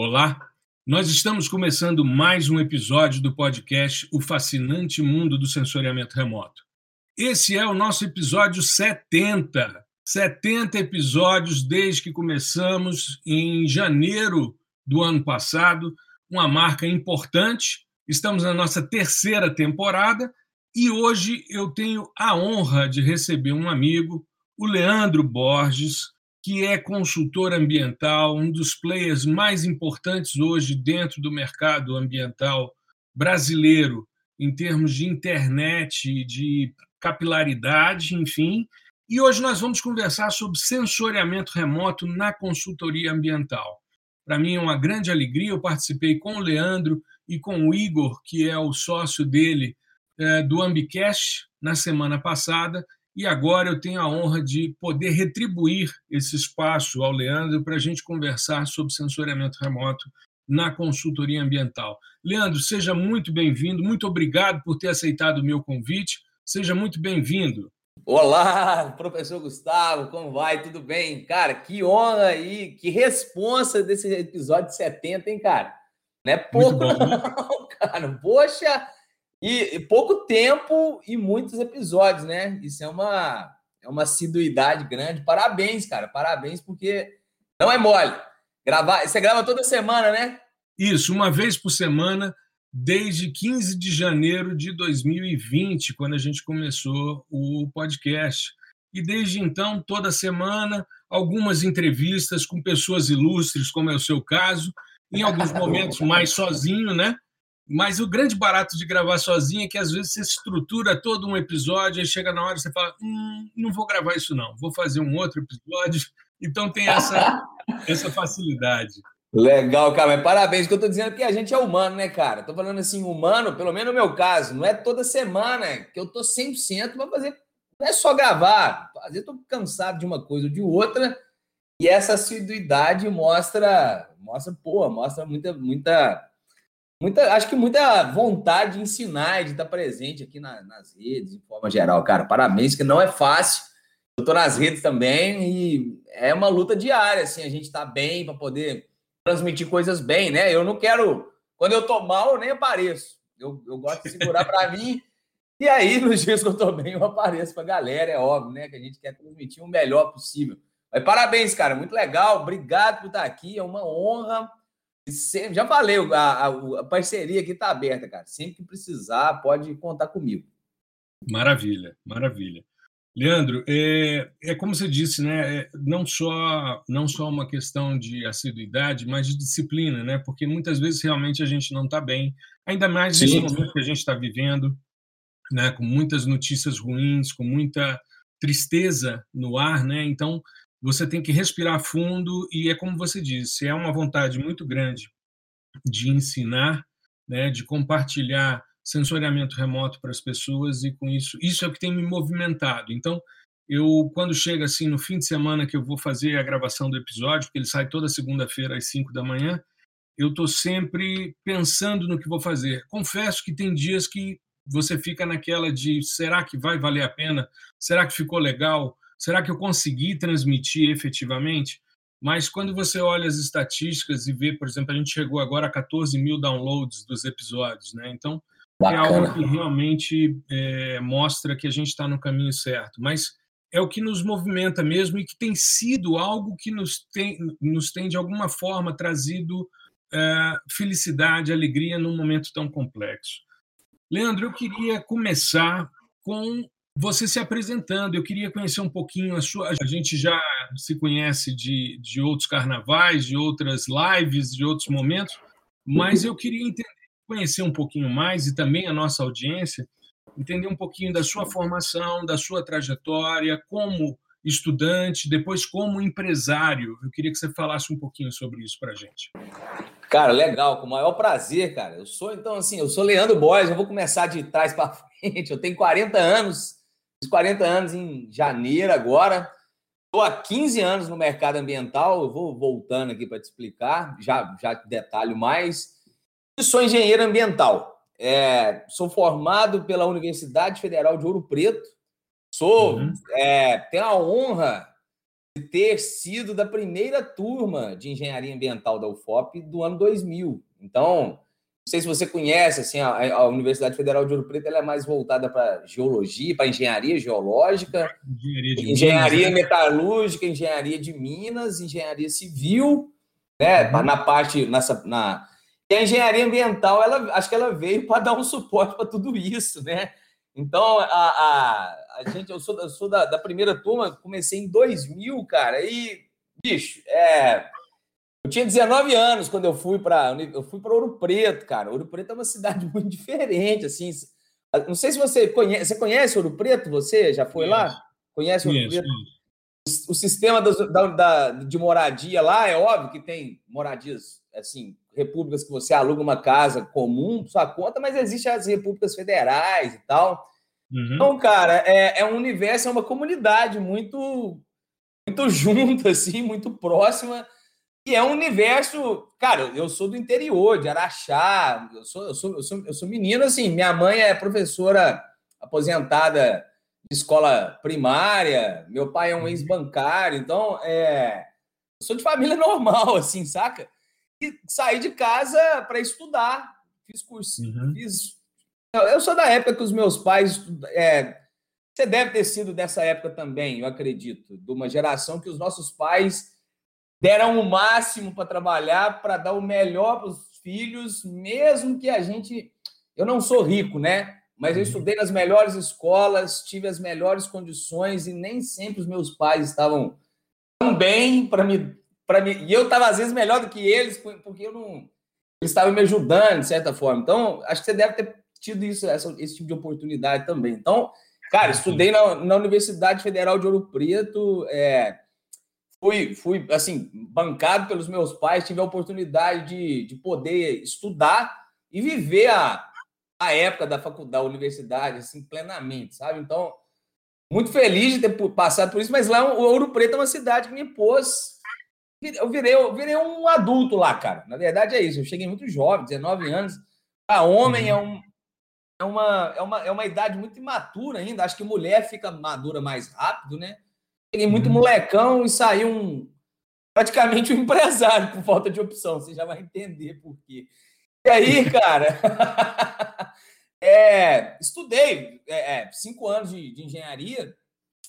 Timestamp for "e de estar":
139.40-139.64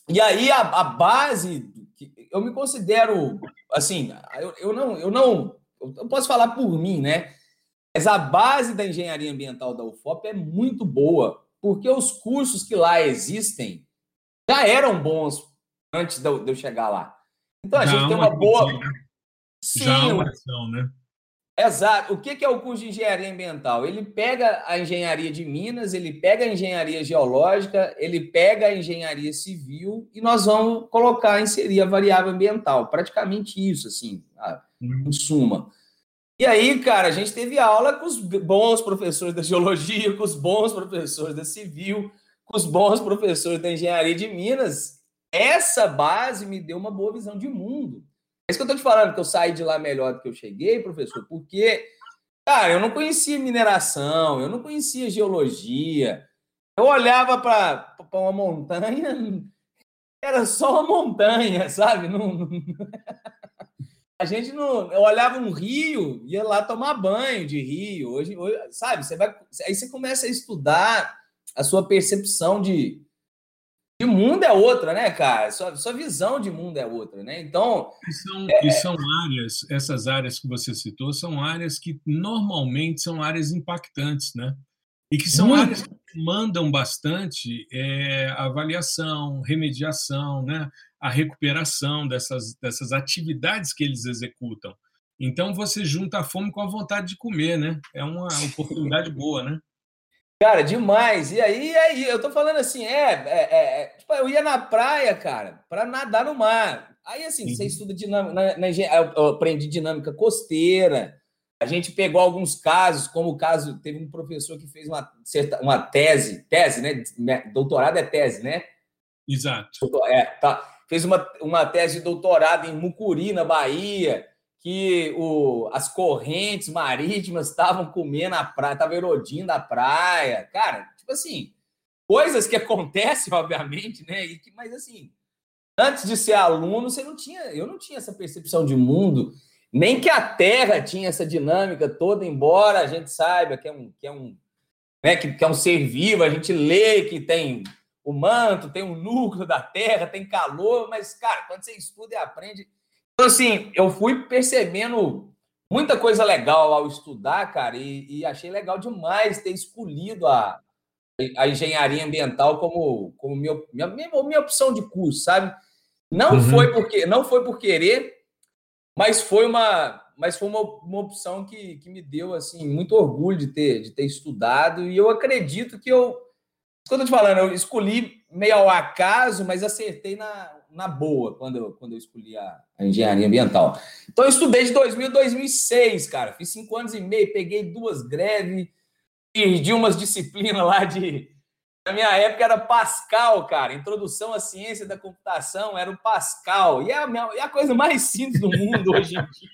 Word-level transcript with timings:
E 0.07 0.19
aí 0.19 0.49
a, 0.51 0.61
a, 0.61 0.83
base, 0.83 1.71
eu 2.31 2.41
me 2.41 2.51
considero 2.51 3.39
assim, 3.73 4.11
eu, 4.39 4.53
eu 4.57 4.73
não, 4.73 4.97
eu 4.97 5.11
não, 5.11 5.55
eu 5.79 6.07
posso 6.07 6.27
falar 6.27 6.49
por 6.49 6.79
mim, 6.79 6.99
né? 6.99 7.35
Mas 7.95 8.07
a 8.07 8.17
base 8.17 8.73
da 8.73 8.85
engenharia 8.85 9.31
ambiental 9.31 9.75
da 9.75 9.83
UFOP 9.83 10.27
é 10.27 10.33
muito 10.33 10.83
boa, 10.83 11.45
porque 11.61 11.89
os 11.89 12.11
cursos 12.11 12.63
que 12.63 12.75
lá 12.75 13.01
existem 13.01 13.85
já 14.49 14.65
eram 14.67 15.01
bons 15.01 15.48
antes 15.93 16.19
de 16.19 16.27
eu 16.27 16.55
chegar 16.55 16.89
lá. 16.89 17.15
Então 17.65 17.79
a 17.79 17.85
já 17.85 17.97
gente 17.97 18.07
tem 18.07 18.17
uma, 18.17 18.29
boa. 18.29 18.79
Sim, 19.63 19.83
já 19.83 20.09
é 20.09 20.13
uma 20.13 20.29
ação, 20.29 20.71
né? 20.71 20.89
Exato. 21.59 22.13
O 22.13 22.21
que 22.21 22.43
é 22.43 22.47
o 22.47 22.61
curso 22.61 22.83
de 22.83 22.89
engenharia 22.89 23.29
ambiental? 23.29 23.85
Ele 23.85 24.01
pega 24.03 24.63
a 24.65 24.79
engenharia 24.79 25.29
de 25.29 25.43
Minas, 25.43 25.93
ele 25.93 26.13
pega 26.13 26.45
a 26.45 26.47
engenharia 26.47 27.03
geológica, 27.03 27.93
ele 27.97 28.21
pega 28.21 28.67
a 28.67 28.75
engenharia 28.75 29.33
civil 29.33 30.09
e 30.13 30.21
nós 30.21 30.45
vamos 30.45 30.89
colocar, 30.89 31.41
inserir 31.41 31.81
a 31.81 31.85
variável 31.85 32.31
ambiental. 32.31 32.87
Praticamente 32.87 33.59
isso, 33.59 33.89
assim, 33.89 34.23
uhum. 34.79 35.03
em 35.07 35.11
suma. 35.11 35.69
E 36.39 36.45
aí, 36.45 36.79
cara, 36.79 37.09
a 37.09 37.11
gente 37.11 37.33
teve 37.33 37.59
aula 37.59 37.91
com 37.91 38.05
os 38.05 38.17
bons 38.17 38.81
professores 38.81 39.33
da 39.33 39.41
geologia, 39.41 40.15
com 40.15 40.23
os 40.23 40.35
bons 40.35 40.71
professores 40.71 41.35
da 41.35 41.43
civil, 41.43 42.09
com 42.45 42.55
os 42.55 42.65
bons 42.65 43.01
professores 43.01 43.61
da 43.61 43.69
engenharia 43.69 44.15
de 44.15 44.29
Minas. 44.29 44.98
Essa 45.31 45.87
base 45.87 46.45
me 46.45 46.59
deu 46.59 46.77
uma 46.77 46.91
boa 46.91 47.13
visão 47.13 47.37
de 47.37 47.47
mundo. 47.47 48.03
É 48.47 48.51
isso 48.51 48.59
que 48.59 48.63
eu 48.63 48.67
tô 48.67 48.75
te 48.75 48.81
falando, 48.81 49.13
que 49.13 49.19
eu 49.19 49.25
saí 49.25 49.51
de 49.51 49.63
lá 49.63 49.77
melhor 49.77 50.13
do 50.13 50.21
que 50.21 50.27
eu 50.27 50.33
cheguei, 50.33 50.81
professor, 50.81 51.25
porque, 51.27 51.85
cara, 52.45 52.73
eu 52.73 52.79
não 52.79 52.89
conhecia 52.91 53.37
mineração, 53.37 54.41
eu 54.41 54.49
não 54.49 54.63
conhecia 54.63 55.09
geologia. 55.09 56.27
Eu 56.77 56.85
olhava 56.85 57.39
para 57.39 57.95
uma 58.13 58.31
montanha, 58.31 59.43
era 60.23 60.45
só 60.45 60.81
uma 60.81 60.83
montanha, 60.87 61.69
sabe? 61.69 62.07
Não, 62.07 62.49
a 64.19 64.25
gente 64.25 64.51
não 64.51 64.91
eu 64.91 65.01
olhava 65.01 65.39
um 65.39 65.51
rio, 65.51 66.21
ia 66.25 66.43
lá 66.43 66.61
tomar 66.61 66.93
banho 66.95 67.47
de 67.47 67.61
rio. 67.61 68.11
Hoje, 68.11 68.35
hoje, 68.35 68.57
sabe, 68.71 69.05
você 69.05 69.15
vai 69.15 69.33
aí 69.65 69.73
você 69.73 69.89
começa 69.89 70.25
a 70.25 70.29
estudar 70.29 71.17
a 71.55 71.63
sua 71.63 71.87
percepção 71.87 72.61
de, 72.61 73.01
de 73.99 74.05
mundo 74.05 74.43
é 74.43 74.51
outra, 74.51 74.93
né, 74.93 75.11
cara? 75.11 75.51
Sua, 75.51 75.75
sua 75.75 75.93
visão 75.93 76.39
de 76.39 76.49
mundo 76.49 76.77
é 76.77 76.85
outra, 76.85 77.23
né? 77.23 77.41
Então, 77.41 77.91
e 78.07 78.13
são, 78.13 78.47
é... 78.49 78.67
e 78.67 78.71
são 78.71 78.95
áreas, 79.25 79.65
essas 79.69 80.07
áreas 80.07 80.39
que 80.39 80.47
você 80.47 80.73
citou, 80.73 81.11
são 81.11 81.43
áreas 81.43 81.77
que 81.77 81.99
normalmente 82.05 83.01
são 83.01 83.21
áreas 83.21 83.51
impactantes, 83.51 84.31
né? 84.35 84.55
E 85.11 85.17
que 85.17 85.29
são 85.29 85.47
Muito. 85.47 85.61
áreas 85.61 85.81
que 85.83 86.23
mandam 86.23 86.69
bastante 86.69 87.67
é, 87.73 88.29
avaliação, 88.37 89.41
remediação, 89.41 90.43
né? 90.43 90.69
a 90.99 91.09
recuperação 91.09 92.07
dessas, 92.07 92.55
dessas 92.61 92.91
atividades 92.91 93.73
que 93.73 93.83
eles 93.83 94.05
executam. 94.05 94.75
Então 95.19 95.53
você 95.53 95.85
junta 95.85 96.19
a 96.19 96.23
fome 96.23 96.51
com 96.51 96.61
a 96.61 96.69
vontade 96.69 97.07
de 97.07 97.17
comer, 97.17 97.57
né? 97.57 97.79
É 97.95 98.03
uma 98.03 98.27
oportunidade 98.53 99.11
boa, 99.11 99.43
né? 99.43 99.59
Cara, 100.41 100.61
demais. 100.63 101.31
E 101.31 101.41
aí, 101.41 101.75
aí 101.75 102.03
eu 102.03 102.21
tô 102.21 102.31
falando 102.31 102.57
assim, 102.57 102.85
é, 102.85 103.11
é, 103.11 103.49
é, 103.51 103.81
é 103.81 103.85
tipo, 103.97 104.13
eu 104.13 104.29
ia 104.29 104.41
na 104.41 104.57
praia, 104.57 105.13
cara, 105.13 105.63
para 105.69 105.85
nadar 105.85 106.23
no 106.23 106.33
mar. 106.33 106.95
Aí 107.05 107.25
assim, 107.25 107.43
uhum. 107.43 107.55
você 107.55 107.65
estuda 107.65 107.93
dinâmica, 107.93 108.33
na, 108.33 108.57
na, 108.57 108.67
eu 108.69 109.27
aprendi 109.27 109.67
dinâmica 109.67 110.13
costeira. 110.13 111.19
A 111.61 111.65
gente 111.65 111.91
pegou 111.91 112.21
alguns 112.21 112.55
casos, 112.55 113.07
como 113.07 113.29
o 113.29 113.37
caso 113.37 113.79
teve 113.79 114.01
um 114.01 114.09
professor 114.09 114.57
que 114.57 114.67
fez 114.67 114.87
uma, 114.87 115.11
uma 115.61 115.81
tese, 115.81 116.43
tese, 116.49 116.81
né? 117.17 117.51
Doutorado 117.53 117.97
é 117.97 118.03
tese, 118.03 118.41
né? 118.41 118.63
Exato. 119.27 119.69
É, 120.07 120.23
tá 120.23 120.79
fez 120.89 121.05
uma, 121.05 121.29
uma 121.39 121.65
tese 121.67 121.99
de 121.99 122.03
doutorado 122.03 122.67
em 122.67 122.73
Mucuri, 122.73 123.31
na 123.31 123.45
Bahia, 123.45 124.25
que 124.59 125.13
o, 125.17 125.69
as 125.73 125.93
correntes 125.93 126.69
marítimas 126.69 127.49
estavam 127.49 127.91
comendo 127.91 128.35
a 128.35 128.43
praia, 128.43 128.73
estavam 128.73 128.95
erodindo 128.95 129.51
a 129.51 129.59
praia. 129.59 130.43
Cara, 130.51 130.89
tipo 130.97 131.11
assim, 131.11 131.53
coisas 132.07 132.45
que 132.45 132.55
acontecem, 132.57 133.33
obviamente, 133.33 134.05
né? 134.05 134.25
E 134.25 134.39
que, 134.39 134.51
mas 134.51 134.73
assim, 134.73 135.11
antes 135.77 136.05
de 136.05 136.17
ser 136.17 136.33
aluno, 136.33 136.89
você 136.89 137.03
não 137.03 137.15
tinha, 137.15 137.41
eu 137.53 137.65
não 137.65 137.77
tinha 137.77 137.97
essa 137.97 138.13
percepção 138.13 138.65
de 138.65 138.75
mundo, 138.75 139.31
nem 139.71 140.01
que 140.01 140.09
a 140.09 140.21
Terra 140.21 140.81
tinha 140.81 141.07
essa 141.07 141.25
dinâmica 141.25 141.87
toda, 141.87 142.25
embora 142.25 142.79
a 142.79 142.87
gente 142.87 143.11
saiba 143.11 143.57
que 143.57 143.67
é 143.67 143.71
um, 143.71 143.93
que 143.97 144.07
é 144.07 144.11
um, 144.11 144.35
né, 145.03 145.15
que, 145.15 145.33
que 145.33 145.43
é 145.43 145.47
um 145.47 145.53
ser 145.53 145.85
vivo, 145.85 146.23
a 146.23 146.29
gente 146.29 146.51
lê 146.51 147.05
que 147.05 147.21
tem 147.21 147.63
o 148.03 148.11
manto, 148.11 148.71
tem 148.71 148.83
o 148.83 148.95
núcleo 148.95 149.45
da 149.45 149.61
Terra, 149.61 150.07
tem 150.07 150.27
calor, 150.27 150.89
mas, 150.89 151.13
cara, 151.13 151.43
quando 151.43 151.63
você 151.63 151.73
estuda 151.73 152.15
e 152.15 152.17
aprende. 152.17 152.67
Então, 153.19 153.27
assim, 153.27 153.69
eu 153.75 153.89
fui 153.89 154.23
percebendo 154.29 155.29
muita 155.69 155.97
coisa 155.97 156.23
legal 156.23 156.71
ao 156.71 156.87
estudar, 156.87 157.51
cara, 157.51 157.75
e, 157.75 158.05
e 158.09 158.25
achei 158.25 158.49
legal 158.49 158.79
demais 158.79 159.41
ter 159.41 159.49
escolhido 159.49 160.25
a, 160.25 160.57
a 161.35 161.45
engenharia 161.45 162.05
ambiental 162.05 162.61
como, 162.61 163.13
como 163.17 163.35
minha, 163.35 163.61
minha, 163.73 164.23
minha 164.23 164.39
opção 164.39 164.73
de 164.73 164.81
curso, 164.83 165.19
sabe? 165.19 165.53
Não 166.09 166.35
uhum. 166.35 166.43
foi 166.43 166.71
porque 166.71 167.05
não 167.05 167.25
foi 167.25 167.43
por 167.43 167.57
querer, 167.57 168.09
mas 168.97 169.21
foi 169.21 169.45
uma 169.45 170.01
mas 170.15 170.37
foi 170.37 170.47
uma, 170.47 170.61
uma 170.61 170.99
opção 170.99 171.45
que, 171.45 171.75
que 171.79 171.89
me 171.89 172.01
deu 172.01 172.33
assim 172.33 172.69
muito 172.69 172.95
orgulho 172.95 173.37
de 173.37 173.47
ter 173.47 173.81
de 173.81 173.91
ter 173.91 174.05
estudado 174.05 174.87
e 174.87 174.95
eu 174.95 175.09
acredito 175.09 175.77
que 175.77 175.91
eu 175.91 176.17
quando 176.87 177.01
eu 177.01 177.05
te 177.05 177.11
falando, 177.11 177.39
eu 177.39 177.53
escolhi 177.53 178.23
meio 178.31 178.55
ao 178.55 178.69
acaso, 178.69 179.43
mas 179.43 179.61
acertei 179.61 180.15
na, 180.15 180.58
na 180.69 180.87
boa 180.87 181.35
quando 181.35 181.57
eu, 181.57 181.71
quando 181.73 181.93
eu 181.93 181.97
escolhi 181.97 182.37
a, 182.37 182.61
a 182.77 182.85
engenharia 182.85 183.27
ambiental. 183.27 183.79
Então 184.07 184.25
eu 184.25 184.29
estudei 184.29 184.65
de 184.65 184.71
2000 184.71 185.07
a 185.07 185.11
2006, 185.11 186.07
cara. 186.07 186.33
Fiz 186.33 186.49
cinco 186.49 186.77
anos 186.77 186.93
e 186.93 187.01
meio, 187.01 187.33
peguei 187.33 187.71
duas 187.71 188.01
greves, 188.01 188.67
perdi 189.33 189.73
umas 189.73 189.97
disciplinas 189.97 190.63
lá 190.63 190.85
de 190.85 191.29
na 191.85 191.93
minha 191.93 192.15
época 192.17 192.43
era 192.43 192.57
Pascal, 192.57 193.47
cara. 193.47 193.73
Introdução 193.73 194.31
à 194.31 194.39
ciência 194.39 194.85
da 194.85 194.95
computação 194.95 195.75
era 195.75 195.89
o 195.89 195.97
Pascal. 195.97 196.83
E 196.83 196.91
é 196.91 196.97
a, 196.97 197.07
minha, 197.07 197.27
é 197.33 197.41
a 197.41 197.49
coisa 197.49 197.73
mais 197.73 198.03
simples 198.03 198.39
do 198.39 198.49
mundo 198.49 198.91
hoje 198.91 199.17
em 199.17 199.25
dia. 199.31 199.49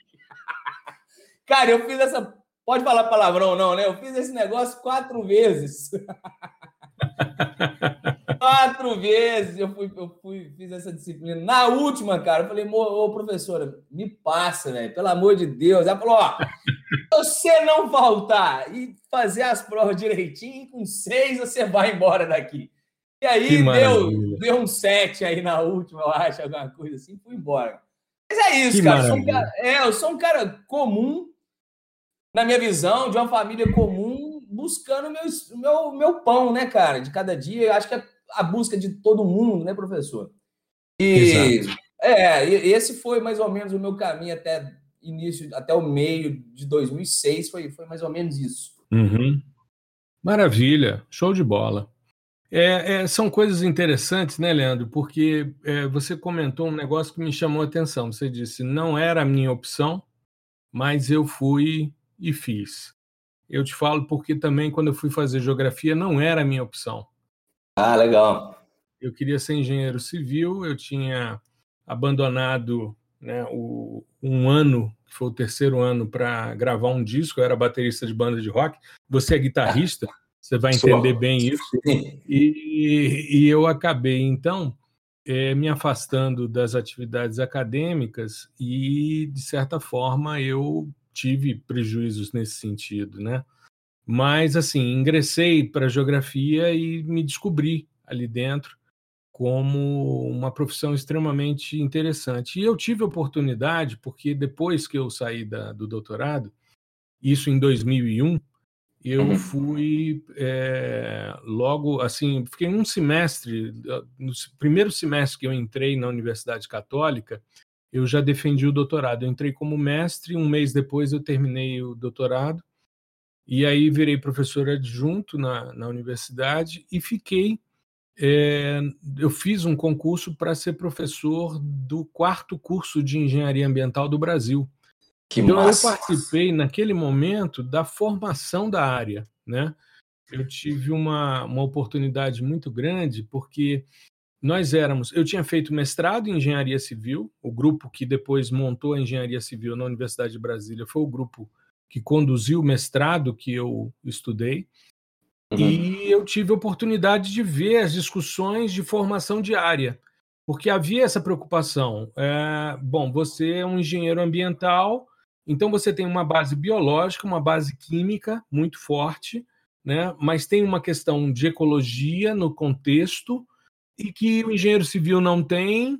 Cara, 1.48 1.72
eu 1.72 1.86
fiz 1.86 1.98
essa. 1.98 2.36
Pode 2.66 2.84
falar 2.84 3.06
palavrão, 3.06 3.56
não, 3.56 3.76
né? 3.76 3.86
Eu 3.86 3.96
fiz 3.98 4.18
esse 4.18 4.34
negócio 4.34 4.82
quatro 4.82 5.24
vezes. 5.24 5.92
quatro 8.46 9.00
vezes 9.00 9.58
eu 9.58 9.74
fui, 9.74 9.92
eu 9.96 10.20
fui, 10.22 10.54
fiz 10.56 10.72
essa 10.72 10.94
disciplina. 10.94 11.36
Na 11.36 11.66
última, 11.68 12.20
cara, 12.20 12.44
eu 12.44 12.48
falei, 12.48 12.68
ô 12.70 13.12
professora, 13.12 13.80
me 13.90 14.08
passa, 14.08 14.72
velho, 14.72 14.94
pelo 14.94 15.08
amor 15.08 15.36
de 15.36 15.48
Deus. 15.48 15.88
Ela 15.88 15.98
falou: 15.98 16.16
ó, 16.16 16.38
você 17.12 17.62
não 17.62 17.90
faltar 17.90 18.74
e 18.74 18.96
fazer 19.10 19.42
as 19.42 19.64
provas 19.64 19.96
direitinho, 19.96 20.70
com 20.70 20.86
seis 20.86 21.40
você 21.40 21.66
vai 21.66 21.96
embora 21.96 22.28
daqui. 22.28 22.72
E 23.20 23.26
aí 23.26 23.64
deu, 23.64 24.38
deu 24.38 24.60
um 24.60 24.68
sete 24.68 25.26
aí 25.26 25.42
na 25.42 25.62
última, 25.62 26.02
eu 26.02 26.12
acho, 26.12 26.44
alguma 26.44 26.70
coisa 26.70 26.98
assim, 26.98 27.20
fui 27.24 27.34
embora. 27.34 27.82
Mas 28.30 28.40
é 28.40 28.56
isso, 28.60 28.84
cara. 28.84 29.00
Eu 29.00 29.08
sou, 29.08 29.18
um 29.18 29.26
cara. 29.26 29.52
É, 29.58 29.80
eu 29.80 29.94
sou 29.94 30.10
um 30.12 30.18
cara 30.18 30.64
comum, 30.68 31.30
na 32.32 32.46
minha 32.46 32.60
visão, 32.60 33.10
de 33.10 33.18
uma 33.18 33.28
família 33.28 33.72
comum, 33.74 34.46
buscando 34.48 35.10
meu, 35.10 35.24
meu, 35.56 35.92
meu 35.94 36.20
pão, 36.20 36.54
né, 36.54 36.68
cara, 36.68 37.00
de 37.00 37.10
cada 37.12 37.36
dia. 37.36 37.68
Eu 37.68 37.74
acho 37.74 37.88
que 37.88 37.96
é 37.96 38.15
a 38.32 38.44
busca 38.44 38.78
de 38.78 38.90
todo 38.90 39.26
mundo, 39.26 39.64
né, 39.64 39.74
professor? 39.74 40.32
E, 41.00 41.60
Exato. 41.60 41.80
é, 42.02 42.46
esse 42.46 42.96
foi 42.96 43.20
mais 43.20 43.40
ou 43.40 43.50
menos 43.50 43.74
o 43.74 43.80
meu 43.80 43.96
caminho 43.96 44.34
até 44.34 44.76
início, 45.02 45.54
até 45.56 45.74
o 45.74 45.82
meio 45.82 46.44
de 46.54 46.66
2006, 46.66 47.50
foi, 47.50 47.72
foi 47.72 47.86
mais 47.86 48.02
ou 48.02 48.10
menos 48.10 48.38
isso. 48.38 48.72
Uhum. 48.92 49.42
Maravilha, 50.24 51.06
show 51.10 51.34
de 51.34 51.44
bola. 51.44 51.90
É, 52.52 53.02
é, 53.02 53.08
são 53.08 53.30
coisas 53.30 53.62
interessantes, 53.64 54.40
né, 54.40 54.54
Leandro? 54.54 54.88
Porque 54.88 55.54
é, 55.64 55.88
você 55.88 56.16
comentou 56.16 56.68
um 56.68 56.76
negócio 56.76 57.14
que 57.14 57.20
me 57.20 57.34
chamou 57.34 57.62
a 57.62 57.66
atenção. 57.66 58.12
Você 58.12 58.30
disse, 58.30 58.64
não 58.64 58.98
era 58.98 59.22
a 59.22 59.26
minha 59.26 59.52
opção, 59.52 60.02
mas 60.72 61.12
eu 61.12 61.26
fui 61.26 61.94
e 62.20 62.32
fiz. 62.32 62.94
Eu 63.50 63.64
te 63.64 63.76
falo 63.76 64.08
porque 64.08 64.36
também, 64.36 64.72
quando 64.72 64.88
eu 64.88 64.94
fui 64.94 65.10
fazer 65.10 65.40
geografia, 65.40 65.96
não 65.96 66.20
era 66.20 66.42
a 66.42 66.46
minha 66.46 66.64
opção. 66.64 67.06
Ah, 67.76 67.96
legal. 67.96 68.66
Eu 69.02 69.12
queria 69.12 69.38
ser 69.38 69.56
engenheiro 69.56 70.00
civil, 70.00 70.66
eu 70.66 70.78
tinha 70.78 71.42
abandonado 71.86 72.96
né, 73.20 73.46
o, 73.52 74.04
um 74.24 74.50
ano, 74.50 74.96
que 75.06 75.14
foi 75.14 75.28
o 75.28 75.34
terceiro 75.34 75.80
ano, 75.80 76.08
para 76.08 76.56
gravar 76.56 76.90
um 76.90 77.04
disco. 77.04 77.40
Eu 77.40 77.44
era 77.44 77.56
baterista 77.56 78.08
de 78.08 78.14
banda 78.14 78.42
de 78.42 78.50
rock. 78.50 78.80
Você 79.10 79.36
é 79.36 79.40
guitarrista, 79.40 80.08
você 80.40 80.58
vai 80.58 80.74
entender 80.74 81.12
Sou. 81.12 81.20
bem 81.20 81.38
isso. 81.38 81.64
E, 82.28 83.28
e, 83.30 83.48
eu 83.48 83.68
acabei, 83.68 84.22
então, 84.22 84.78
é, 85.28 85.54
me 85.54 85.68
afastando 85.68 86.48
das 86.48 86.76
atividades 86.76 87.40
acadêmicas 87.40 88.50
e, 88.58 89.28
de 89.34 89.42
certa 89.42 89.80
forma, 89.80 90.40
eu 90.40 90.90
tive 91.14 91.56
prejuízos 91.56 92.32
nesse 92.32 92.56
sentido, 92.56 93.20
né? 93.20 93.44
Mas, 94.06 94.56
assim, 94.56 94.94
ingressei 94.94 95.64
para 95.64 95.88
a 95.88 95.90
geografia 95.90 96.72
e 96.72 97.02
me 97.04 97.24
descobri 97.24 97.88
ali 98.06 98.28
dentro 98.28 98.78
como 99.32 100.30
uma 100.30 100.50
profissão 100.50 100.94
extremamente 100.94 101.82
interessante. 101.82 102.60
E 102.60 102.64
eu 102.64 102.78
tive 102.78 103.04
oportunidade, 103.04 103.98
porque 103.98 104.34
depois 104.34 104.88
que 104.88 104.98
eu 104.98 105.10
saí 105.10 105.44
da, 105.44 105.74
do 105.74 105.86
doutorado, 105.86 106.54
isso 107.22 107.50
em 107.50 107.60
2001, 107.60 108.40
eu 109.04 109.24
uhum. 109.24 109.36
fui 109.36 110.24
é, 110.36 111.38
logo, 111.44 112.00
assim, 112.00 112.46
fiquei 112.46 112.68
um 112.68 112.86
semestre, 112.86 113.74
no 114.18 114.32
primeiro 114.58 114.92
semestre 114.92 115.40
que 115.40 115.48
eu 115.48 115.54
entrei 115.54 115.98
na 115.98 116.08
Universidade 116.08 116.68
Católica, 116.68 117.42
eu 117.92 118.08
já 118.08 118.22
defendi 118.22 118.66
o 118.66 118.72
doutorado. 118.72 119.24
Eu 119.24 119.30
entrei 119.30 119.52
como 119.52 119.78
mestre, 119.78 120.36
um 120.36 120.48
mês 120.48 120.74
depois 120.74 121.14
eu 121.14 121.20
terminei 121.20 121.82
o 121.82 121.94
doutorado, 121.94 122.64
e 123.48 123.66
aí 123.66 123.90
virei 123.90 124.18
professor 124.18 124.70
adjunto 124.70 125.38
na, 125.38 125.74
na 125.74 125.88
universidade 125.88 126.86
e 126.92 127.00
fiquei 127.00 127.60
é, 128.18 128.80
eu 129.18 129.30
fiz 129.30 129.66
um 129.66 129.76
concurso 129.76 130.34
para 130.36 130.56
ser 130.56 130.74
professor 130.74 131.60
do 131.60 132.06
quarto 132.06 132.58
curso 132.58 133.04
de 133.04 133.18
engenharia 133.18 133.68
ambiental 133.68 134.08
do 134.08 134.18
Brasil. 134.18 134.70
Que 135.30 135.42
então 135.42 135.58
massa. 135.58 135.88
eu 135.88 135.92
participei 135.92 136.52
naquele 136.52 136.94
momento 136.94 137.62
da 137.62 137.84
formação 137.84 138.70
da 138.70 138.86
área, 138.86 139.28
né? 139.46 139.76
Eu 140.32 140.48
tive 140.48 140.92
uma, 140.92 141.44
uma 141.44 141.62
oportunidade 141.62 142.42
muito 142.42 142.72
grande 142.72 143.24
porque 143.24 143.86
nós 144.42 144.74
éramos, 144.74 145.12
eu 145.12 145.24
tinha 145.24 145.44
feito 145.44 145.74
mestrado 145.74 146.28
em 146.28 146.38
engenharia 146.38 146.80
civil, 146.80 147.32
o 147.42 147.52
grupo 147.52 147.90
que 147.90 148.06
depois 148.06 148.52
montou 148.52 148.94
a 148.94 149.00
engenharia 149.00 149.42
civil 149.42 149.76
na 149.76 149.86
Universidade 149.86 150.34
de 150.34 150.40
Brasília 150.40 150.86
foi 150.88 151.02
o 151.02 151.08
grupo 151.08 151.50
que 151.90 152.02
conduziu 152.02 152.60
o 152.60 152.64
mestrado 152.64 153.36
que 153.36 153.54
eu 153.54 153.94
estudei. 154.04 154.68
Uhum. 155.52 155.60
E 155.60 156.12
eu 156.12 156.26
tive 156.26 156.52
a 156.52 156.56
oportunidade 156.56 157.32
de 157.32 157.44
ver 157.44 157.78
as 157.78 157.94
discussões 157.94 158.74
de 158.74 158.84
formação 158.84 159.42
diária, 159.42 160.00
porque 160.46 160.70
havia 160.70 161.04
essa 161.04 161.22
preocupação. 161.22 162.12
É, 162.16 162.78
bom, 162.82 163.12
você 163.12 163.56
é 163.56 163.66
um 163.66 163.80
engenheiro 163.80 164.22
ambiental, 164.22 165.08
então 165.48 165.70
você 165.70 165.94
tem 165.94 166.06
uma 166.06 166.24
base 166.24 166.56
biológica, 166.56 167.28
uma 167.28 167.40
base 167.40 167.78
química 167.78 168.44
muito 168.52 168.80
forte, 168.80 169.46
né? 169.84 170.16
mas 170.20 170.48
tem 170.48 170.64
uma 170.64 170.82
questão 170.82 171.32
de 171.32 171.48
ecologia 171.48 172.34
no 172.34 172.54
contexto 172.54 173.46
e 173.98 174.12
que 174.12 174.44
o 174.44 174.52
engenheiro 174.52 174.84
civil 174.84 175.22
não 175.22 175.44
tem. 175.44 176.00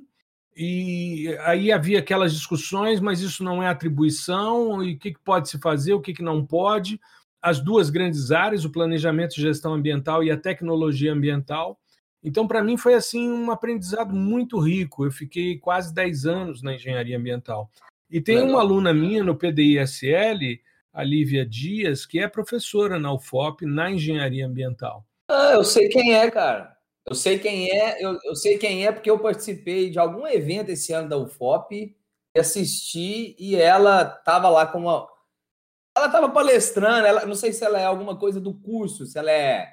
E 0.56 1.36
aí 1.42 1.70
havia 1.70 1.98
aquelas 1.98 2.32
discussões, 2.32 2.98
mas 2.98 3.20
isso 3.20 3.44
não 3.44 3.62
é 3.62 3.68
atribuição, 3.68 4.82
e 4.82 4.94
o 4.94 4.98
que 4.98 5.14
pode 5.22 5.50
se 5.50 5.58
fazer, 5.58 5.92
o 5.92 6.00
que 6.00 6.22
não 6.22 6.44
pode 6.44 6.98
as 7.46 7.60
duas 7.60 7.90
grandes 7.90 8.32
áreas, 8.32 8.64
o 8.64 8.70
planejamento 8.70 9.38
e 9.38 9.40
gestão 9.40 9.72
ambiental 9.72 10.24
e 10.24 10.32
a 10.32 10.36
tecnologia 10.36 11.12
ambiental. 11.12 11.78
Então, 12.20 12.44
para 12.44 12.60
mim, 12.60 12.76
foi 12.76 12.94
assim 12.94 13.30
um 13.30 13.52
aprendizado 13.52 14.12
muito 14.12 14.58
rico. 14.58 15.04
Eu 15.04 15.12
fiquei 15.12 15.56
quase 15.56 15.94
10 15.94 16.26
anos 16.26 16.62
na 16.62 16.74
engenharia 16.74 17.16
ambiental. 17.16 17.70
E 18.10 18.20
tem 18.20 18.38
Legal. 18.38 18.50
uma 18.50 18.60
aluna 18.60 18.92
minha 18.92 19.22
no 19.22 19.36
PDISL, 19.36 20.58
a 20.92 21.04
Lívia 21.04 21.46
Dias, 21.46 22.04
que 22.04 22.18
é 22.18 22.26
professora 22.26 22.98
na 22.98 23.12
UFOP 23.12 23.64
na 23.64 23.92
engenharia 23.92 24.44
ambiental. 24.44 25.04
Ah, 25.30 25.52
eu 25.54 25.62
sei 25.62 25.88
quem 25.88 26.14
é, 26.14 26.28
cara. 26.28 26.75
Eu 27.08 27.14
sei 27.14 27.38
quem 27.38 27.70
é, 27.70 28.04
eu, 28.04 28.18
eu 28.24 28.34
sei 28.34 28.58
quem 28.58 28.84
é 28.84 28.90
porque 28.90 29.10
eu 29.10 29.18
participei 29.18 29.90
de 29.90 29.98
algum 29.98 30.26
evento 30.26 30.70
esse 30.70 30.92
ano 30.92 31.08
da 31.08 31.16
UFOP, 31.16 31.96
assisti 32.36 33.36
e 33.38 33.56
ela 33.56 34.02
estava 34.02 34.48
lá 34.48 34.66
como 34.66 34.88
uma, 34.88 35.08
ela 35.96 36.06
estava 36.06 36.28
palestrando, 36.28 37.06
ela, 37.06 37.24
não 37.24 37.34
sei 37.34 37.52
se 37.52 37.64
ela 37.64 37.80
é 37.80 37.84
alguma 37.84 38.16
coisa 38.16 38.38
do 38.40 38.52
curso, 38.52 39.06
se 39.06 39.18
ela 39.18 39.30
é 39.30 39.72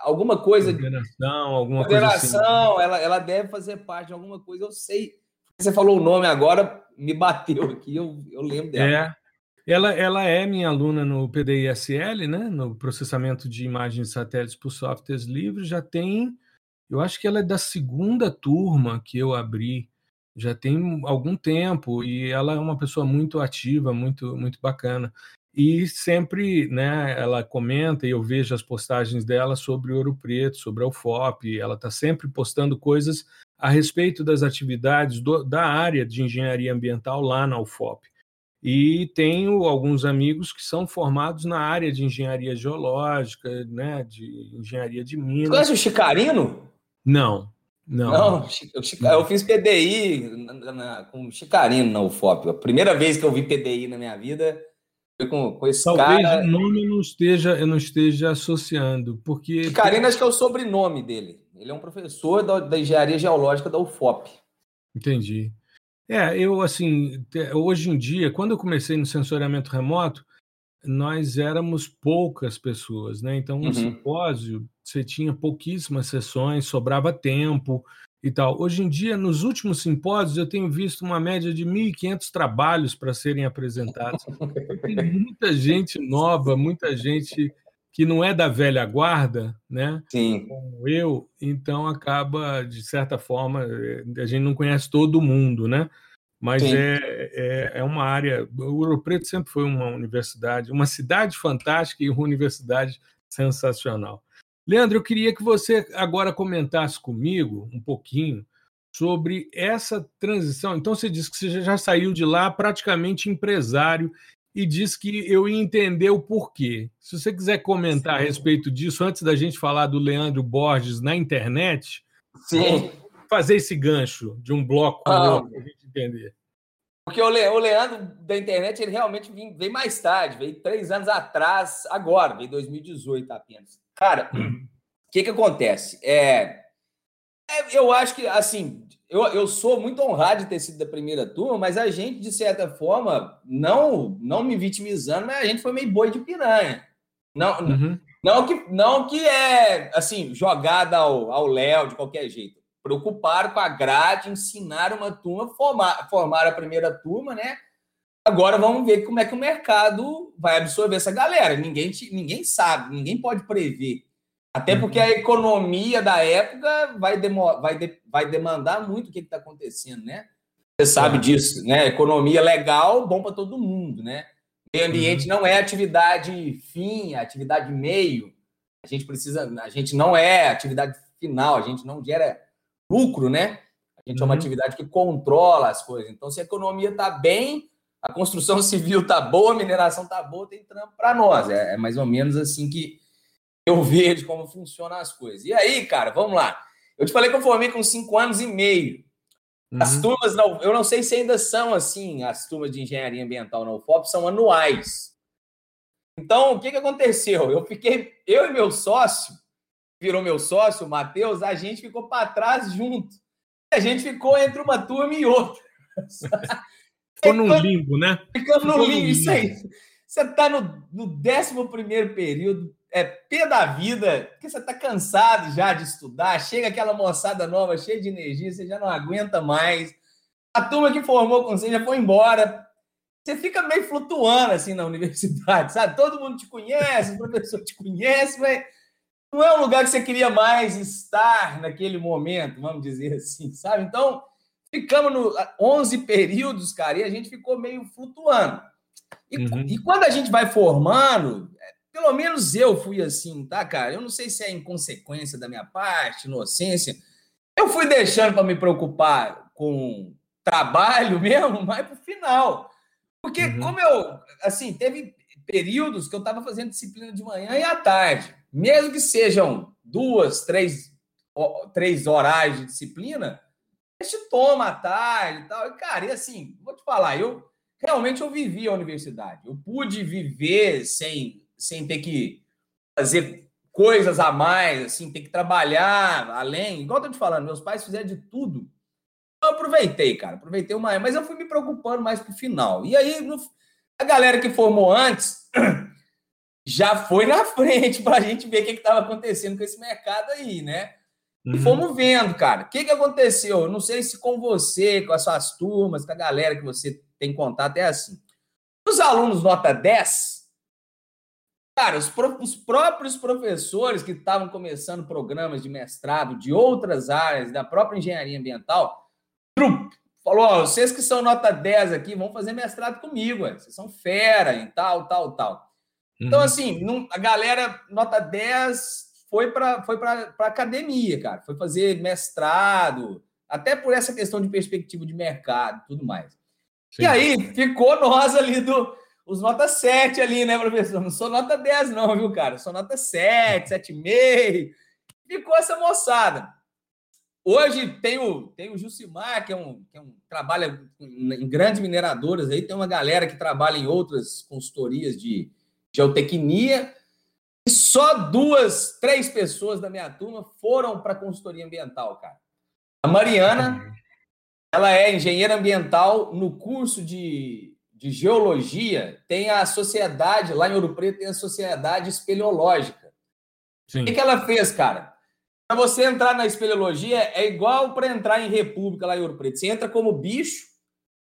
alguma 0.00 0.40
coisa 0.40 0.72
de. 0.72 0.78
Coordenação, 0.78 1.54
alguma 1.54 1.84
coordenação, 1.84 2.40
coisa 2.40 2.72
assim. 2.74 2.82
ela, 2.82 2.98
ela 2.98 3.18
deve 3.18 3.48
fazer 3.48 3.78
parte 3.78 4.08
de 4.08 4.12
alguma 4.12 4.38
coisa, 4.38 4.64
eu 4.64 4.72
sei. 4.72 5.12
Você 5.58 5.72
falou 5.72 5.98
o 5.98 6.02
nome 6.02 6.26
agora, 6.26 6.84
me 6.96 7.14
bateu 7.14 7.64
aqui, 7.70 7.96
eu, 7.96 8.22
eu 8.30 8.42
lembro 8.42 8.70
dela. 8.70 9.08
É. 9.08 9.23
Ela, 9.66 9.92
ela 9.94 10.24
é 10.24 10.46
minha 10.46 10.68
aluna 10.68 11.06
no 11.06 11.26
PDISL, 11.28 12.28
né, 12.28 12.50
no 12.50 12.74
processamento 12.74 13.48
de 13.48 13.64
imagens 13.64 14.08
de 14.08 14.12
satélites 14.12 14.54
por 14.54 14.70
softwares 14.70 15.24
livres, 15.24 15.68
já 15.68 15.80
tem 15.80 16.36
Eu 16.90 17.00
acho 17.00 17.18
que 17.20 17.26
ela 17.26 17.40
é 17.40 17.42
da 17.42 17.58
segunda 17.58 18.30
turma 18.30 19.00
que 19.04 19.18
eu 19.18 19.34
abri, 19.34 19.88
já 20.36 20.54
tem 20.54 21.00
algum 21.06 21.36
tempo, 21.36 22.04
e 22.04 22.30
ela 22.30 22.54
é 22.54 22.58
uma 22.58 22.78
pessoa 22.78 23.06
muito 23.06 23.40
ativa, 23.40 23.92
muito, 23.92 24.36
muito 24.36 24.58
bacana. 24.60 25.12
E 25.54 25.86
sempre 25.88 26.68
né, 26.68 27.18
ela 27.18 27.42
comenta, 27.44 28.06
e 28.06 28.10
eu 28.10 28.22
vejo 28.22 28.54
as 28.54 28.62
postagens 28.62 29.24
dela 29.24 29.56
sobre 29.56 29.92
Ouro 29.92 30.16
Preto, 30.16 30.56
sobre 30.58 30.84
a 30.84 30.88
UFOP, 30.88 31.58
ela 31.58 31.74
está 31.74 31.90
sempre 31.90 32.28
postando 32.28 32.78
coisas 32.78 33.24
a 33.58 33.70
respeito 33.70 34.24
das 34.24 34.42
atividades 34.42 35.20
do, 35.20 35.42
da 35.44 35.64
área 35.64 36.04
de 36.04 36.22
engenharia 36.22 36.72
ambiental 36.72 37.22
lá 37.22 37.46
na 37.46 37.58
UFOP. 37.58 38.13
E 38.64 39.08
tenho 39.14 39.64
alguns 39.64 40.06
amigos 40.06 40.50
que 40.50 40.62
são 40.62 40.86
formados 40.86 41.44
na 41.44 41.58
área 41.58 41.92
de 41.92 42.02
engenharia 42.02 42.56
geológica, 42.56 43.50
né, 43.66 44.02
de 44.08 44.56
engenharia 44.58 45.04
de 45.04 45.18
minas. 45.18 45.50
Conhece 45.50 45.72
o 45.72 45.76
Chicarino? 45.76 46.66
Não, 47.04 47.52
não. 47.86 48.10
Não, 48.10 48.48
eu, 48.72 49.10
eu 49.12 49.24
fiz 49.26 49.42
PDI 49.42 50.20
na, 50.46 50.72
na, 50.72 51.04
com 51.04 51.30
Chicarino 51.30 51.92
na 51.92 52.00
UFOP. 52.00 52.48
A 52.48 52.54
primeira 52.54 52.94
vez 52.94 53.18
que 53.18 53.24
eu 53.24 53.30
vi 53.30 53.42
PDI 53.42 53.86
na 53.86 53.98
minha 53.98 54.16
vida 54.16 54.58
foi 55.20 55.28
com, 55.28 55.52
com 55.52 55.66
esse 55.66 55.84
Talvez 55.84 56.22
cara. 56.22 56.42
o 56.42 56.46
nome 56.46 56.84
eu 56.84 56.90
não 56.90 57.00
esteja, 57.02 57.58
eu 57.58 57.66
não 57.66 57.76
esteja 57.76 58.30
associando, 58.30 59.20
porque. 59.22 59.64
Chicarino 59.64 60.06
acho 60.06 60.16
que 60.16 60.22
é 60.22 60.26
o 60.26 60.32
sobrenome 60.32 61.02
dele. 61.02 61.38
Ele 61.54 61.70
é 61.70 61.74
um 61.74 61.78
professor 61.78 62.42
da, 62.42 62.60
da 62.60 62.78
engenharia 62.78 63.18
geológica 63.18 63.68
da 63.68 63.78
UFOP. 63.78 64.30
Entendi. 64.96 65.52
É, 66.08 66.38
eu 66.38 66.60
assim, 66.60 67.24
hoje 67.54 67.90
em 67.90 67.96
dia, 67.96 68.30
quando 68.30 68.50
eu 68.50 68.58
comecei 68.58 68.96
no 68.96 69.06
sensoriamento 69.06 69.70
remoto, 69.70 70.24
nós 70.84 71.38
éramos 71.38 71.88
poucas 71.88 72.58
pessoas, 72.58 73.22
né? 73.22 73.36
Então, 73.36 73.58
um 73.58 73.66
uhum. 73.66 73.72
simpósio, 73.72 74.68
você 74.82 75.02
tinha 75.02 75.32
pouquíssimas 75.32 76.06
sessões, 76.06 76.66
sobrava 76.66 77.12
tempo 77.12 77.84
e 78.22 78.30
tal. 78.30 78.60
Hoje 78.60 78.82
em 78.82 78.88
dia, 78.88 79.16
nos 79.16 79.42
últimos 79.42 79.80
simpósios, 79.80 80.36
eu 80.36 80.48
tenho 80.48 80.70
visto 80.70 81.02
uma 81.02 81.18
média 81.18 81.52
de 81.54 81.64
1.500 81.64 82.30
trabalhos 82.30 82.94
para 82.94 83.14
serem 83.14 83.44
apresentados. 83.44 84.24
Tem 84.82 85.12
muita 85.12 85.52
gente 85.56 85.98
nova, 85.98 86.56
muita 86.56 86.96
gente 86.96 87.52
que 87.94 88.04
não 88.04 88.24
é 88.24 88.34
da 88.34 88.48
velha 88.48 88.84
guarda, 88.84 89.54
né? 89.70 90.02
Sim. 90.10 90.48
Como 90.48 90.88
eu, 90.88 91.30
então 91.40 91.86
acaba, 91.86 92.64
de 92.64 92.82
certa 92.82 93.16
forma, 93.16 93.62
eh, 93.62 94.04
a 94.18 94.26
gente 94.26 94.42
não 94.42 94.52
conhece 94.52 94.90
todo 94.90 95.22
mundo, 95.22 95.68
né? 95.68 95.88
Mas 96.40 96.64
é, 96.64 96.98
é, 97.32 97.72
é, 97.76 97.84
uma 97.84 98.02
área. 98.02 98.48
O 98.58 98.78
Ouro 98.78 99.00
Preto 99.00 99.26
sempre 99.26 99.52
foi 99.52 99.62
uma 99.62 99.86
universidade, 99.86 100.72
uma 100.72 100.86
cidade 100.86 101.38
fantástica 101.38 102.02
e 102.02 102.10
uma 102.10 102.24
universidade 102.24 103.00
sensacional. 103.30 104.24
Leandro, 104.66 104.98
eu 104.98 105.02
queria 105.02 105.32
que 105.32 105.44
você 105.44 105.86
agora 105.94 106.32
comentasse 106.32 107.00
comigo 107.00 107.70
um 107.72 107.80
pouquinho 107.80 108.44
sobre 108.92 109.48
essa 109.54 110.04
transição. 110.18 110.76
Então, 110.76 110.96
você 110.96 111.08
disse 111.08 111.30
que 111.30 111.36
você 111.36 111.60
já 111.60 111.78
saiu 111.78 112.12
de 112.12 112.24
lá 112.24 112.50
praticamente 112.50 113.30
empresário 113.30 114.12
e 114.54 114.64
disse 114.64 114.98
que 114.98 115.30
eu 115.30 115.48
ia 115.48 115.60
entender 115.60 116.10
o 116.10 116.22
porquê. 116.22 116.88
Se 117.00 117.18
você 117.18 117.32
quiser 117.32 117.58
comentar 117.58 118.18
Sim. 118.18 118.22
a 118.22 118.26
respeito 118.26 118.70
disso, 118.70 119.02
antes 119.02 119.22
da 119.22 119.34
gente 119.34 119.58
falar 119.58 119.88
do 119.88 119.98
Leandro 119.98 120.42
Borges 120.42 121.00
na 121.00 121.16
internet, 121.16 122.04
Sim. 122.46 122.90
fazer 123.28 123.56
esse 123.56 123.74
gancho 123.74 124.36
de 124.40 124.52
um 124.52 124.64
bloco 124.64 125.02
ah, 125.06 125.42
para 125.42 125.58
a 125.58 125.62
gente 125.62 125.86
entender. 125.86 126.34
Porque 127.04 127.20
o, 127.20 127.28
Le, 127.28 127.48
o 127.48 127.58
Leandro 127.58 128.16
da 128.20 128.36
internet, 128.36 128.80
ele 128.80 128.92
realmente 128.92 129.30
veio, 129.30 129.56
veio, 129.56 129.72
mais 129.72 129.98
tarde, 130.00 130.38
veio 130.38 130.54
três 130.62 130.90
anos 130.90 131.08
atrás, 131.08 131.82
agora, 131.90 132.34
veio 132.34 132.50
2018 132.50 133.30
apenas. 133.32 133.78
Cara, 133.94 134.30
o 134.32 135.10
que 135.12 135.22
que 135.22 135.30
acontece? 135.30 135.98
É, 136.02 136.64
é, 137.50 137.76
eu 137.76 137.92
acho 137.92 138.14
que, 138.14 138.26
assim, 138.26 138.86
eu, 139.08 139.22
eu 139.28 139.46
sou 139.46 139.80
muito 139.80 140.02
honrado 140.02 140.42
de 140.42 140.48
ter 140.48 140.58
sido 140.58 140.78
da 140.78 140.86
primeira 140.86 141.26
turma, 141.26 141.58
mas 141.58 141.76
a 141.76 141.90
gente, 141.90 142.20
de 142.20 142.32
certa 142.32 142.68
forma, 142.68 143.40
não 143.44 144.16
não 144.20 144.42
me 144.42 144.56
vitimizando, 144.56 145.26
mas 145.26 145.38
a 145.38 145.44
gente 145.44 145.62
foi 145.62 145.72
meio 145.72 145.90
boi 145.90 146.10
de 146.10 146.18
piranha. 146.20 146.86
Não, 147.34 147.60
uhum. 147.60 147.98
não, 148.22 148.46
que, 148.46 148.54
não 148.72 149.06
que 149.06 149.24
é, 149.26 149.90
assim, 149.94 150.34
jogada 150.34 150.96
ao 150.96 151.46
Léo 151.46 151.88
de 151.88 151.96
qualquer 151.96 152.28
jeito. 152.28 152.62
Preocuparam 152.82 153.50
com 153.50 153.60
a 153.60 153.68
grade, 153.68 154.30
ensinaram 154.30 154.98
uma 154.98 155.10
turma, 155.10 155.54
formar, 155.54 156.08
formaram 156.08 156.50
a 156.50 156.54
primeira 156.54 156.92
turma, 156.92 157.34
né? 157.34 157.56
Agora 158.24 158.56
vamos 158.56 158.86
ver 158.86 159.04
como 159.04 159.20
é 159.20 159.24
que 159.24 159.34
o 159.34 159.38
mercado 159.38 160.32
vai 160.38 160.58
absorver 160.58 160.96
essa 160.96 161.10
galera. 161.10 161.56
Ninguém, 161.56 161.90
ninguém 162.10 162.44
sabe, 162.44 162.94
ninguém 162.94 163.20
pode 163.20 163.46
prever 163.46 164.04
até 164.54 164.76
porque 164.76 165.00
a 165.00 165.10
economia 165.10 166.00
da 166.00 166.24
época 166.24 166.96
vai, 166.96 167.20
demor 167.20 167.60
vai, 167.60 167.76
de 167.76 167.98
vai 168.06 168.30
demandar 168.30 168.88
muito 168.88 169.08
o 169.08 169.12
que 169.12 169.18
está 169.18 169.38
acontecendo, 169.38 170.04
né? 170.04 170.28
Você 170.78 170.86
sabe 170.86 171.18
disso, 171.18 171.64
né? 171.64 171.88
Economia 171.88 172.40
legal, 172.40 173.06
bom 173.06 173.20
para 173.20 173.32
todo 173.32 173.58
mundo, 173.58 174.00
né? 174.02 174.24
Meio 174.72 174.86
ambiente 174.86 175.22
uhum. 175.22 175.38
não 175.38 175.46
é 175.46 175.58
atividade 175.58 176.60
fim, 176.72 177.14
é 177.14 177.18
atividade 177.18 177.72
meio. 177.72 178.32
A 178.84 178.86
gente 178.86 179.04
precisa, 179.04 179.52
a 179.60 179.68
gente 179.68 179.96
não 179.96 180.16
é 180.16 180.48
atividade 180.48 180.96
final, 181.18 181.56
a 181.56 181.62
gente 181.62 181.84
não 181.84 182.04
gera 182.04 182.40
lucro, 182.88 183.28
né? 183.28 183.58
A 183.98 184.08
gente 184.08 184.20
uhum. 184.20 184.22
é 184.22 184.24
uma 184.24 184.34
uhum. 184.34 184.38
atividade 184.38 184.76
que 184.76 184.84
controla 184.84 185.68
as 185.68 185.82
coisas. 185.82 186.10
Então, 186.10 186.30
se 186.30 186.40
a 186.40 186.44
economia 186.44 186.90
está 186.90 187.10
bem, 187.10 187.68
a 188.00 188.12
construção 188.12 188.60
civil 188.62 189.00
está 189.00 189.20
boa, 189.20 189.52
a 189.52 189.56
mineração 189.56 190.04
está 190.04 190.22
boa, 190.22 190.46
tem 190.46 190.62
trampo 190.62 190.92
para 190.96 191.12
nós. 191.12 191.50
É, 191.50 191.74
é 191.74 191.76
mais 191.76 191.96
ou 191.96 192.06
menos 192.06 192.36
assim 192.36 192.70
que, 192.70 193.00
eu 193.66 193.82
vejo 193.82 194.26
como 194.26 194.46
funcionam 194.46 194.96
as 194.96 195.12
coisas. 195.12 195.44
E 195.44 195.52
aí, 195.52 195.86
cara, 195.86 196.10
vamos 196.10 196.34
lá. 196.34 196.60
Eu 196.98 197.06
te 197.06 197.12
falei 197.12 197.30
que 197.30 197.36
eu 197.36 197.42
formei 197.42 197.70
com 197.70 197.82
cinco 197.82 198.18
anos 198.18 198.40
e 198.40 198.46
meio. 198.46 199.04
As 199.80 199.94
uhum. 199.94 200.02
turmas, 200.02 200.36
não, 200.36 200.62
eu 200.62 200.72
não 200.72 200.84
sei 200.84 201.02
se 201.02 201.16
ainda 201.16 201.36
são 201.36 201.74
assim, 201.74 202.22
as 202.22 202.48
turmas 202.48 202.70
de 202.70 202.80
engenharia 202.80 203.24
ambiental 203.24 203.64
na 203.64 203.72
UFOP 203.72 204.08
são 204.08 204.28
anuais. 204.28 205.12
Então, 206.16 206.54
o 206.54 206.60
que, 206.60 206.70
que 206.70 206.76
aconteceu? 206.76 207.50
Eu 207.50 207.64
fiquei, 207.64 208.12
eu 208.24 208.46
e 208.46 208.52
meu 208.52 208.70
sócio, 208.70 209.34
virou 210.00 210.22
meu 210.22 210.38
sócio, 210.38 210.86
o 210.86 210.88
Matheus, 210.88 211.42
a 211.42 211.54
gente 211.54 211.80
ficou 211.80 212.08
para 212.08 212.28
trás 212.28 212.72
junto. 212.72 213.16
A 213.72 213.80
gente 213.80 214.04
ficou 214.04 214.38
entre 214.38 214.60
uma 214.60 214.78
turma 214.78 215.14
e 215.14 215.26
outra. 215.26 215.60
Ficou 217.16 217.32
no 217.32 217.56
limbo, 217.56 217.96
né? 217.96 218.18
Ficando 218.36 218.66
no 218.66 218.84
limbo, 218.84 219.06
isso 219.06 219.30
aí. 219.30 219.56
Você 220.06 220.20
está 220.20 220.48
no, 220.48 220.86
no 220.92 221.04
11 221.04 222.14
período, 222.14 222.76
é 222.94 223.02
pé 223.02 223.44
da 223.44 223.66
vida, 223.66 224.28
porque 224.30 224.48
você 224.48 224.58
está 224.58 224.72
cansado 224.72 225.52
já 225.52 225.74
de 225.74 225.82
estudar, 225.82 226.40
chega 226.40 226.68
aquela 226.68 226.94
moçada 226.94 227.44
nova, 227.44 227.76
cheia 227.76 228.00
de 228.00 228.08
energia, 228.08 228.52
você 228.52 228.64
já 228.68 228.78
não 228.78 228.88
aguenta 228.88 229.42
mais. 229.42 229.92
A 230.54 230.62
turma 230.62 230.92
que 230.92 231.02
formou 231.02 231.42
com 231.42 231.58
você 231.58 231.68
já 231.68 231.84
foi 231.84 231.98
embora. 231.98 232.64
Você 233.24 233.36
fica 233.36 233.62
meio 233.62 233.82
flutuando 233.88 234.52
assim 234.52 234.74
na 234.74 234.86
universidade, 234.86 235.72
sabe? 235.72 235.96
Todo 235.96 236.20
mundo 236.20 236.36
te 236.36 236.46
conhece, 236.46 237.14
o 237.14 237.18
professor 237.18 237.64
te 237.64 237.74
conhece, 237.74 238.38
mas 238.40 238.62
não 239.32 239.42
é 239.42 239.58
um 239.58 239.62
lugar 239.62 239.82
que 239.82 239.90
você 239.90 240.00
queria 240.00 240.30
mais 240.30 240.76
estar 240.76 241.60
naquele 241.60 241.98
momento, 241.98 242.60
vamos 242.60 242.80
dizer 242.80 243.14
assim, 243.14 243.52
sabe? 243.54 243.82
Então, 243.82 244.22
ficamos 244.70 245.12
no 245.12 245.34
11 245.60 245.98
períodos, 245.98 246.72
cara, 246.72 246.98
e 246.98 247.02
a 247.02 247.10
gente 247.10 247.28
ficou 247.28 247.58
meio 247.58 247.84
flutuando. 247.86 248.62
E, 249.28 249.36
uhum. 249.36 249.66
e 249.66 249.78
quando 249.78 250.04
a 250.04 250.10
gente 250.10 250.30
vai 250.30 250.46
formando, 250.46 251.50
pelo 251.94 252.12
menos 252.12 252.56
eu 252.56 252.76
fui 252.76 253.00
assim, 253.00 253.46
tá, 253.46 253.64
cara? 253.64 253.94
Eu 253.94 254.00
não 254.00 254.08
sei 254.08 254.28
se 254.28 254.42
é 254.42 254.50
inconsequência 254.50 255.38
da 255.38 255.48
minha 255.48 255.64
parte, 255.64 256.26
inocência. 256.26 256.96
Eu 257.56 257.68
fui 257.68 257.86
deixando 257.86 258.34
para 258.34 258.42
me 258.42 258.56
preocupar 258.56 259.52
com 259.54 260.12
trabalho 260.42 261.20
mesmo, 261.22 261.64
mas 261.64 261.86
pro 261.86 261.94
final. 261.94 262.68
Porque 263.22 263.44
uhum. 263.44 263.60
como 263.60 263.78
eu, 263.78 264.18
assim, 264.42 264.74
teve 264.74 265.14
períodos 265.46 266.08
que 266.08 266.16
eu 266.16 266.18
estava 266.18 266.42
fazendo 266.42 266.70
disciplina 266.70 267.12
de 267.12 267.22
manhã 267.22 267.56
e 267.56 267.62
à 267.62 267.76
tarde. 267.76 268.34
Mesmo 268.52 268.90
que 268.90 268.98
sejam 268.98 269.72
duas, 269.84 270.44
três, 270.44 270.92
três 271.72 272.08
horários 272.08 272.58
de 272.58 272.66
disciplina, 272.66 273.40
a 274.00 274.04
gente 274.04 274.28
toma 274.30 274.66
à 274.66 274.74
tarde 274.74 275.42
e 275.42 275.48
tal. 275.48 275.68
E, 275.68 275.76
cara, 275.76 276.06
e 276.06 276.10
assim, 276.10 276.58
vou 276.60 276.74
te 276.74 276.82
falar, 276.82 277.20
eu 277.20 277.48
realmente 277.78 278.20
eu 278.20 278.30
vivi 278.30 278.66
a 278.66 278.72
universidade. 278.72 279.46
Eu 279.46 279.56
pude 279.64 280.02
viver 280.02 280.84
sem 280.84 281.43
sem 281.58 281.86
ter 281.86 281.98
que 281.98 282.42
fazer 282.98 283.50
coisas 283.72 284.20
a 284.20 284.30
mais, 284.30 284.84
assim, 284.84 285.12
ter 285.12 285.20
que 285.20 285.28
trabalhar 285.28 286.30
além. 286.30 286.82
Igual 286.82 286.98
eu 286.98 287.04
tô 287.04 287.10
te 287.10 287.18
falando, 287.18 287.46
meus 287.46 287.60
pais 287.60 287.84
fizeram 287.84 288.06
de 288.06 288.16
tudo. 288.16 288.68
Eu 289.42 289.50
aproveitei, 289.50 290.16
cara, 290.16 290.36
aproveitei 290.36 290.74
uma, 290.74 290.98
mas 290.98 291.14
eu 291.14 291.24
fui 291.24 291.36
me 291.36 291.44
preocupando 291.44 292.02
mais 292.02 292.20
pro 292.20 292.32
final. 292.32 292.86
E 292.86 292.96
aí, 292.96 293.20
no, 293.20 293.36
a 293.98 294.04
galera 294.04 294.40
que 294.40 294.50
formou 294.50 294.92
antes 294.92 295.50
já 296.64 296.96
foi 296.96 297.26
na 297.26 297.44
frente 297.52 298.02
para 298.02 298.16
a 298.16 298.20
gente 298.20 298.48
ver 298.48 298.62
o 298.62 298.66
que 298.66 298.72
estava 298.72 299.00
acontecendo 299.00 299.58
com 299.58 299.64
esse 299.64 299.78
mercado 299.78 300.30
aí, 300.30 300.62
né? 300.62 300.94
E 301.44 301.50
uhum. 301.50 301.58
fomos 301.58 301.94
vendo, 301.94 302.34
cara. 302.34 302.62
O 302.62 302.68
que, 302.70 302.84
que 302.84 302.90
aconteceu? 302.90 303.62
Eu 303.62 303.70
não 303.70 303.80
sei 303.80 304.02
se 304.02 304.18
com 304.18 304.40
você, 304.40 305.02
com 305.02 305.12
as 305.12 305.24
suas 305.24 305.56
turmas, 305.58 306.06
com 306.06 306.12
a 306.12 306.16
galera 306.16 306.56
que 306.56 306.64
você 306.64 307.02
tem 307.18 307.34
contato, 307.34 307.76
é 307.76 307.84
assim. 307.84 308.18
Os 308.88 308.98
alunos 308.98 309.42
nota 309.42 309.72
10, 309.72 310.33
Cara, 311.76 311.98
os, 311.98 312.08
pro, 312.08 312.40
os 312.40 312.54
próprios 312.54 313.16
professores 313.16 314.02
que 314.02 314.12
estavam 314.12 314.48
começando 314.48 315.06
programas 315.06 315.62
de 315.62 315.68
mestrado 315.68 316.38
de 316.38 316.52
outras 316.52 317.10
áreas 317.10 317.50
da 317.50 317.64
própria 317.64 317.98
engenharia 317.98 318.38
ambiental, 318.38 319.10
falou: 320.22 320.44
ó, 320.44 320.60
vocês 320.60 320.92
que 320.92 321.02
são 321.02 321.20
nota 321.20 321.50
10 321.50 321.92
aqui 321.92 322.14
vão 322.14 322.32
fazer 322.32 322.52
mestrado 322.52 323.00
comigo, 323.00 323.42
ué. 323.42 323.54
vocês 323.54 323.74
são 323.74 323.88
fera 323.88 324.54
em 324.54 324.66
tal, 324.68 325.08
tal, 325.08 325.32
tal. 325.32 325.74
Então, 326.20 326.38
uhum. 326.38 326.44
assim, 326.44 326.84
não, 326.84 327.08
a 327.10 327.18
galera 327.18 327.80
nota 327.90 328.20
10 328.20 329.26
foi 329.28 329.50
para 329.50 329.82
foi 329.82 329.98
para 329.98 330.32
academia, 330.38 331.20
cara, 331.20 331.42
foi 331.42 331.56
fazer 331.56 332.00
mestrado, 332.00 333.20
até 333.48 333.74
por 333.74 333.92
essa 333.92 334.14
questão 334.14 334.40
de 334.40 334.48
perspectiva 334.48 335.04
de 335.04 335.12
mercado 335.12 335.82
e 335.82 335.86
tudo 335.88 336.06
mais. 336.06 336.32
Sim. 336.92 337.02
E 337.02 337.06
aí 337.06 337.52
ficou 337.52 338.00
nós 338.00 338.36
ali 338.36 338.60
do 338.60 338.96
os 339.26 339.40
nota 339.40 339.66
7 339.66 340.20
ali, 340.20 340.44
né, 340.44 340.58
professor? 340.58 341.00
Não 341.00 341.10
sou 341.10 341.28
nota 341.28 341.56
10, 341.56 341.90
não, 341.90 342.14
viu, 342.16 342.32
cara? 342.32 342.58
sou 342.58 342.72
nota 342.72 342.96
7, 342.96 343.70
7,5. 343.70 344.74
Ficou 345.26 345.56
essa 345.56 345.76
moçada. 345.76 346.52
Hoje 347.46 347.98
tem 348.00 348.18
o, 348.18 348.48
tem 348.48 348.72
o 348.72 348.78
Jucimar, 348.78 349.44
que 349.44 349.52
é 349.52 349.56
um, 349.56 349.84
que 349.90 349.98
é 349.98 350.00
um 350.00 350.14
trabalha 350.28 350.80
em 350.98 351.46
grandes 351.46 351.80
mineradoras 351.80 352.48
aí, 352.48 352.62
tem 352.62 352.74
uma 352.74 352.86
galera 352.86 353.26
que 353.26 353.36
trabalha 353.36 353.76
em 353.76 353.86
outras 353.86 354.42
consultorias 354.42 355.20
de 355.20 355.50
geotecnia. 355.94 356.94
E 357.66 357.70
só 357.70 358.14
duas, 358.30 358.98
três 358.98 359.28
pessoas 359.28 359.80
da 359.80 359.90
minha 359.90 360.08
turma 360.10 360.44
foram 360.60 361.00
para 361.00 361.12
a 361.12 361.16
consultoria 361.16 361.64
ambiental, 361.64 362.16
cara. 362.16 362.36
A 363.02 363.08
Mariana, 363.08 363.94
ela 364.72 364.90
é 364.92 365.14
engenheira 365.14 365.54
ambiental 365.54 366.34
no 366.34 366.56
curso 366.56 367.02
de 367.02 367.73
de 367.94 368.10
geologia, 368.10 369.22
tem 369.28 369.50
a 369.50 369.64
sociedade, 369.64 370.52
lá 370.52 370.68
em 370.68 370.74
Ouro 370.74 370.94
Preto, 370.94 371.18
tem 371.18 371.28
a 371.28 371.34
sociedade 371.34 372.10
espeleológica. 372.10 373.12
Sim. 373.88 374.02
O 374.02 374.04
que, 374.04 374.12
que 374.12 374.20
ela 374.20 374.44
fez, 374.44 374.72
cara? 374.72 375.14
Para 375.68 375.76
você 375.76 376.04
entrar 376.04 376.34
na 376.34 376.44
espeleologia, 376.44 377.18
é 377.34 377.46
igual 377.46 377.94
para 377.94 378.08
entrar 378.08 378.40
em 378.40 378.50
República 378.50 379.06
lá 379.06 379.16
em 379.16 379.20
Ouro 379.20 379.36
Preto. 379.36 379.58
Você 379.58 379.68
entra 379.68 379.88
como 379.88 380.12
bicho, 380.12 380.66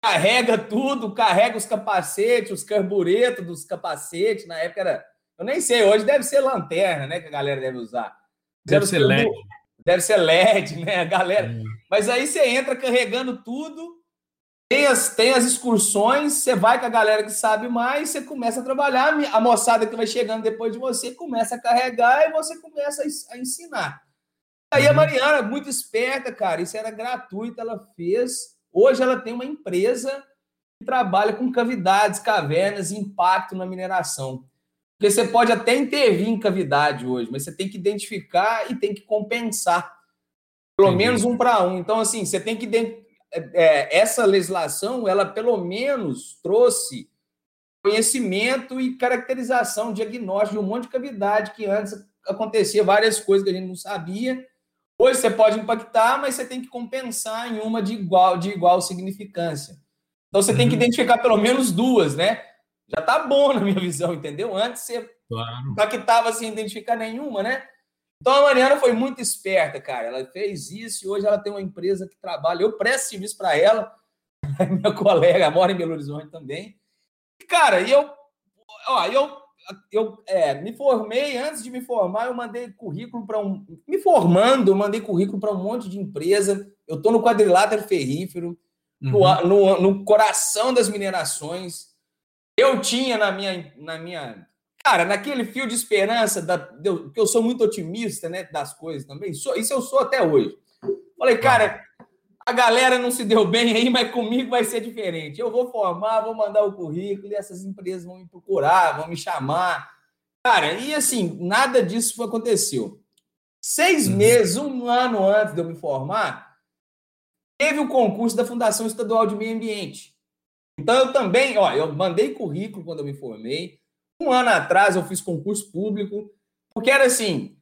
carrega 0.01 0.57
tudo, 0.57 1.13
carrega 1.13 1.57
os 1.57 1.65
capacetes, 1.65 2.51
os 2.51 2.63
carburetos 2.63 3.45
dos 3.45 3.65
capacetes. 3.65 4.47
Na 4.47 4.57
época 4.57 4.81
era. 4.81 5.05
Eu 5.37 5.45
nem 5.45 5.59
sei, 5.59 5.83
hoje 5.83 6.05
deve 6.05 6.23
ser 6.23 6.41
lanterna, 6.41 7.07
né? 7.07 7.19
Que 7.19 7.27
a 7.27 7.31
galera 7.31 7.59
deve 7.59 7.77
usar. 7.77 8.15
Deve, 8.65 8.81
deve 8.81 8.85
ser 8.85 8.99
LED. 8.99 9.31
Deve 9.85 10.01
ser 10.01 10.17
LED, 10.17 10.85
né? 10.85 10.95
A 10.97 11.05
galera. 11.05 11.47
É. 11.47 11.63
Mas 11.89 12.07
aí 12.07 12.27
você 12.27 12.45
entra 12.45 12.75
carregando 12.75 13.41
tudo 13.43 13.98
tem 14.69 14.85
as, 14.85 15.15
tem 15.15 15.33
as 15.33 15.43
excursões, 15.45 16.33
você 16.33 16.55
vai 16.55 16.79
com 16.79 16.85
a 16.85 16.89
galera 16.89 17.23
que 17.23 17.31
sabe 17.31 17.67
mais, 17.67 18.09
você 18.09 18.21
começa 18.21 18.61
a 18.61 18.63
trabalhar, 18.63 19.13
a 19.33 19.41
moçada 19.41 19.87
que 19.87 19.95
vai 19.95 20.05
chegando 20.05 20.43
depois 20.43 20.71
de 20.71 20.77
você 20.77 21.11
começa 21.11 21.55
a 21.55 21.61
carregar 21.61 22.29
e 22.29 22.31
você 22.31 22.55
começa 22.61 23.03
a, 23.31 23.37
ensinar. 23.37 24.03
Aí 24.71 24.85
a 24.85 24.91
uhum. 24.91 24.95
Mariana, 24.95 25.41
muito 25.41 25.67
esperta, 25.67 26.31
cara, 26.31 26.61
isso 26.61 26.77
era 26.77 26.91
gratuito, 26.91 27.59
ela 27.59 27.83
fez. 27.95 28.55
Hoje 28.71 29.01
ela 29.01 29.19
tem 29.19 29.33
uma 29.33 29.43
empresa 29.43 30.23
que 30.79 30.85
trabalha 30.85 31.33
com 31.33 31.51
cavidades, 31.51 32.19
cavernas 32.19 32.91
e 32.91 32.97
impacto 32.97 33.55
na 33.55 33.65
mineração. 33.65 34.45
Porque 34.99 35.09
você 35.09 35.27
pode 35.27 35.51
até 35.51 35.75
intervir 35.75 36.27
em 36.27 36.39
cavidade 36.39 37.07
hoje, 37.07 37.31
mas 37.31 37.43
você 37.43 37.55
tem 37.55 37.67
que 37.67 37.77
identificar 37.77 38.69
e 38.69 38.75
tem 38.75 38.93
que 38.93 39.01
compensar. 39.01 39.97
Pelo 40.77 40.89
Entendi. 40.89 41.05
menos 41.05 41.23
um 41.23 41.35
para 41.35 41.63
um. 41.63 41.79
Então, 41.79 41.99
assim, 41.99 42.23
você 42.23 42.39
tem 42.39 42.55
que 42.55 42.65
é, 43.31 43.97
essa 43.97 44.25
legislação, 44.25 45.07
ela 45.07 45.25
pelo 45.25 45.57
menos 45.57 46.39
trouxe 46.41 47.09
conhecimento 47.83 48.79
e 48.79 48.97
caracterização, 48.97 49.93
diagnóstico 49.93 50.53
de 50.53 50.59
um 50.59 50.67
monte 50.67 50.83
de 50.83 50.89
cavidade 50.89 51.51
que 51.51 51.65
antes 51.65 51.93
acontecia 52.27 52.83
várias 52.83 53.19
coisas 53.19 53.43
que 53.43 53.49
a 53.49 53.53
gente 53.53 53.67
não 53.67 53.75
sabia. 53.75 54.45
Hoje 54.99 55.19
você 55.19 55.29
pode 55.29 55.57
impactar, 55.57 56.19
mas 56.19 56.35
você 56.35 56.45
tem 56.45 56.61
que 56.61 56.67
compensar 56.67 57.51
em 57.51 57.59
uma 57.59 57.81
de 57.81 57.93
igual, 57.93 58.37
de 58.37 58.49
igual 58.49 58.81
significância. 58.81 59.77
Então 60.27 60.41
você 60.41 60.51
uhum. 60.51 60.57
tem 60.57 60.67
que 60.67 60.75
uhum. 60.75 60.81
identificar 60.81 61.17
pelo 61.19 61.37
menos 61.37 61.71
duas, 61.71 62.15
né? 62.15 62.43
Já 62.89 63.01
tá 63.01 63.25
bom 63.25 63.53
na 63.53 63.61
minha 63.61 63.79
visão, 63.79 64.13
entendeu? 64.13 64.55
Antes 64.55 64.81
você 64.81 65.09
claro. 65.29 65.71
impactava 65.71 66.33
sem 66.33 66.51
identificar 66.51 66.95
nenhuma, 66.95 67.41
né? 67.41 67.63
Então 68.21 68.33
a 68.33 68.41
Mariana 68.41 68.77
foi 68.77 68.91
muito 68.91 69.21
esperta, 69.21 69.79
cara. 69.79 70.07
Ela 70.07 70.25
fez 70.25 70.71
isso 70.71 71.05
e 71.05 71.09
hoje 71.09 71.25
ela 71.25 71.37
tem 71.37 71.51
uma 71.51 71.61
empresa 71.61 72.07
que 72.07 72.17
trabalha. 72.17 72.63
Eu 72.63 72.77
presto 72.77 73.09
serviço 73.09 73.37
para 73.37 73.57
ela, 73.57 73.95
minha 74.69 74.93
colega 74.93 75.49
mora 75.49 75.71
em 75.71 75.77
Belo 75.77 75.93
Horizonte 75.93 76.29
também. 76.29 76.77
E, 77.41 77.45
cara, 77.45 77.79
e 77.79 77.91
eu, 77.91 78.09
ó, 78.89 79.05
eu, 79.05 79.37
eu 79.89 80.23
é, 80.27 80.53
me 80.55 80.75
formei. 80.75 81.37
Antes 81.37 81.63
de 81.63 81.71
me 81.71 81.79
formar, 81.81 82.25
eu 82.25 82.33
mandei 82.33 82.69
currículo 82.71 83.25
para 83.25 83.39
um. 83.39 83.65
Me 83.87 83.99
formando, 83.99 84.71
eu 84.71 84.75
mandei 84.75 84.99
currículo 84.99 85.39
para 85.39 85.53
um 85.53 85.63
monte 85.63 85.87
de 85.87 85.97
empresa. 85.97 86.69
Eu 86.85 86.97
estou 86.97 87.13
no 87.13 87.23
quadrilátero 87.23 87.83
ferrífero, 87.83 88.59
uhum. 89.01 89.11
no, 89.11 89.43
no, 89.45 89.81
no 89.81 90.03
coração 90.03 90.73
das 90.73 90.89
minerações. 90.89 91.89
Eu 92.57 92.81
tinha 92.81 93.17
na 93.17 93.31
minha, 93.31 93.73
na 93.77 93.97
minha 93.97 94.48
Cara, 94.83 95.05
naquele 95.05 95.45
fio 95.45 95.67
de 95.67 95.75
esperança, 95.75 96.41
da, 96.41 96.57
que 96.57 97.19
eu 97.19 97.27
sou 97.27 97.43
muito 97.43 97.63
otimista 97.63 98.29
né, 98.29 98.43
das 98.45 98.73
coisas 98.73 99.05
também, 99.05 99.33
sou, 99.33 99.55
isso 99.55 99.73
eu 99.73 99.81
sou 99.81 99.99
até 99.99 100.21
hoje. 100.21 100.57
Falei, 101.17 101.37
cara, 101.37 101.83
a 102.45 102.51
galera 102.51 102.97
não 102.97 103.11
se 103.11 103.23
deu 103.23 103.45
bem 103.45 103.75
aí, 103.75 103.89
mas 103.89 104.11
comigo 104.11 104.49
vai 104.49 104.63
ser 104.63 104.81
diferente. 104.81 105.39
Eu 105.39 105.51
vou 105.51 105.69
formar, 105.69 106.21
vou 106.21 106.33
mandar 106.33 106.63
o 106.63 106.73
currículo 106.73 107.27
e 107.27 107.35
essas 107.35 107.63
empresas 107.63 108.05
vão 108.05 108.17
me 108.17 108.27
procurar, 108.27 108.97
vão 108.97 109.07
me 109.07 109.17
chamar. 109.17 109.91
Cara, 110.43 110.73
e 110.73 110.95
assim, 110.95 111.37
nada 111.41 111.83
disso 111.83 112.23
aconteceu. 112.23 112.99
Seis 113.61 114.07
uhum. 114.07 114.15
meses, 114.15 114.57
um 114.57 114.87
ano 114.87 115.27
antes 115.27 115.53
de 115.53 115.61
eu 115.61 115.65
me 115.65 115.75
formar, 115.75 116.55
teve 117.59 117.79
o 117.79 117.89
concurso 117.89 118.35
da 118.35 118.45
Fundação 118.45 118.87
Estadual 118.87 119.27
de 119.27 119.35
Meio 119.35 119.55
Ambiente. 119.55 120.15
Então 120.79 120.95
eu 120.95 121.13
também, 121.13 121.57
ó, 121.57 121.73
eu 121.73 121.93
mandei 121.93 122.33
currículo 122.33 122.85
quando 122.85 122.99
eu 122.99 123.05
me 123.05 123.13
formei, 123.13 123.79
um 124.19 124.31
ano 124.31 124.49
atrás 124.49 124.95
eu 124.95 125.03
fiz 125.03 125.21
concurso 125.21 125.71
público, 125.71 126.29
porque 126.73 126.91
era 126.91 127.05
assim, 127.05 127.57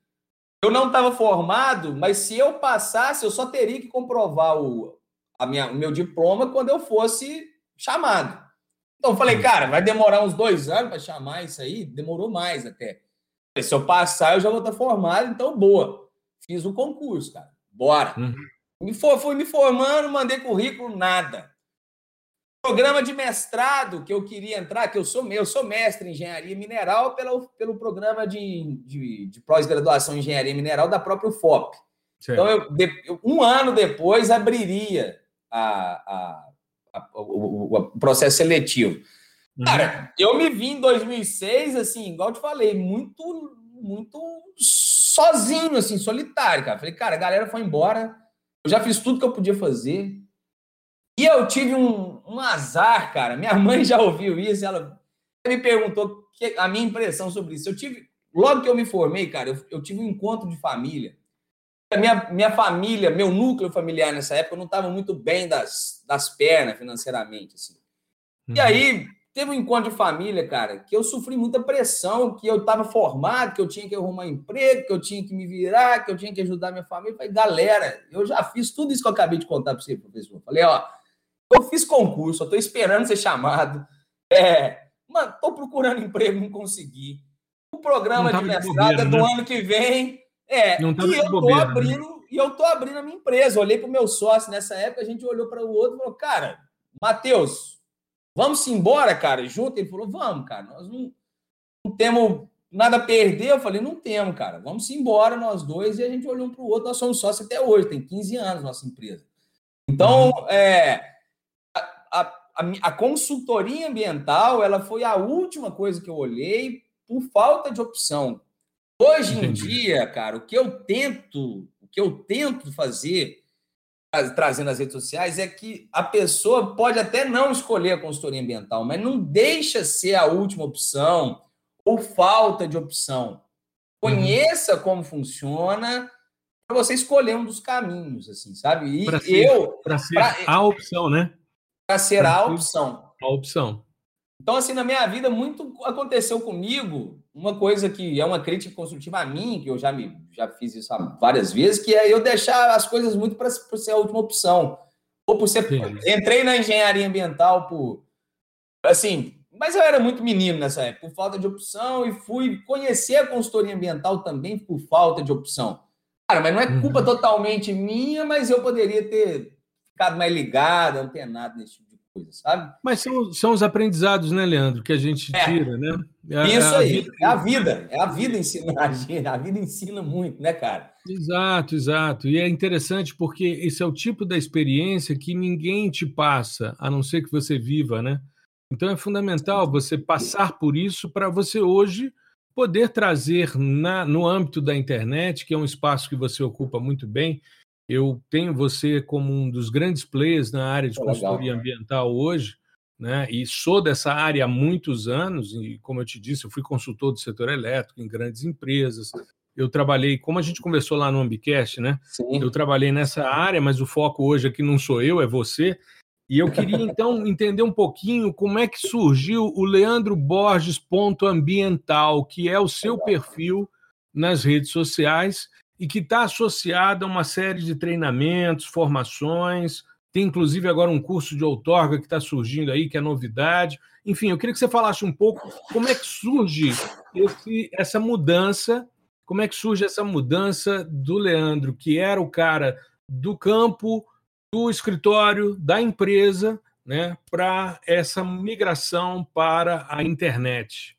eu 0.64 0.72
não 0.72 0.88
estava 0.88 1.12
formado, 1.12 1.96
mas 1.96 2.18
se 2.18 2.38
eu 2.38 2.54
passasse, 2.60 3.24
eu 3.24 3.32
só 3.32 3.46
teria 3.46 3.80
que 3.80 3.88
comprovar 3.88 4.62
o, 4.62 5.00
a 5.38 5.46
minha, 5.46 5.72
o 5.72 5.76
meu 5.76 5.92
diploma 5.92 6.52
quando 6.52 6.70
eu 6.70 6.80
fosse 6.80 7.48
chamado. 7.76 8.46
Então 8.98 9.12
eu 9.12 9.18
falei, 9.18 9.40
cara, 9.40 9.68
vai 9.68 9.82
demorar 9.82 10.24
uns 10.24 10.34
dois 10.34 10.68
anos 10.70 10.90
para 10.90 11.00
chamar 11.00 11.44
isso 11.44 11.62
aí? 11.62 11.86
Demorou 11.86 12.30
mais 12.30 12.66
até. 12.66 13.02
Se 13.62 13.74
eu 13.74 13.86
passar, 13.86 14.34
eu 14.34 14.40
já 14.40 14.50
vou 14.50 14.60
estar 14.60 14.74
formado, 14.74 15.30
então 15.30 15.58
boa. 15.58 16.10
Fiz 16.46 16.66
o 16.66 16.74
concurso, 16.74 17.34
cara. 17.34 17.52
Bora. 17.72 18.16
Uhum. 18.18 18.36
Me 18.82 18.94
for, 18.94 19.20
fui 19.20 19.36
me 19.36 19.46
formando, 19.46 20.10
mandei 20.10 20.40
currículo, 20.40 20.96
nada 20.96 21.57
programa 22.68 23.02
de 23.02 23.14
mestrado 23.14 24.04
que 24.04 24.14
eu 24.14 24.24
queria 24.26 24.60
entrar, 24.60 24.90
que 24.90 24.98
eu 24.98 25.06
sou 25.06 25.26
eu 25.32 25.46
sou 25.46 25.64
mestre 25.64 26.08
em 26.08 26.12
engenharia 26.12 26.56
mineral 26.56 27.16
pelo, 27.16 27.48
pelo 27.58 27.78
programa 27.78 28.28
de, 28.28 28.78
de, 28.86 29.28
de 29.28 29.42
pós-graduação 29.42 30.16
em 30.16 30.20
engenharia 30.20 30.54
mineral 30.54 30.90
da 30.90 31.00
própria 31.00 31.30
UFOP. 31.30 31.78
Então, 32.22 32.48
eu, 32.48 33.20
um 33.24 33.42
ano 33.42 33.74
depois 33.74 34.30
abriria 34.30 35.18
a, 35.50 35.62
a, 35.62 36.46
a, 36.94 37.10
o, 37.14 37.76
o, 37.76 38.00
processo 38.00 38.38
seletivo. 38.38 39.00
Uhum. 39.58 39.66
Cara, 39.66 40.14
eu 40.20 40.36
me 40.36 40.50
vi 40.50 40.72
em 40.72 40.82
2006, 40.82 41.76
assim, 41.76 42.12
igual 42.12 42.30
eu 42.30 42.36
te 42.36 42.42
falei, 42.42 42.74
muito, 42.74 43.58
muito 43.82 44.20
sozinho, 44.58 45.78
assim, 45.78 45.98
solitário, 45.98 46.66
cara. 46.66 46.80
Falei, 46.80 46.94
cara, 46.94 47.16
a 47.16 47.20
galera 47.20 47.48
foi 47.48 47.62
embora, 47.62 48.16
eu 48.64 48.70
já 48.70 48.80
fiz 48.82 49.00
tudo 49.00 49.20
que 49.20 49.26
eu 49.26 49.34
podia 49.34 49.56
fazer, 49.56 50.27
e 51.18 51.26
eu 51.26 51.48
tive 51.48 51.74
um, 51.74 52.22
um 52.28 52.40
azar, 52.40 53.12
cara. 53.12 53.36
Minha 53.36 53.56
mãe 53.58 53.84
já 53.84 54.00
ouviu 54.00 54.40
isso, 54.40 54.66
ela 54.66 55.02
me 55.46 55.58
perguntou 55.58 56.28
que, 56.34 56.56
a 56.58 56.68
minha 56.68 56.86
impressão 56.86 57.32
sobre 57.32 57.56
isso. 57.56 57.70
Eu 57.70 57.76
tive, 57.76 58.08
logo 58.34 58.62
que 58.62 58.70
eu 58.70 58.76
me 58.76 58.86
formei, 58.86 59.28
cara, 59.30 59.50
eu, 59.50 59.66
eu 59.72 59.82
tive 59.82 60.00
um 60.00 60.08
encontro 60.08 60.48
de 60.48 60.58
família. 60.58 61.18
Minha, 61.98 62.30
minha 62.32 62.52
família, 62.52 63.10
meu 63.10 63.32
núcleo 63.32 63.72
familiar 63.72 64.12
nessa 64.12 64.36
época 64.36 64.58
não 64.58 64.66
estava 64.66 64.90
muito 64.90 65.14
bem 65.14 65.48
das, 65.48 66.04
das 66.06 66.30
pernas 66.30 66.78
financeiramente, 66.78 67.56
assim. 67.56 67.78
Uhum. 68.50 68.56
E 68.56 68.60
aí 68.60 69.08
teve 69.34 69.52
um 69.52 69.54
encontro 69.54 69.90
de 69.90 69.96
família, 69.96 70.46
cara, 70.48 70.80
que 70.80 70.96
eu 70.96 71.04
sofri 71.04 71.38
muita 71.38 71.64
pressão, 71.64 72.36
que 72.36 72.46
eu 72.46 72.58
estava 72.58 72.84
formado, 72.84 73.54
que 73.54 73.62
eu 73.62 73.68
tinha 73.68 73.88
que 73.88 73.96
arrumar 73.96 74.28
emprego, 74.28 74.86
que 74.86 74.92
eu 74.92 75.00
tinha 75.00 75.24
que 75.24 75.34
me 75.34 75.48
virar, 75.48 76.04
que 76.04 76.12
eu 76.12 76.18
tinha 76.18 76.34
que 76.34 76.42
ajudar 76.42 76.72
minha 76.72 76.84
família. 76.84 77.14
Eu 77.14 77.18
falei, 77.18 77.32
galera, 77.32 78.04
eu 78.12 78.26
já 78.26 78.44
fiz 78.44 78.72
tudo 78.72 78.92
isso 78.92 79.02
que 79.02 79.08
eu 79.08 79.14
acabei 79.14 79.40
de 79.40 79.46
contar 79.46 79.76
para 79.76 79.82
você, 79.82 79.96
professor. 79.96 80.42
falei, 80.44 80.64
ó, 80.64 80.84
eu 81.54 81.64
fiz 81.64 81.86
concurso, 81.86 82.44
eu 82.44 82.50
tô 82.50 82.56
esperando 82.56 83.08
ser 83.08 83.18
chamado. 83.18 83.86
É, 84.32 84.88
mano, 85.08 85.34
tô 85.42 85.54
procurando 85.54 86.02
emprego, 86.02 86.40
não 86.40 86.50
consegui. 86.50 87.20
O 87.74 87.80
programa 87.80 88.32
de 88.32 88.44
mestrado 88.44 89.02
é 89.02 89.06
do 89.06 89.18
né? 89.18 89.34
ano 89.34 89.46
que 89.46 89.62
vem. 89.62 90.20
É, 90.48 90.82
não 90.82 90.92
e 90.92 91.18
eu 91.18 91.30
bobeira, 91.30 91.30
tô 91.30 91.48
né? 91.48 91.62
abrindo, 91.62 92.10
né? 92.10 92.26
e 92.32 92.38
eu 92.38 92.52
tô 92.52 92.64
abrindo 92.64 92.98
a 92.98 93.02
minha 93.02 93.18
empresa. 93.18 93.60
olhei 93.60 93.78
pro 93.78 93.90
meu 93.90 94.08
sócio 94.08 94.50
nessa 94.50 94.76
época, 94.76 95.02
a 95.02 95.06
gente 95.06 95.26
olhou 95.26 95.48
para 95.48 95.64
o 95.66 95.70
outro 95.70 95.96
e 95.96 96.00
falou: 96.00 96.14
"Cara, 96.14 96.60
Matheus, 97.02 97.80
vamos 98.36 98.66
embora, 98.68 99.14
cara, 99.16 99.46
junto?" 99.48 99.78
Ele 99.78 99.90
falou: 99.90 100.10
"Vamos, 100.10 100.48
cara. 100.48 100.64
Nós 100.64 100.88
não, 100.88 101.12
não 101.86 101.96
temos 101.96 102.48
nada 102.72 102.98
a 102.98 103.02
perder, 103.02 103.50
eu 103.50 103.60
falei, 103.60 103.82
não 103.82 103.96
temos, 103.96 104.36
cara. 104.36 104.60
Vamos 104.60 104.90
embora 104.90 105.36
nós 105.36 105.64
dois. 105.64 106.00
E 106.00 106.04
a 106.04 106.10
gente 106.10 106.28
olhou 106.28 106.48
um 106.48 106.52
para 106.52 106.62
o 106.62 106.68
outro. 106.68 106.88
Nós 106.88 106.98
somos 106.98 107.20
sócios 107.20 107.46
até 107.46 107.60
hoje, 107.60 107.90
tem 107.90 108.02
15 108.02 108.36
anos 108.38 108.64
nossa 108.64 108.86
empresa. 108.86 109.26
Então, 109.90 110.30
uhum. 110.30 110.50
é, 110.50 111.17
a, 112.12 112.22
a, 112.56 112.72
a, 112.82 112.92
consultoria 112.92 113.88
ambiental 113.90 114.64
ela 114.64 114.80
foi 114.80 115.04
a 115.04 115.16
última 115.16 115.72
coisa 115.72 116.02
que 116.02 116.10
eu 116.10 116.16
olhei 116.16 116.84
por 117.06 117.22
falta 117.32 117.72
de 117.72 117.82
opção. 117.82 118.42
Hoje 119.00 119.38
em 119.38 119.54
dia, 119.54 120.08
cara, 120.08 120.38
o 120.38 120.46
que 120.46 120.58
eu 120.58 120.84
tento, 120.84 121.68
o 121.82 121.88
que 121.88 122.02
eu 122.02 122.20
tento 122.24 122.72
fazer 122.74 123.44
trazendo 124.36 124.70
as 124.70 124.80
redes 124.80 124.94
sociais 124.94 125.38
é 125.38 125.48
que 125.48 125.88
a 125.92 126.02
pessoa 126.02 126.76
pode 126.76 126.98
até 126.98 127.26
não 127.26 127.52
escolher 127.52 127.92
a 127.92 128.02
consultoria 128.02 128.42
ambiental, 128.42 128.84
mas 128.84 129.00
não 129.00 129.20
deixa 129.20 129.84
ser 129.84 130.16
a 130.16 130.26
última 130.26 130.64
opção 130.64 131.42
ou 131.86 131.98
falta 131.98 132.68
de 132.68 132.78
opção. 132.78 133.42
Conheça 134.02 134.76
uhum. 134.76 134.82
como 134.82 135.04
funciona 135.04 136.10
para 136.68 136.78
você 136.78 136.94
escolher 136.94 137.36
um 137.36 137.46
dos 137.46 137.60
caminhos, 137.60 138.30
assim, 138.30 138.54
sabe? 138.54 138.88
E 138.88 139.06
pra 139.06 139.20
ser, 139.20 139.46
eu 139.46 139.72
para 139.84 139.98
ser 139.98 140.16
pra, 140.16 140.36
a 140.46 140.62
opção, 140.62 141.10
né? 141.10 141.34
Para 141.88 141.98
ser 141.98 142.20
pra 142.20 142.36
a 142.36 142.46
opção. 142.46 143.12
A 143.22 143.28
opção. 143.28 143.86
Então, 144.42 144.56
assim, 144.56 144.74
na 144.74 144.84
minha 144.84 145.06
vida, 145.08 145.30
muito 145.30 145.74
aconteceu 145.84 146.40
comigo. 146.42 147.20
Uma 147.34 147.58
coisa 147.58 147.90
que 147.90 148.20
é 148.20 148.26
uma 148.26 148.40
crítica 148.40 148.76
construtiva 148.76 149.20
a 149.20 149.26
mim, 149.26 149.62
que 149.62 149.70
eu 149.70 149.78
já 149.78 149.92
me 149.92 150.16
já 150.32 150.48
fiz 150.48 150.76
isso 150.76 150.90
várias 151.20 151.52
vezes, 151.52 151.84
que 151.84 151.96
é 151.96 152.12
eu 152.12 152.22
deixar 152.22 152.76
as 152.76 152.88
coisas 152.88 153.16
muito 153.16 153.36
para 153.36 153.50
ser 153.50 153.92
a 153.92 153.98
última 153.98 154.20
opção. 154.20 154.78
Ou 155.28 155.38
por 155.38 155.48
ser. 155.48 155.68
Sim. 155.68 155.82
Entrei 156.06 156.44
na 156.44 156.58
engenharia 156.58 157.08
ambiental 157.08 157.68
por. 157.68 158.04
Assim, 158.86 159.38
mas 159.52 159.76
eu 159.76 159.82
era 159.82 160.00
muito 160.00 160.24
menino 160.24 160.60
nessa 160.60 160.84
época, 160.84 161.08
por 161.08 161.16
falta 161.16 161.40
de 161.40 161.48
opção, 161.48 162.06
e 162.06 162.14
fui 162.14 162.62
conhecer 162.64 163.18
a 163.18 163.28
consultoria 163.28 163.76
ambiental 163.76 164.24
também 164.24 164.58
por 164.58 164.80
falta 164.80 165.22
de 165.22 165.32
opção. 165.32 165.82
Cara, 166.30 166.42
mas 166.42 166.54
não 166.54 166.62
é 166.62 166.82
culpa 166.82 167.00
uhum. 167.00 167.06
totalmente 167.06 167.74
minha, 167.74 168.24
mas 168.24 168.50
eu 168.50 168.62
poderia 168.62 169.08
ter 169.10 169.57
ficado 169.98 170.16
mais 170.16 170.32
ligado, 170.32 171.00
antenado 171.00 171.58
nesse 171.58 171.74
tipo 171.74 171.90
de 171.90 171.98
coisa, 172.14 172.30
sabe? 172.32 172.72
Mas 172.84 173.00
são, 173.00 173.34
são 173.34 173.52
os 173.52 173.64
aprendizados, 173.64 174.32
né, 174.32 174.46
Leandro, 174.46 174.84
que 174.84 174.94
a 174.94 174.98
gente 174.98 175.36
é. 175.36 175.46
tira, 175.46 175.74
é. 175.74 175.78
né? 175.78 175.98
É, 176.30 176.58
Isso 176.58 176.76
é 176.76 176.78
aí, 176.78 177.02
vida... 177.02 177.12
é 177.20 177.26
a 177.26 177.36
vida, 177.36 177.88
é 177.90 178.00
a 178.00 178.06
vida 178.06 178.38
ensina 178.38 178.74
a 178.80 178.92
gente, 178.92 179.28
a 179.28 179.38
vida 179.38 179.60
ensina 179.60 180.02
muito, 180.04 180.40
né, 180.40 180.54
cara? 180.54 180.92
Exato, 181.10 181.74
exato. 181.74 182.28
E 182.28 182.38
é 182.38 182.48
interessante 182.48 183.16
porque 183.16 183.46
esse 183.46 183.82
é 183.82 183.86
o 183.86 183.94
tipo 183.94 184.24
da 184.24 184.38
experiência 184.38 185.18
que 185.18 185.34
ninguém 185.34 185.90
te 185.90 186.06
passa, 186.06 186.76
a 186.78 186.92
não 186.92 187.02
ser 187.02 187.24
que 187.24 187.32
você 187.32 187.58
viva, 187.58 188.02
né? 188.02 188.22
Então 188.72 188.90
é 188.90 188.98
fundamental 188.98 189.70
você 189.70 189.98
passar 189.98 190.60
por 190.60 190.76
isso 190.76 191.10
para 191.10 191.30
você 191.30 191.60
hoje 191.60 192.14
poder 192.54 192.90
trazer 192.90 193.56
na, 193.56 194.04
no 194.04 194.28
âmbito 194.28 194.60
da 194.60 194.76
internet, 194.76 195.46
que 195.46 195.54
é 195.54 195.58
um 195.58 195.64
espaço 195.64 196.10
que 196.10 196.16
você 196.16 196.44
ocupa 196.44 196.80
muito 196.80 197.08
bem. 197.08 197.42
Eu 197.88 198.22
tenho 198.30 198.54
você 198.54 199.02
como 199.02 199.32
um 199.32 199.50
dos 199.50 199.70
grandes 199.70 200.04
players 200.04 200.52
na 200.52 200.66
área 200.66 200.90
de 200.90 200.98
consultoria 200.98 201.54
ambiental 201.54 202.14
hoje, 202.14 202.58
né? 203.00 203.28
E 203.30 203.46
sou 203.46 203.82
dessa 203.82 204.12
área 204.12 204.44
há 204.44 204.48
muitos 204.48 205.08
anos, 205.08 205.54
e 205.54 205.80
como 205.82 206.02
eu 206.02 206.06
te 206.06 206.20
disse, 206.20 206.46
eu 206.46 206.52
fui 206.52 206.62
consultor 206.62 207.14
do 207.14 207.20
setor 207.20 207.50
elétrico 207.50 208.02
em 208.02 208.08
grandes 208.08 208.44
empresas. 208.44 209.12
Eu 209.56 209.70
trabalhei, 209.70 210.18
como 210.18 210.38
a 210.38 210.42
gente 210.42 210.62
conversou 210.62 210.98
lá 210.98 211.12
no 211.12 211.20
Ambicast, 211.20 211.80
né? 211.80 212.00
Sim. 212.04 212.42
Eu 212.42 212.52
trabalhei 212.52 212.92
nessa 212.92 213.28
área, 213.28 213.62
mas 213.62 213.80
o 213.80 213.86
foco 213.86 214.24
hoje 214.24 214.48
aqui 214.48 214.62
não 214.62 214.78
sou 214.78 215.02
eu, 215.02 215.22
é 215.22 215.28
você. 215.28 215.80
E 216.30 216.40
eu 216.40 216.52
queria 216.52 216.82
então 216.82 217.26
entender 217.26 217.64
um 217.64 217.72
pouquinho 217.72 218.34
como 218.34 218.60
é 218.60 218.68
que 218.68 218.86
surgiu 218.86 219.46
o 219.56 219.64
Leandro 219.64 220.16
Borges 220.16 220.78
ponto 220.78 221.26
ambiental, 221.26 222.26
que 222.26 222.50
é 222.50 222.60
o 222.60 222.68
seu 222.68 222.98
perfil 222.98 223.70
nas 224.14 224.44
redes 224.44 224.72
sociais 224.72 225.48
e 225.80 225.88
que 225.88 226.00
está 226.00 226.24
associado 226.24 227.06
a 227.06 227.08
uma 227.08 227.24
série 227.24 227.62
de 227.62 227.76
treinamentos, 227.76 228.66
formações. 228.66 229.84
Tem 230.12 230.24
inclusive 230.24 230.68
agora 230.68 230.90
um 230.90 231.02
curso 231.02 231.36
de 231.38 231.44
outorga 231.44 231.98
que 231.98 232.06
está 232.06 232.20
surgindo 232.20 232.72
aí, 232.72 232.90
que 232.90 232.98
é 232.98 233.02
novidade. 233.02 233.80
Enfim, 234.06 234.32
eu 234.32 234.38
queria 234.38 234.54
que 234.54 234.60
você 234.60 234.68
falasse 234.68 235.06
um 235.06 235.12
pouco 235.12 235.52
como 235.72 235.88
é 235.88 235.94
que 235.94 236.06
surge 236.06 236.72
esse, 237.14 237.70
essa 237.74 238.00
mudança, 238.00 238.88
como 239.26 239.42
é 239.42 239.48
que 239.48 239.56
surge 239.56 239.84
essa 239.84 240.04
mudança 240.04 240.84
do 240.90 241.18
Leandro, 241.18 241.74
que 241.74 242.00
era 242.00 242.20
o 242.20 242.30
cara 242.30 242.80
do 243.10 243.38
campo 243.38 244.06
do 244.54 244.70
escritório, 244.70 245.56
da 245.56 245.82
empresa, 245.82 246.60
né, 246.86 247.18
para 247.30 247.80
essa 247.86 248.24
migração 248.24 249.28
para 249.34 249.86
a 249.90 250.02
internet? 250.02 250.98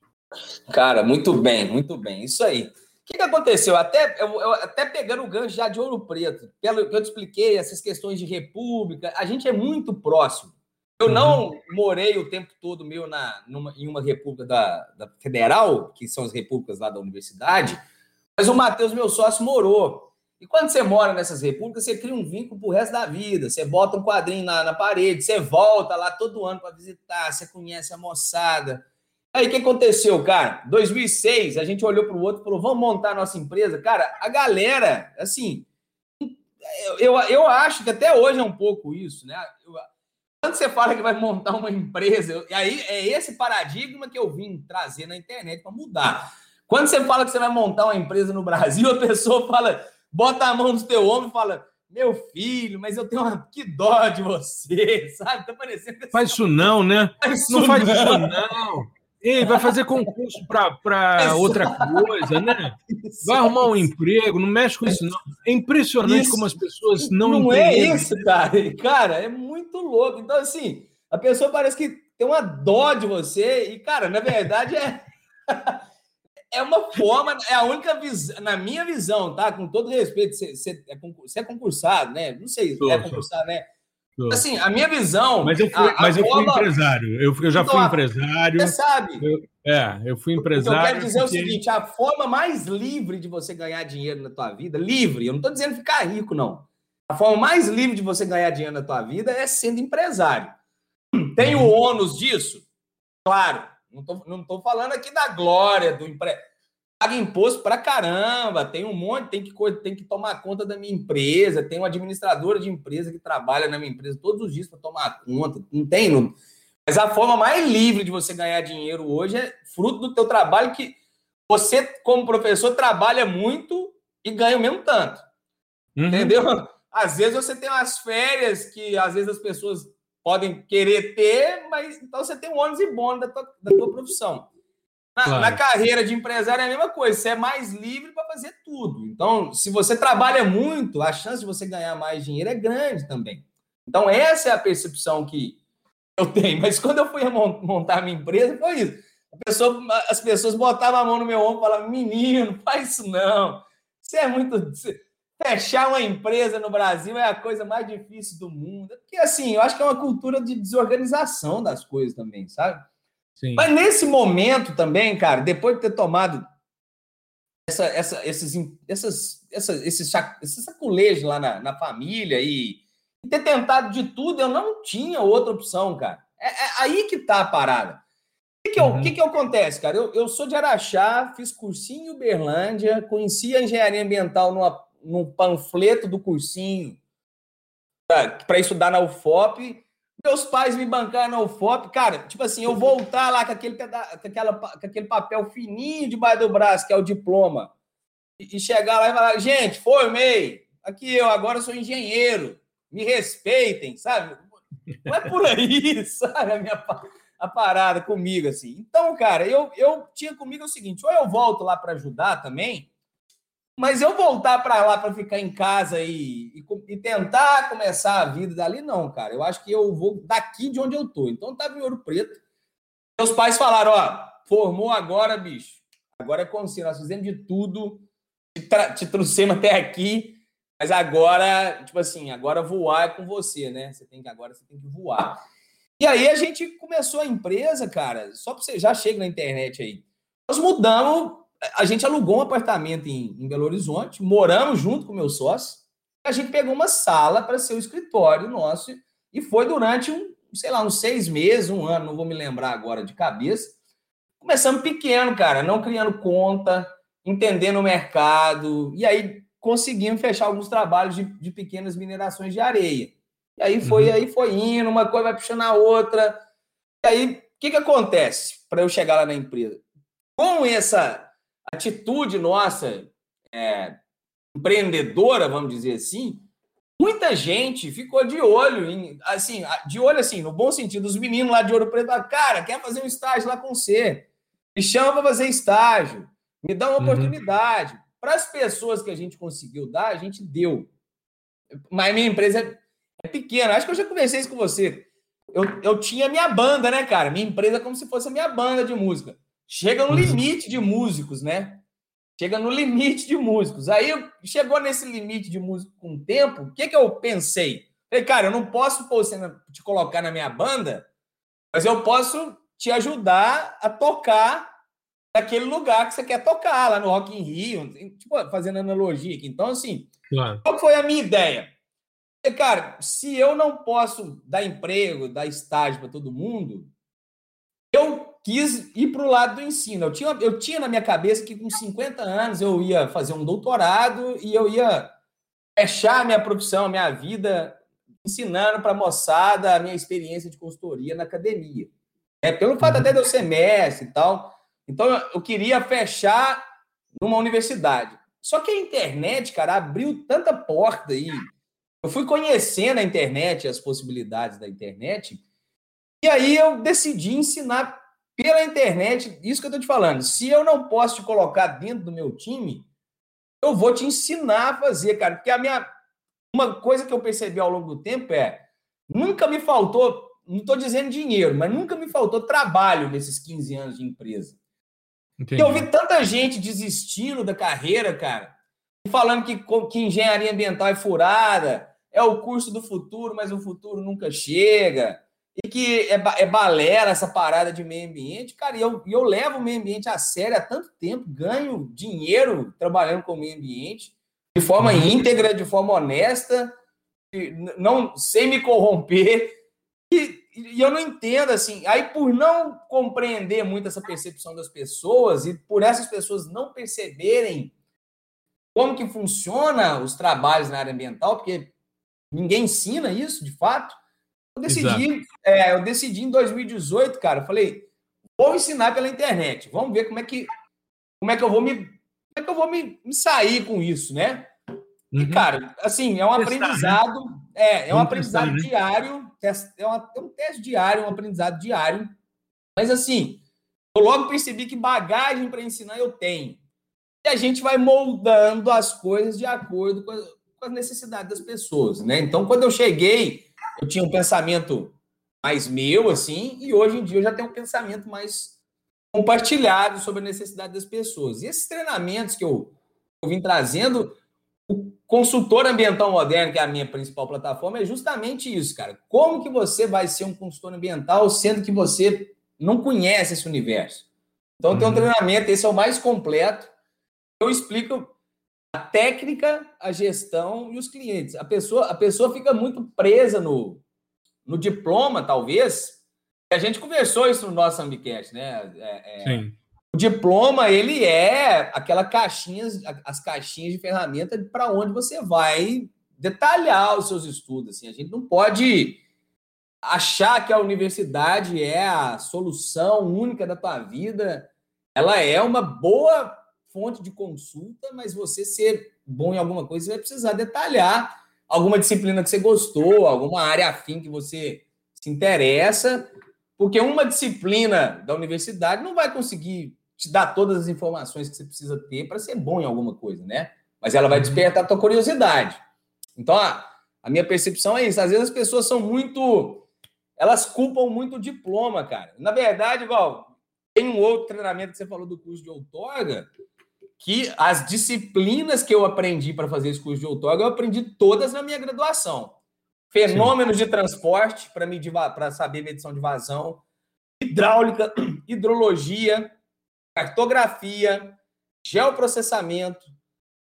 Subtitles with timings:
[0.71, 2.25] Cara, muito bem, muito bem.
[2.25, 2.71] Isso aí.
[3.09, 3.75] O que, que aconteceu?
[3.75, 7.07] Até, eu, eu, até pegando o gancho já de Ouro Preto, pelo que eu te
[7.07, 10.53] expliquei, essas questões de república, a gente é muito próximo.
[11.01, 11.15] Eu uhum.
[11.15, 16.07] não morei o tempo todo meu na, numa, em uma república da, da federal, que
[16.07, 17.81] são as repúblicas lá da universidade,
[18.37, 20.13] mas o Matheus, meu sócio, morou.
[20.39, 23.49] E quando você mora nessas repúblicas, você cria um vínculo pro resto da vida.
[23.49, 27.47] Você bota um quadrinho na, na parede, você volta lá todo ano para visitar, você
[27.47, 28.85] conhece a moçada.
[29.33, 30.63] Aí o que aconteceu, cara?
[30.67, 33.81] 2006, a gente olhou para o outro e falou: vamos montar a nossa empresa.
[33.81, 35.67] Cara, a galera, assim,
[36.87, 39.37] eu, eu, eu acho que até hoje é um pouco isso, né?
[39.65, 39.73] Eu,
[40.41, 44.31] quando você fala que vai montar uma empresa, e aí é esse paradigma que eu
[44.31, 46.33] vim trazer na internet para mudar.
[46.67, 50.47] Quando você fala que você vai montar uma empresa no Brasil, a pessoa fala bota
[50.47, 54.09] a mão no teu ombro e fala: Meu filho, mas eu tenho uma que dó
[54.09, 55.47] de você, sabe?
[55.47, 55.99] Tá parecendo.
[56.11, 57.11] Faz isso não, né?
[57.23, 58.98] Faz não faz isso não.
[59.21, 62.75] Ei, vai fazer concurso para outra coisa, né?
[63.27, 65.19] Vai arrumar um emprego, não mexe com isso, não.
[65.47, 66.31] É impressionante isso.
[66.31, 67.89] como as pessoas não, não é entendem.
[67.89, 68.77] Não é isso, cara.
[68.77, 70.21] Cara, é muito louco.
[70.21, 74.77] Então, assim, a pessoa parece que tem uma dó de você, e, cara, na verdade
[74.77, 75.05] é
[76.53, 79.53] é uma forma, é a única visão, na minha visão, tá?
[79.53, 82.33] Com todo respeito, você, é, você é concursado, né?
[82.33, 83.65] Não sei, se é concursado, né?
[84.33, 85.45] Assim, a minha visão.
[85.45, 86.53] Mas eu fui, a, a mas eu forma...
[86.53, 87.23] fui empresário.
[87.23, 88.61] Eu, eu já então, fui empresário.
[88.61, 89.19] Você sabe.
[89.23, 90.81] Eu, é, eu fui empresário.
[90.81, 91.37] eu quero dizer porque...
[91.37, 95.33] o seguinte: a forma mais livre de você ganhar dinheiro na tua vida, livre, eu
[95.33, 96.67] não estou dizendo ficar rico, não.
[97.11, 100.53] A forma mais livre de você ganhar dinheiro na tua vida é sendo empresário.
[101.37, 101.71] Tem o uhum.
[101.71, 102.63] ônus disso?
[103.25, 103.63] Claro.
[103.91, 106.41] Não estou não tô falando aqui da glória do emprego.
[106.99, 110.93] Paga imposto para caramba, tem um monte, tem que, tem que tomar conta da minha
[110.93, 114.81] empresa, tem uma administradora de empresa que trabalha na minha empresa todos os dias para
[114.81, 116.11] tomar conta, não tem.
[116.11, 116.35] Não.
[116.85, 120.75] Mas a forma mais livre de você ganhar dinheiro hoje é fruto do teu trabalho
[120.75, 120.97] que
[121.49, 123.93] você, como professor, trabalha muito
[124.25, 125.21] e ganha o mesmo tanto.
[125.97, 126.07] Uhum.
[126.07, 126.43] Entendeu?
[126.91, 129.87] Às vezes você tem umas férias que às vezes as pessoas
[130.25, 133.93] podem querer ter, mas então você tem um ônus e bônus da tua, da tua
[133.93, 134.49] profissão.
[135.19, 135.41] Na, claro.
[135.41, 139.05] na, carreira de empresário é a mesma coisa, você é mais livre para fazer tudo.
[139.05, 143.45] Então, se você trabalha muito, a chance de você ganhar mais dinheiro é grande também.
[143.85, 145.59] Então, essa é a percepção que
[146.17, 146.63] eu tenho.
[146.63, 149.03] Mas quando eu fui montar minha empresa, foi isso.
[149.45, 153.61] pessoa, as pessoas botavam a mão no meu ombro e falavam: menino, faz isso não.
[154.01, 154.71] Isso é muito.
[155.45, 158.97] Fechar uma empresa no Brasil é a coisa mais difícil do mundo.
[159.01, 162.81] Porque, assim, eu acho que é uma cultura de desorganização das coisas também, sabe?
[163.39, 163.55] Sim.
[163.55, 166.45] Mas nesse momento também, cara, depois de ter tomado
[167.69, 168.55] essa, essa, esses,
[168.89, 172.81] essas, essas, esses, esses saculejos lá na, na família e,
[173.25, 176.19] e ter tentado de tudo, eu não tinha outra opção, cara.
[176.41, 177.95] É, é aí que tá a parada.
[177.95, 179.01] O que, que, uhum.
[179.03, 179.97] que, que acontece, cara?
[179.97, 185.25] Eu, eu sou de Araxá, fiz cursinho em Uberlândia, conheci a engenharia ambiental numa, num
[185.25, 186.99] panfleto do cursinho
[188.09, 189.87] para estudar na UFOP
[190.25, 193.85] meus pais me bancaram na UFOP, cara, tipo assim, eu voltar lá com aquele, com,
[193.85, 197.73] aquela, com aquele papel fininho debaixo do braço, que é o diploma,
[198.41, 203.97] e, e chegar lá e falar, gente, formei, aqui eu agora sou engenheiro, me respeitem,
[203.97, 204.37] sabe?
[205.05, 206.85] Não é por aí, sabe, a minha
[207.39, 208.77] a parada comigo, assim.
[208.81, 212.91] Então, cara, eu, eu tinha comigo o seguinte, ou eu volto lá para ajudar também,
[213.79, 218.25] mas eu voltar para lá para ficar em casa e, e, e, tentar começar a
[218.25, 219.33] vida dali, não, cara.
[219.33, 221.29] Eu acho que eu vou daqui de onde eu tô.
[221.29, 222.41] Então tá em Ouro Preto.
[223.17, 225.79] Meus pais falaram: ó, formou agora, bicho.
[226.19, 228.01] Agora é se nós fizemos de tudo,
[228.53, 230.37] te, te trouxemos até aqui,
[230.77, 233.93] mas agora, tipo assim, agora voar é com você, né?
[233.93, 235.41] Você tem que agora você tem que voar.
[236.01, 239.81] E aí a gente começou a empresa, cara, só para você já chega na internet
[239.81, 240.03] aí.
[240.49, 241.45] Nós mudamos
[241.77, 245.79] a gente alugou um apartamento em, em Belo Horizonte, moramos junto com meu sócio,
[246.25, 248.93] a gente pegou uma sala para ser o escritório nosso
[249.33, 252.71] e foi durante um, sei lá, uns seis meses, um ano, não vou me lembrar
[252.71, 253.71] agora de cabeça.
[254.39, 256.87] Começamos pequeno, cara, não criando conta,
[257.25, 263.13] entendendo o mercado, e aí conseguimos fechar alguns trabalhos de, de pequenas minerações de areia.
[263.59, 264.15] E aí foi, uhum.
[264.15, 266.39] aí foi indo, uma coisa vai puxando a outra.
[267.05, 269.81] E aí, o que, que acontece para eu chegar lá na empresa?
[270.37, 271.28] Com essa
[271.73, 273.09] atitude nossa
[273.53, 273.97] é,
[274.57, 276.41] empreendedora, vamos dizer assim,
[277.01, 281.53] muita gente ficou de olho, em, assim, de olho assim, no bom sentido, os meninos
[281.53, 284.29] lá de Ouro Preto, cara, quer fazer um estágio lá com você,
[284.77, 286.29] me chama para fazer estágio,
[286.63, 287.05] me dá uma uhum.
[287.05, 287.99] oportunidade.
[288.21, 290.91] Para as pessoas que a gente conseguiu dar, a gente deu.
[291.91, 292.79] Mas minha empresa é,
[293.25, 295.07] é pequena, acho que eu já conversei isso com você.
[295.53, 297.31] Eu, eu tinha minha banda, né, cara?
[297.31, 299.39] Minha empresa é como se fosse a minha banda de música.
[299.71, 300.17] Chega no uhum.
[300.17, 301.79] limite de músicos, né?
[302.41, 303.91] Chega no limite de músicos.
[303.91, 304.11] Aí
[304.43, 307.87] chegou nesse limite de músico com o tempo, o que, que eu pensei?
[308.09, 309.21] Falei, cara, eu não posso pô,
[309.71, 311.07] te colocar na minha banda,
[311.75, 314.73] mas eu posso te ajudar a tocar
[315.37, 319.47] naquele lugar que você quer tocar, lá no Rock in Rio, tipo, fazendo analogia aqui.
[319.47, 320.63] Então, assim, claro.
[320.63, 321.69] qual foi a minha ideia?
[322.43, 326.89] Falei, cara, se eu não posso dar emprego, dar estágio para todo mundo,
[328.49, 330.07] quis ir para o lado do ensino.
[330.07, 333.45] Eu tinha, eu tinha na minha cabeça que com 50 anos eu ia fazer um
[333.45, 335.11] doutorado e eu ia
[335.79, 337.79] fechar a minha profissão, a minha vida,
[338.25, 341.91] ensinando para a moçada a minha experiência de consultoria na academia.
[342.41, 344.59] É, pelo fato até de eu ser mestre e tal.
[344.89, 346.67] Então, eu queria fechar
[347.21, 348.19] numa universidade.
[348.41, 351.31] Só que a internet, cara, abriu tanta porta aí.
[352.03, 355.39] Eu fui conhecendo a internet, as possibilidades da internet,
[356.25, 358.08] e aí eu decidi ensinar
[358.41, 360.23] pela internet, isso que eu estou te falando.
[360.23, 362.87] Se eu não posso te colocar dentro do meu time,
[363.61, 365.35] eu vou te ensinar a fazer, cara.
[365.35, 365.85] Porque a minha.
[366.55, 368.65] Uma coisa que eu percebi ao longo do tempo é.
[369.09, 373.99] Nunca me faltou, não estou dizendo dinheiro, mas nunca me faltou trabalho nesses 15 anos
[373.99, 374.57] de empresa.
[375.39, 375.61] Entendi.
[375.61, 378.55] Eu vi tanta gente desistindo da carreira, cara,
[379.11, 379.57] falando que,
[379.91, 385.19] que engenharia ambiental é furada, é o curso do futuro, mas o futuro nunca chega
[385.65, 389.59] e que é, é balela essa parada de meio ambiente, cara, e eu, eu levo
[389.59, 394.15] o meio ambiente a sério há tanto tempo, ganho dinheiro trabalhando com o meio ambiente,
[394.57, 395.09] de forma uhum.
[395.09, 396.73] íntegra, de forma honesta,
[397.77, 399.53] não sem me corromper,
[400.13, 405.45] e, e eu não entendo, assim, aí por não compreender muito essa percepção das pessoas,
[405.45, 407.73] e por essas pessoas não perceberem
[408.77, 411.73] como que funciona os trabalhos na área ambiental, porque
[412.33, 413.93] ninguém ensina isso, de fato,
[414.59, 417.85] eu decidi, é, eu decidi em 2018, cara, eu falei,
[418.37, 420.47] vou ensinar pela internet, vamos ver como é que
[421.21, 423.83] como é que eu vou me como é que eu vou me, me sair com
[423.83, 424.47] isso, né?
[425.13, 425.23] Uhum.
[425.23, 426.57] E, cara, assim, é um testar, né?
[426.57, 427.41] aprendizado, né?
[427.55, 429.55] é, é um aprendizado testar, diário, né?
[429.77, 432.09] é, uma, é um teste diário, um aprendizado diário.
[432.77, 433.41] Mas assim,
[433.97, 436.59] eu logo percebi que bagagem para ensinar eu tenho.
[437.27, 442.01] E a gente vai moldando as coisas de acordo com, com as necessidades das pessoas,
[442.01, 442.21] né?
[442.21, 443.48] Então, quando eu cheguei
[443.81, 444.93] eu tinha um pensamento
[445.45, 448.59] mais meu, assim, e hoje em dia eu já tenho um pensamento mais
[449.13, 451.43] compartilhado sobre a necessidade das pessoas.
[451.43, 452.73] E esses treinamentos que eu,
[453.23, 454.15] eu vim trazendo,
[454.69, 458.99] o consultor ambiental moderno, que é a minha principal plataforma, é justamente isso, cara.
[459.09, 464.07] Como que você vai ser um consultor ambiental sendo que você não conhece esse universo?
[464.59, 464.79] Então uhum.
[464.79, 466.69] tem um treinamento, esse é o mais completo.
[467.41, 468.09] Eu explico
[468.79, 471.35] a técnica, a gestão e os clientes.
[471.35, 473.81] A pessoa, a pessoa fica muito presa no,
[474.47, 475.99] no diploma, talvez.
[476.53, 478.73] A gente conversou isso no nosso Ambicast, né?
[478.77, 479.53] É, é, Sim.
[479.93, 482.69] O diploma, ele é aquela caixinha,
[483.05, 487.77] as caixinhas de ferramenta para onde você vai detalhar os seus estudos.
[487.77, 487.89] Assim.
[487.89, 488.97] A gente não pode
[489.83, 494.49] achar que a universidade é a solução única da tua vida.
[494.95, 496.38] Ela é uma boa
[496.79, 501.77] fonte de consulta, mas você ser bom em alguma coisa, você vai precisar detalhar alguma
[501.77, 504.63] disciplina que você gostou, alguma área afim que você
[504.95, 506.09] se interessa,
[506.57, 511.45] porque uma disciplina da universidade não vai conseguir te dar todas as informações que você
[511.45, 513.51] precisa ter para ser bom em alguma coisa, né?
[513.81, 514.23] Mas ela vai uhum.
[514.23, 515.61] despertar a tua curiosidade.
[516.17, 516.65] Então, a,
[517.03, 518.01] a minha percepção é isso.
[518.01, 519.67] Às vezes as pessoas são muito.
[520.17, 522.15] Elas culpam muito o diploma, cara.
[522.19, 523.37] Na verdade, igual,
[523.75, 526.29] tem um outro treinamento que você falou do curso de outorga,
[526.99, 531.33] que as disciplinas que eu aprendi para fazer esse curso de outorga, eu aprendi todas
[531.33, 532.35] na minha graduação.
[532.91, 533.65] Fenômenos Sim.
[533.65, 536.61] de transporte para medir para saber medição de vazão,
[537.23, 537.95] hidráulica,
[538.27, 539.31] hidrologia,
[539.95, 541.17] cartografia,
[541.65, 542.85] geoprocessamento.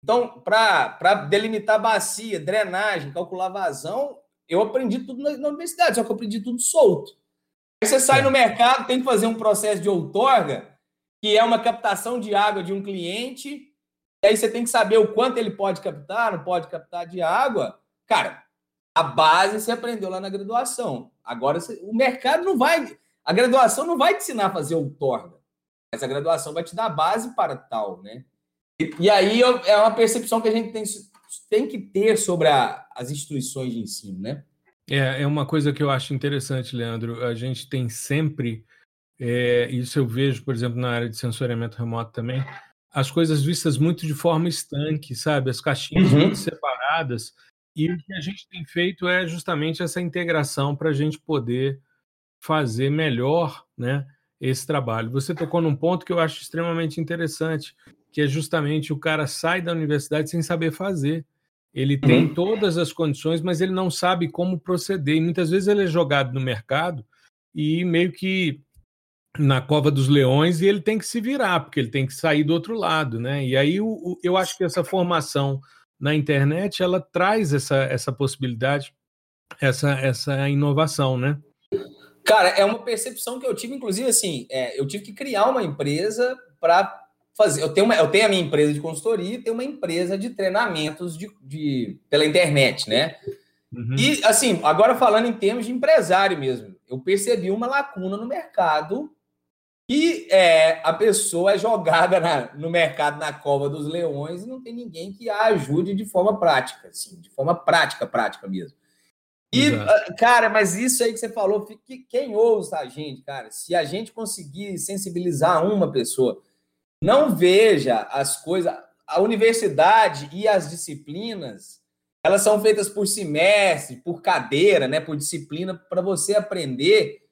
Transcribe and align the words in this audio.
Então, 0.03 0.39
para 0.41 1.25
delimitar 1.29 1.81
bacia, 1.81 2.39
drenagem, 2.39 3.11
calcular 3.11 3.49
vazão, 3.49 4.19
eu 4.47 4.61
aprendi 4.61 4.99
tudo 4.99 5.23
na, 5.23 5.37
na, 5.37 5.47
universidade, 5.47 5.95
só 5.95 6.03
que 6.03 6.11
eu 6.11 6.15
aprendi 6.15 6.41
tudo 6.41 6.59
solto. 6.59 7.11
Aí 7.81 7.89
você 7.89 7.99
sai 7.99 8.21
no 8.21 8.31
mercado, 8.31 8.85
tem 8.85 8.99
que 8.99 9.05
fazer 9.05 9.27
um 9.27 9.35
processo 9.35 9.81
de 9.81 9.89
outorga, 9.89 10.74
que 11.25 11.35
é 11.35 11.43
uma 11.43 11.57
captação 11.57 12.19
de 12.19 12.35
água 12.35 12.61
de 12.61 12.71
um 12.71 12.83
cliente, 12.83 13.73
e 14.23 14.27
aí 14.27 14.37
você 14.37 14.47
tem 14.47 14.63
que 14.63 14.69
saber 14.69 14.99
o 14.99 15.11
quanto 15.11 15.39
ele 15.39 15.49
pode 15.49 15.81
captar, 15.81 16.31
não 16.31 16.43
pode 16.43 16.67
captar 16.67 17.07
de 17.07 17.19
água. 17.19 17.79
Cara, 18.05 18.43
a 18.93 19.01
base 19.01 19.59
você 19.59 19.71
aprendeu 19.71 20.07
lá 20.07 20.19
na 20.19 20.29
graduação. 20.29 21.09
Agora 21.23 21.59
você, 21.59 21.79
o 21.81 21.95
mercado 21.95 22.45
não 22.45 22.59
vai. 22.59 22.95
A 23.23 23.33
graduação 23.33 23.87
não 23.87 23.97
vai 23.97 24.13
te 24.13 24.21
ensinar 24.21 24.45
a 24.45 24.53
fazer 24.53 24.75
outorga, 24.75 25.35
mas 25.91 26.03
a 26.03 26.07
graduação 26.07 26.53
vai 26.53 26.63
te 26.63 26.75
dar 26.75 26.85
a 26.85 26.89
base 26.89 27.33
para 27.33 27.55
tal, 27.55 28.03
né? 28.03 28.23
E, 28.79 28.93
e 28.99 29.09
aí 29.09 29.41
é 29.41 29.77
uma 29.77 29.95
percepção 29.95 30.39
que 30.39 30.47
a 30.47 30.51
gente 30.51 30.71
tem, 30.71 30.83
tem 31.49 31.67
que 31.67 31.79
ter 31.79 32.17
sobre 32.17 32.49
a, 32.49 32.85
as 32.95 33.09
instituições 33.09 33.73
de 33.73 33.79
ensino, 33.79 34.19
né? 34.19 34.43
É, 34.87 35.23
é 35.23 35.25
uma 35.25 35.47
coisa 35.47 35.73
que 35.73 35.81
eu 35.81 35.89
acho 35.89 36.13
interessante, 36.13 36.75
Leandro. 36.75 37.25
A 37.25 37.33
gente 37.33 37.67
tem 37.67 37.89
sempre 37.89 38.63
é, 39.19 39.69
isso 39.71 39.99
eu 39.99 40.07
vejo, 40.07 40.43
por 40.43 40.53
exemplo, 40.53 40.79
na 40.79 40.89
área 40.89 41.09
de 41.09 41.17
sensoriamento 41.17 41.77
remoto 41.77 42.11
também, 42.11 42.43
as 42.91 43.11
coisas 43.11 43.43
vistas 43.43 43.77
muito 43.77 44.05
de 44.05 44.13
forma 44.13 44.47
estanque, 44.47 45.15
sabe? 45.15 45.49
As 45.49 45.59
caixinhas 45.59 46.11
uhum. 46.11 46.19
muito 46.19 46.37
separadas. 46.37 47.33
E 47.75 47.91
o 47.91 47.97
que 47.97 48.13
a 48.13 48.21
gente 48.21 48.47
tem 48.47 48.63
feito 48.65 49.07
é 49.07 49.27
justamente 49.27 49.83
essa 49.83 49.99
integração 49.99 50.75
para 50.75 50.89
a 50.89 50.93
gente 50.93 51.19
poder 51.19 51.79
fazer 52.39 52.89
melhor 52.89 53.65
né, 53.77 54.05
esse 54.39 54.65
trabalho. 54.65 55.11
Você 55.11 55.35
tocou 55.35 55.61
num 55.61 55.75
ponto 55.75 56.05
que 56.05 56.13
eu 56.13 56.19
acho 56.19 56.41
extremamente 56.41 57.01
interessante, 57.01 57.75
que 58.13 58.21
é 58.21 58.27
justamente 58.27 58.93
o 58.93 58.99
cara 58.99 59.27
sai 59.27 59.61
da 59.61 59.73
universidade 59.73 60.29
sem 60.29 60.41
saber 60.41 60.71
fazer. 60.71 61.25
Ele 61.73 61.97
tem 61.97 62.27
uhum. 62.27 62.33
todas 62.33 62.77
as 62.77 62.93
condições, 62.93 63.41
mas 63.41 63.59
ele 63.59 63.73
não 63.73 63.91
sabe 63.91 64.29
como 64.29 64.57
proceder. 64.57 65.17
E 65.17 65.21
muitas 65.21 65.49
vezes 65.49 65.67
ele 65.67 65.83
é 65.83 65.87
jogado 65.87 66.33
no 66.33 66.39
mercado 66.39 67.05
e 67.53 67.83
meio 67.83 68.13
que 68.13 68.61
na 69.37 69.61
cova 69.61 69.91
dos 69.91 70.07
leões 70.07 70.61
e 70.61 70.67
ele 70.67 70.81
tem 70.81 70.97
que 70.97 71.05
se 71.05 71.19
virar, 71.19 71.59
porque 71.59 71.79
ele 71.79 71.89
tem 71.89 72.05
que 72.05 72.13
sair 72.13 72.43
do 72.43 72.53
outro 72.53 72.73
lado, 72.75 73.19
né? 73.19 73.45
E 73.45 73.55
aí 73.57 73.81
o, 73.81 73.87
o, 73.87 74.19
eu 74.23 74.37
acho 74.37 74.57
que 74.57 74.63
essa 74.63 74.83
formação 74.83 75.59
na 75.99 76.13
internet 76.13 76.81
ela 76.81 76.99
traz 76.99 77.53
essa, 77.53 77.77
essa 77.83 78.11
possibilidade, 78.11 78.93
essa, 79.61 79.91
essa 79.93 80.49
inovação, 80.49 81.17
né? 81.17 81.37
Cara, 82.23 82.49
é 82.49 82.65
uma 82.65 82.83
percepção 82.83 83.39
que 83.39 83.45
eu 83.45 83.53
tive, 83.53 83.75
inclusive, 83.75 84.09
assim, 84.09 84.47
é, 84.49 84.79
eu 84.79 84.87
tive 84.87 85.03
que 85.03 85.13
criar 85.13 85.47
uma 85.47 85.63
empresa 85.63 86.35
para 86.59 87.05
fazer. 87.37 87.61
Eu 87.61 87.69
tenho, 87.69 87.85
uma, 87.85 87.95
eu 87.95 88.09
tenho 88.09 88.25
a 88.25 88.29
minha 88.29 88.41
empresa 88.41 88.73
de 88.73 88.79
consultoria 88.79 89.35
e 89.35 89.41
tenho 89.41 89.53
uma 89.53 89.63
empresa 89.63 90.17
de 90.17 90.31
treinamentos 90.31 91.17
de, 91.17 91.29
de 91.41 91.99
pela 92.09 92.25
internet, 92.25 92.89
né? 92.89 93.15
Uhum. 93.71 93.95
E, 93.97 94.23
assim, 94.23 94.59
agora 94.63 94.95
falando 94.95 95.27
em 95.27 95.33
termos 95.33 95.65
de 95.65 95.71
empresário 95.71 96.37
mesmo, 96.37 96.75
eu 96.87 96.99
percebi 96.99 97.51
uma 97.51 97.67
lacuna 97.67 98.17
no 98.17 98.27
mercado 98.27 99.14
e 99.87 100.27
é, 100.31 100.81
a 100.83 100.91
pessoa 100.93 101.53
é 101.53 101.57
jogada 101.59 102.19
na, 102.19 102.53
no 102.55 102.71
mercado 102.71 103.19
na 103.19 103.31
cova 103.31 103.69
dos 103.69 103.87
leões 103.87 104.43
e 104.43 104.47
não 104.47 104.61
tem 104.61 104.73
ninguém 104.73 105.13
que 105.13 105.29
a 105.29 105.43
ajude 105.45 105.93
de 105.93 106.05
forma 106.05 106.39
prática, 106.39 106.87
assim, 106.87 107.19
de 107.21 107.29
forma 107.29 107.53
prática, 107.53 108.07
prática 108.07 108.47
mesmo. 108.47 108.75
E, 109.53 109.67
Exato. 109.67 109.91
Ah, 109.91 110.13
cara, 110.15 110.49
mas 110.49 110.75
isso 110.75 111.03
aí 111.03 111.13
que 111.13 111.19
você 111.19 111.29
falou, 111.29 111.67
quem 112.09 112.35
ouça 112.35 112.79
a 112.79 112.87
gente, 112.87 113.21
cara, 113.21 113.51
se 113.51 113.75
a 113.75 113.83
gente 113.83 114.11
conseguir 114.11 114.77
sensibilizar 114.79 115.63
uma 115.63 115.91
pessoa, 115.91 116.41
não 117.01 117.35
veja 117.35 117.99
as 118.11 118.41
coisas. 118.43 118.73
A 119.07 119.21
universidade 119.21 120.27
e 120.33 120.47
as 120.47 120.67
disciplinas, 120.67 121.79
elas 122.23 122.41
são 122.41 122.59
feitas 122.59 122.89
por 122.89 123.05
semestre, 123.05 123.97
por 123.97 124.23
cadeira, 124.23 124.87
né, 124.87 124.99
por 124.99 125.15
disciplina, 125.15 125.75
para 125.75 126.01
você 126.01 126.33
aprender 126.33 127.24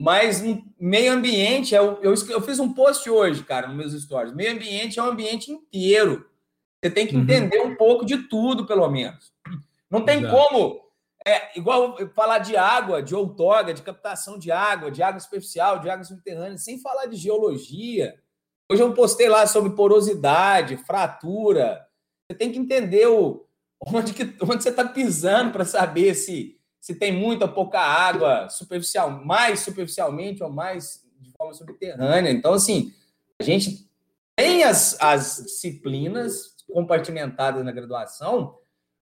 mas 0.00 0.42
meio 0.80 1.12
ambiente, 1.12 1.74
eu, 1.74 1.98
eu, 2.00 2.14
eu, 2.30 2.40
fiz 2.40 2.58
um 2.58 2.72
post 2.72 3.10
hoje, 3.10 3.44
cara, 3.44 3.68
nos 3.68 3.76
meus 3.76 4.02
stories. 4.02 4.32
Meio 4.32 4.52
ambiente 4.52 4.98
é 4.98 5.02
um 5.02 5.10
ambiente 5.10 5.52
inteiro. 5.52 6.26
Você 6.82 6.90
tem 6.90 7.06
que 7.06 7.14
uhum. 7.14 7.20
entender 7.20 7.60
um 7.60 7.76
pouco 7.76 8.06
de 8.06 8.16
tudo, 8.26 8.66
pelo 8.66 8.88
menos. 8.88 9.30
Não 9.90 10.02
tem 10.02 10.20
Exato. 10.20 10.34
como, 10.34 10.80
é, 11.26 11.58
igual 11.58 11.98
falar 12.14 12.38
de 12.38 12.56
água, 12.56 13.02
de 13.02 13.14
outorga, 13.14 13.74
de 13.74 13.82
captação 13.82 14.38
de 14.38 14.50
água, 14.50 14.90
de 14.90 15.02
água 15.02 15.20
superficial, 15.20 15.80
de 15.80 15.90
água 15.90 16.02
subterrânea, 16.02 16.56
sem 16.56 16.80
falar 16.80 17.04
de 17.04 17.16
geologia. 17.16 18.14
Hoje 18.72 18.82
eu 18.82 18.94
postei 18.94 19.28
lá 19.28 19.46
sobre 19.46 19.76
porosidade, 19.76 20.78
fratura. 20.78 21.78
Você 22.26 22.38
tem 22.38 22.50
que 22.50 22.58
entender 22.58 23.06
o, 23.06 23.46
onde, 23.86 24.14
que, 24.14 24.22
onde 24.42 24.62
você 24.62 24.70
está 24.70 24.88
pisando 24.88 25.52
para 25.52 25.66
saber 25.66 26.14
se 26.14 26.58
se 26.80 26.94
tem 26.94 27.12
muita 27.12 27.44
ou 27.44 27.52
pouca 27.52 27.78
água 27.78 28.48
superficial, 28.48 29.10
mais 29.10 29.60
superficialmente 29.60 30.42
ou 30.42 30.50
mais 30.50 31.06
de 31.20 31.30
forma 31.32 31.52
subterrânea. 31.52 32.30
Então, 32.30 32.54
assim, 32.54 32.92
a 33.38 33.42
gente 33.42 33.88
tem 34.34 34.64
as, 34.64 35.00
as 35.00 35.42
disciplinas 35.44 36.56
compartimentadas 36.72 37.62
na 37.64 37.72
graduação, 37.72 38.58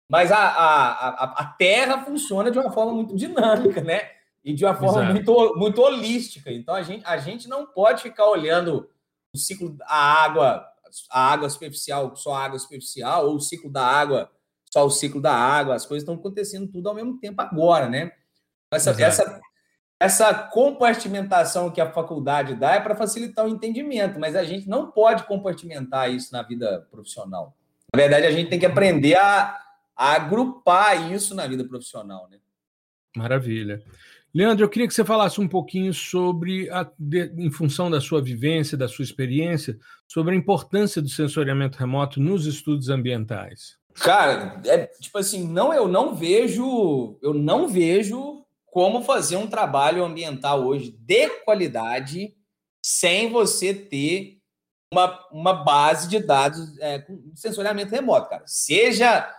mas 0.08 0.32
a, 0.32 0.38
a, 0.38 0.90
a, 1.10 1.24
a 1.42 1.46
terra 1.46 2.06
funciona 2.06 2.52
de 2.52 2.60
uma 2.60 2.72
forma 2.72 2.94
muito 2.94 3.16
dinâmica, 3.16 3.82
né? 3.82 4.12
E 4.46 4.54
de 4.54 4.66
uma 4.66 4.76
forma 4.76 5.06
muito, 5.06 5.56
muito 5.56 5.82
holística. 5.82 6.52
Então, 6.52 6.76
a 6.76 6.84
gente, 6.84 7.04
a 7.06 7.18
gente 7.18 7.48
não 7.48 7.66
pode 7.66 8.04
ficar 8.04 8.30
olhando 8.30 8.88
o 9.34 9.38
ciclo 9.38 9.70
da 9.70 9.88
água, 9.88 10.68
a 11.10 11.32
água 11.32 11.50
superficial, 11.50 12.16
só 12.16 12.34
a 12.36 12.44
água 12.44 12.60
superficial, 12.60 13.30
ou 13.30 13.36
o 13.36 13.40
ciclo 13.40 13.72
da 13.72 13.84
água 13.84 14.30
só 14.74 14.88
o 14.88 14.90
ciclo 14.90 15.22
da 15.22 15.32
água, 15.32 15.76
as 15.76 15.86
coisas 15.86 16.02
estão 16.02 16.16
acontecendo 16.16 16.68
tudo 16.68 16.90
ao 16.90 16.96
mesmo 16.96 17.20
tempo 17.20 17.40
agora, 17.40 17.88
né? 17.88 18.12
Essa, 18.72 18.90
essa, 19.04 19.42
essa 20.00 20.34
compartimentação 20.34 21.70
que 21.70 21.80
a 21.80 21.92
faculdade 21.92 22.56
dá 22.56 22.72
é 22.72 22.80
para 22.80 22.96
facilitar 22.96 23.46
o 23.46 23.50
entendimento, 23.50 24.20
mas 24.20 24.36
a 24.36 24.44
gente 24.44 24.68
não 24.68 24.90
pode 24.90 25.26
compartimentar 25.26 26.12
isso 26.12 26.34
na 26.34 26.42
vida 26.42 26.88
profissional. 26.90 27.56
Na 27.94 28.02
verdade, 28.02 28.26
a 28.26 28.32
gente 28.32 28.50
tem 28.50 28.58
que 28.58 28.66
aprender 28.66 29.16
a, 29.16 29.56
a 29.96 30.14
agrupar 30.14 31.12
isso 31.14 31.36
na 31.36 31.46
vida 31.46 31.64
profissional, 31.64 32.28
né? 32.32 32.40
Maravilha. 33.16 33.80
Leandro, 34.34 34.66
eu 34.66 34.70
queria 34.70 34.88
que 34.88 34.94
você 34.96 35.06
falasse 35.06 35.40
um 35.40 35.48
pouquinho 35.48 35.94
sobre, 35.94 36.68
a, 36.72 36.90
de, 36.98 37.32
em 37.38 37.52
função 37.52 37.92
da 37.92 38.02
sua 38.02 38.20
vivência, 38.20 38.76
da 38.76 38.88
sua 38.88 39.04
experiência, 39.04 39.78
sobre 40.08 40.34
a 40.34 40.38
importância 40.38 41.00
do 41.00 41.10
sensoriamento 41.10 41.78
remoto 41.78 42.20
nos 42.20 42.48
estudos 42.48 42.90
ambientais. 42.90 43.78
Cara, 43.96 44.62
é 44.66 44.88
tipo 45.00 45.18
assim, 45.18 45.48
não, 45.48 45.74
eu 45.74 45.88
não 45.88 46.16
vejo, 46.16 47.18
eu 47.22 47.34
não 47.34 47.68
vejo 47.68 48.46
como 48.66 49.04
fazer 49.04 49.38
um 49.38 49.48
trabalho 49.48 50.04
ambiental 50.04 50.66
hoje 50.66 50.92
de 50.92 51.30
qualidade 51.46 52.36
sem 52.84 53.30
você 53.30 53.74
ter 53.74 54.40
uma, 54.92 55.28
uma 55.32 55.54
base 55.54 56.08
de 56.08 56.20
dados 56.20 56.78
é, 56.80 57.00
com 57.00 57.32
sensoriamento 57.36 57.92
remoto, 57.92 58.30
cara. 58.30 58.44
Seja 58.46 59.32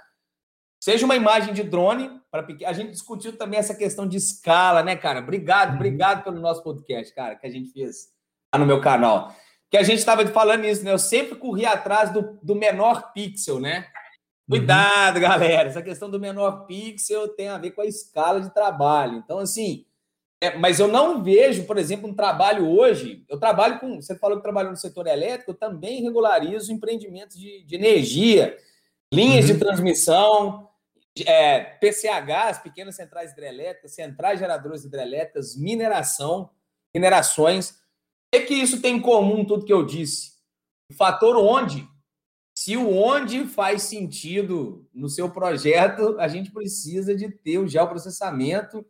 seja 0.81 1.07
uma 1.07 1.17
imagem 1.17 1.55
de 1.55 1.63
drone 1.63 2.21
para 2.31 2.47
a 2.67 2.73
gente 2.75 2.91
discutiu 2.91 3.39
também 3.39 3.59
essa 3.59 3.75
questão 3.75 4.07
de 4.07 4.19
escala, 4.19 4.83
né, 4.83 4.95
cara? 4.95 5.21
Obrigado, 5.21 5.71
uhum. 5.71 5.77
obrigado 5.77 6.23
pelo 6.23 6.39
nosso 6.41 6.63
podcast, 6.63 7.15
cara, 7.15 7.37
que 7.37 7.47
a 7.47 7.51
gente 7.51 7.73
fez 7.73 8.09
lá 8.53 8.61
no 8.61 8.67
meu 8.67 8.81
canal. 8.81 9.35
Que 9.71 9.79
a 9.79 9.83
gente 9.83 9.99
estava 9.99 10.27
falando 10.27 10.65
isso, 10.65 10.85
né? 10.85 10.93
Eu 10.93 10.99
sempre 10.99 11.37
corri 11.37 11.65
atrás 11.65 12.13
do, 12.13 12.39
do 12.43 12.55
menor 12.55 13.13
pixel, 13.13 13.59
né? 13.59 13.87
Cuidado, 14.49 15.17
uhum. 15.17 15.23
galera. 15.23 15.69
Essa 15.69 15.83
questão 15.83 16.11
do 16.11 16.21
menor 16.21 16.67
pixel 16.67 17.29
tem 17.29 17.49
a 17.49 17.59
ver 17.59 17.71
com 17.71 17.81
a 17.81 17.87
escala 17.87 18.41
de 18.41 18.53
trabalho. 18.53 19.17
Então, 19.17 19.39
assim, 19.39 19.87
é, 20.41 20.57
mas 20.59 20.79
eu 20.79 20.89
não 20.89 21.23
vejo, 21.23 21.65
por 21.65 21.79
exemplo, 21.79 22.09
um 22.09 22.15
trabalho 22.15 22.69
hoje. 22.69 23.25
Eu 23.29 23.39
trabalho 23.39 23.81
com. 23.81 24.01
Você 24.01 24.15
falou 24.19 24.37
que 24.37 24.43
trabalhou 24.43 24.71
no 24.71 24.77
setor 24.77 25.07
elétrico, 25.07 25.53
eu 25.53 25.55
também 25.55 26.03
regularizo 26.03 26.73
empreendimentos 26.73 27.39
de, 27.39 27.65
de 27.65 27.75
energia, 27.75 28.57
linhas 29.13 29.49
uhum. 29.49 29.55
de 29.55 29.61
transmissão, 29.61 30.69
é, 31.27 31.61
PCHs, 31.61 32.59
pequenas 32.63 32.97
centrais 32.97 33.33
hidrelétricas, 33.33 33.95
centrais 33.95 34.39
geradoras 34.39 34.85
hidrelétricas, 34.85 35.57
mineração, 35.57 36.51
minerações. 36.93 37.71
O 37.71 37.75
que, 38.37 38.41
que 38.41 38.55
isso 38.55 38.83
tem 38.83 38.97
em 38.97 39.01
comum, 39.01 39.45
tudo 39.45 39.65
que 39.65 39.73
eu 39.73 39.87
disse? 39.87 40.33
O 40.91 40.95
fator 40.95 41.37
onde. 41.37 41.89
Se 42.55 42.77
o 42.77 42.97
onde 42.97 43.47
faz 43.47 43.83
sentido 43.83 44.89
no 44.95 45.09
seu 45.09 45.29
projeto, 45.29 46.17
a 46.21 46.29
gente 46.29 46.53
precisa 46.53 47.15
de 47.15 47.29
ter 47.29 47.59
o 47.59 47.67
geoprocessamento 47.67 48.87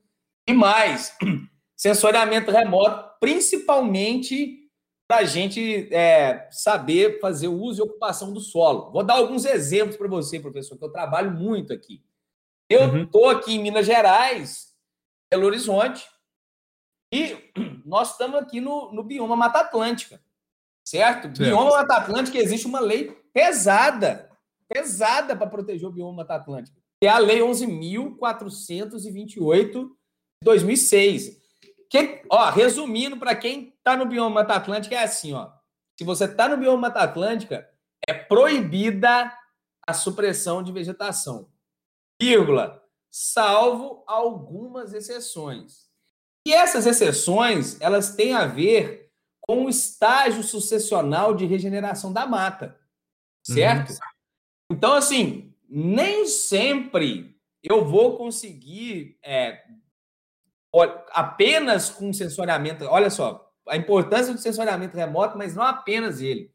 e 0.46 0.52
mais, 0.52 1.16
sensoriamento 1.74 2.50
remoto, 2.50 3.18
principalmente 3.18 4.68
para 5.08 5.18
a 5.18 5.24
gente 5.24 5.88
é, 5.94 6.48
saber 6.50 7.20
fazer 7.20 7.48
o 7.48 7.58
uso 7.58 7.80
e 7.80 7.84
ocupação 7.84 8.32
do 8.32 8.40
solo. 8.40 8.90
Vou 8.90 9.02
dar 9.02 9.14
alguns 9.14 9.44
exemplos 9.44 9.96
para 9.96 10.08
você, 10.08 10.38
professor, 10.38 10.78
que 10.78 10.84
eu 10.84 10.92
trabalho 10.92 11.30
muito 11.30 11.72
aqui. 11.72 12.02
Eu 12.68 13.04
estou 13.04 13.24
uhum. 13.24 13.30
aqui 13.30 13.54
em 13.54 13.62
Minas 13.62 13.86
Gerais, 13.86 14.74
Belo 15.30 15.46
Horizonte, 15.46 16.06
e 17.12 17.36
nós 17.84 18.12
estamos 18.12 18.36
aqui 18.36 18.60
no, 18.60 18.92
no 18.92 19.02
bioma 19.02 19.36
Mata 19.36 19.60
Atlântica, 19.60 20.22
certo? 20.84 21.22
certo? 21.22 21.38
Bioma 21.38 21.70
Mata 21.70 21.96
Atlântica 21.96 22.38
existe 22.38 22.66
uma 22.66 22.80
lei 22.80 23.10
pesada, 23.32 24.30
pesada 24.68 25.34
para 25.34 25.48
proteger 25.48 25.88
o 25.88 25.92
bioma 25.92 26.18
Mata 26.18 26.34
Atlântica, 26.34 26.76
que 27.00 27.06
é 27.06 27.10
a 27.10 27.16
Lei 27.18 27.40
11.428 27.40 29.72
de 29.72 29.88
2006. 30.42 31.42
Que, 31.90 32.22
ó, 32.30 32.50
resumindo, 32.50 33.16
para 33.16 33.34
quem 33.34 33.74
está 33.76 33.96
no 33.96 34.06
bioma 34.06 34.30
Mata 34.30 34.54
Atlântica, 34.54 34.94
é 34.94 35.02
assim, 35.02 35.32
ó. 35.32 35.50
Se 35.98 36.04
você 36.04 36.24
está 36.24 36.48
no 36.48 36.56
bioma 36.56 36.78
Mata 36.78 37.00
Atlântica, 37.00 37.68
é 38.06 38.12
proibida 38.12 39.32
a 39.86 39.92
supressão 39.92 40.62
de 40.62 40.72
vegetação 40.72 41.48
vírgula, 42.20 42.82
salvo 43.10 44.04
algumas 44.06 44.94
exceções. 44.94 45.88
E 46.46 46.52
essas 46.52 46.86
exceções, 46.86 47.80
elas 47.80 48.14
têm 48.14 48.34
a 48.34 48.46
ver 48.46 49.03
com 49.46 49.66
o 49.66 49.68
estágio 49.68 50.42
sucessional 50.42 51.34
de 51.34 51.44
regeneração 51.44 52.12
da 52.12 52.26
mata, 52.26 52.78
certo? 53.42 53.90
Uhum. 53.90 53.96
Então, 54.72 54.94
assim, 54.94 55.54
nem 55.68 56.26
sempre 56.26 57.38
eu 57.62 57.84
vou 57.84 58.16
conseguir 58.16 59.18
é, 59.22 59.62
apenas 61.12 61.90
com 61.90 62.12
sensoriamento. 62.12 62.84
Olha 62.86 63.10
só, 63.10 63.52
a 63.68 63.76
importância 63.76 64.32
do 64.32 64.40
sensoriamento 64.40 64.96
remoto, 64.96 65.36
mas 65.36 65.54
não 65.54 65.62
apenas 65.62 66.20
ele. 66.20 66.52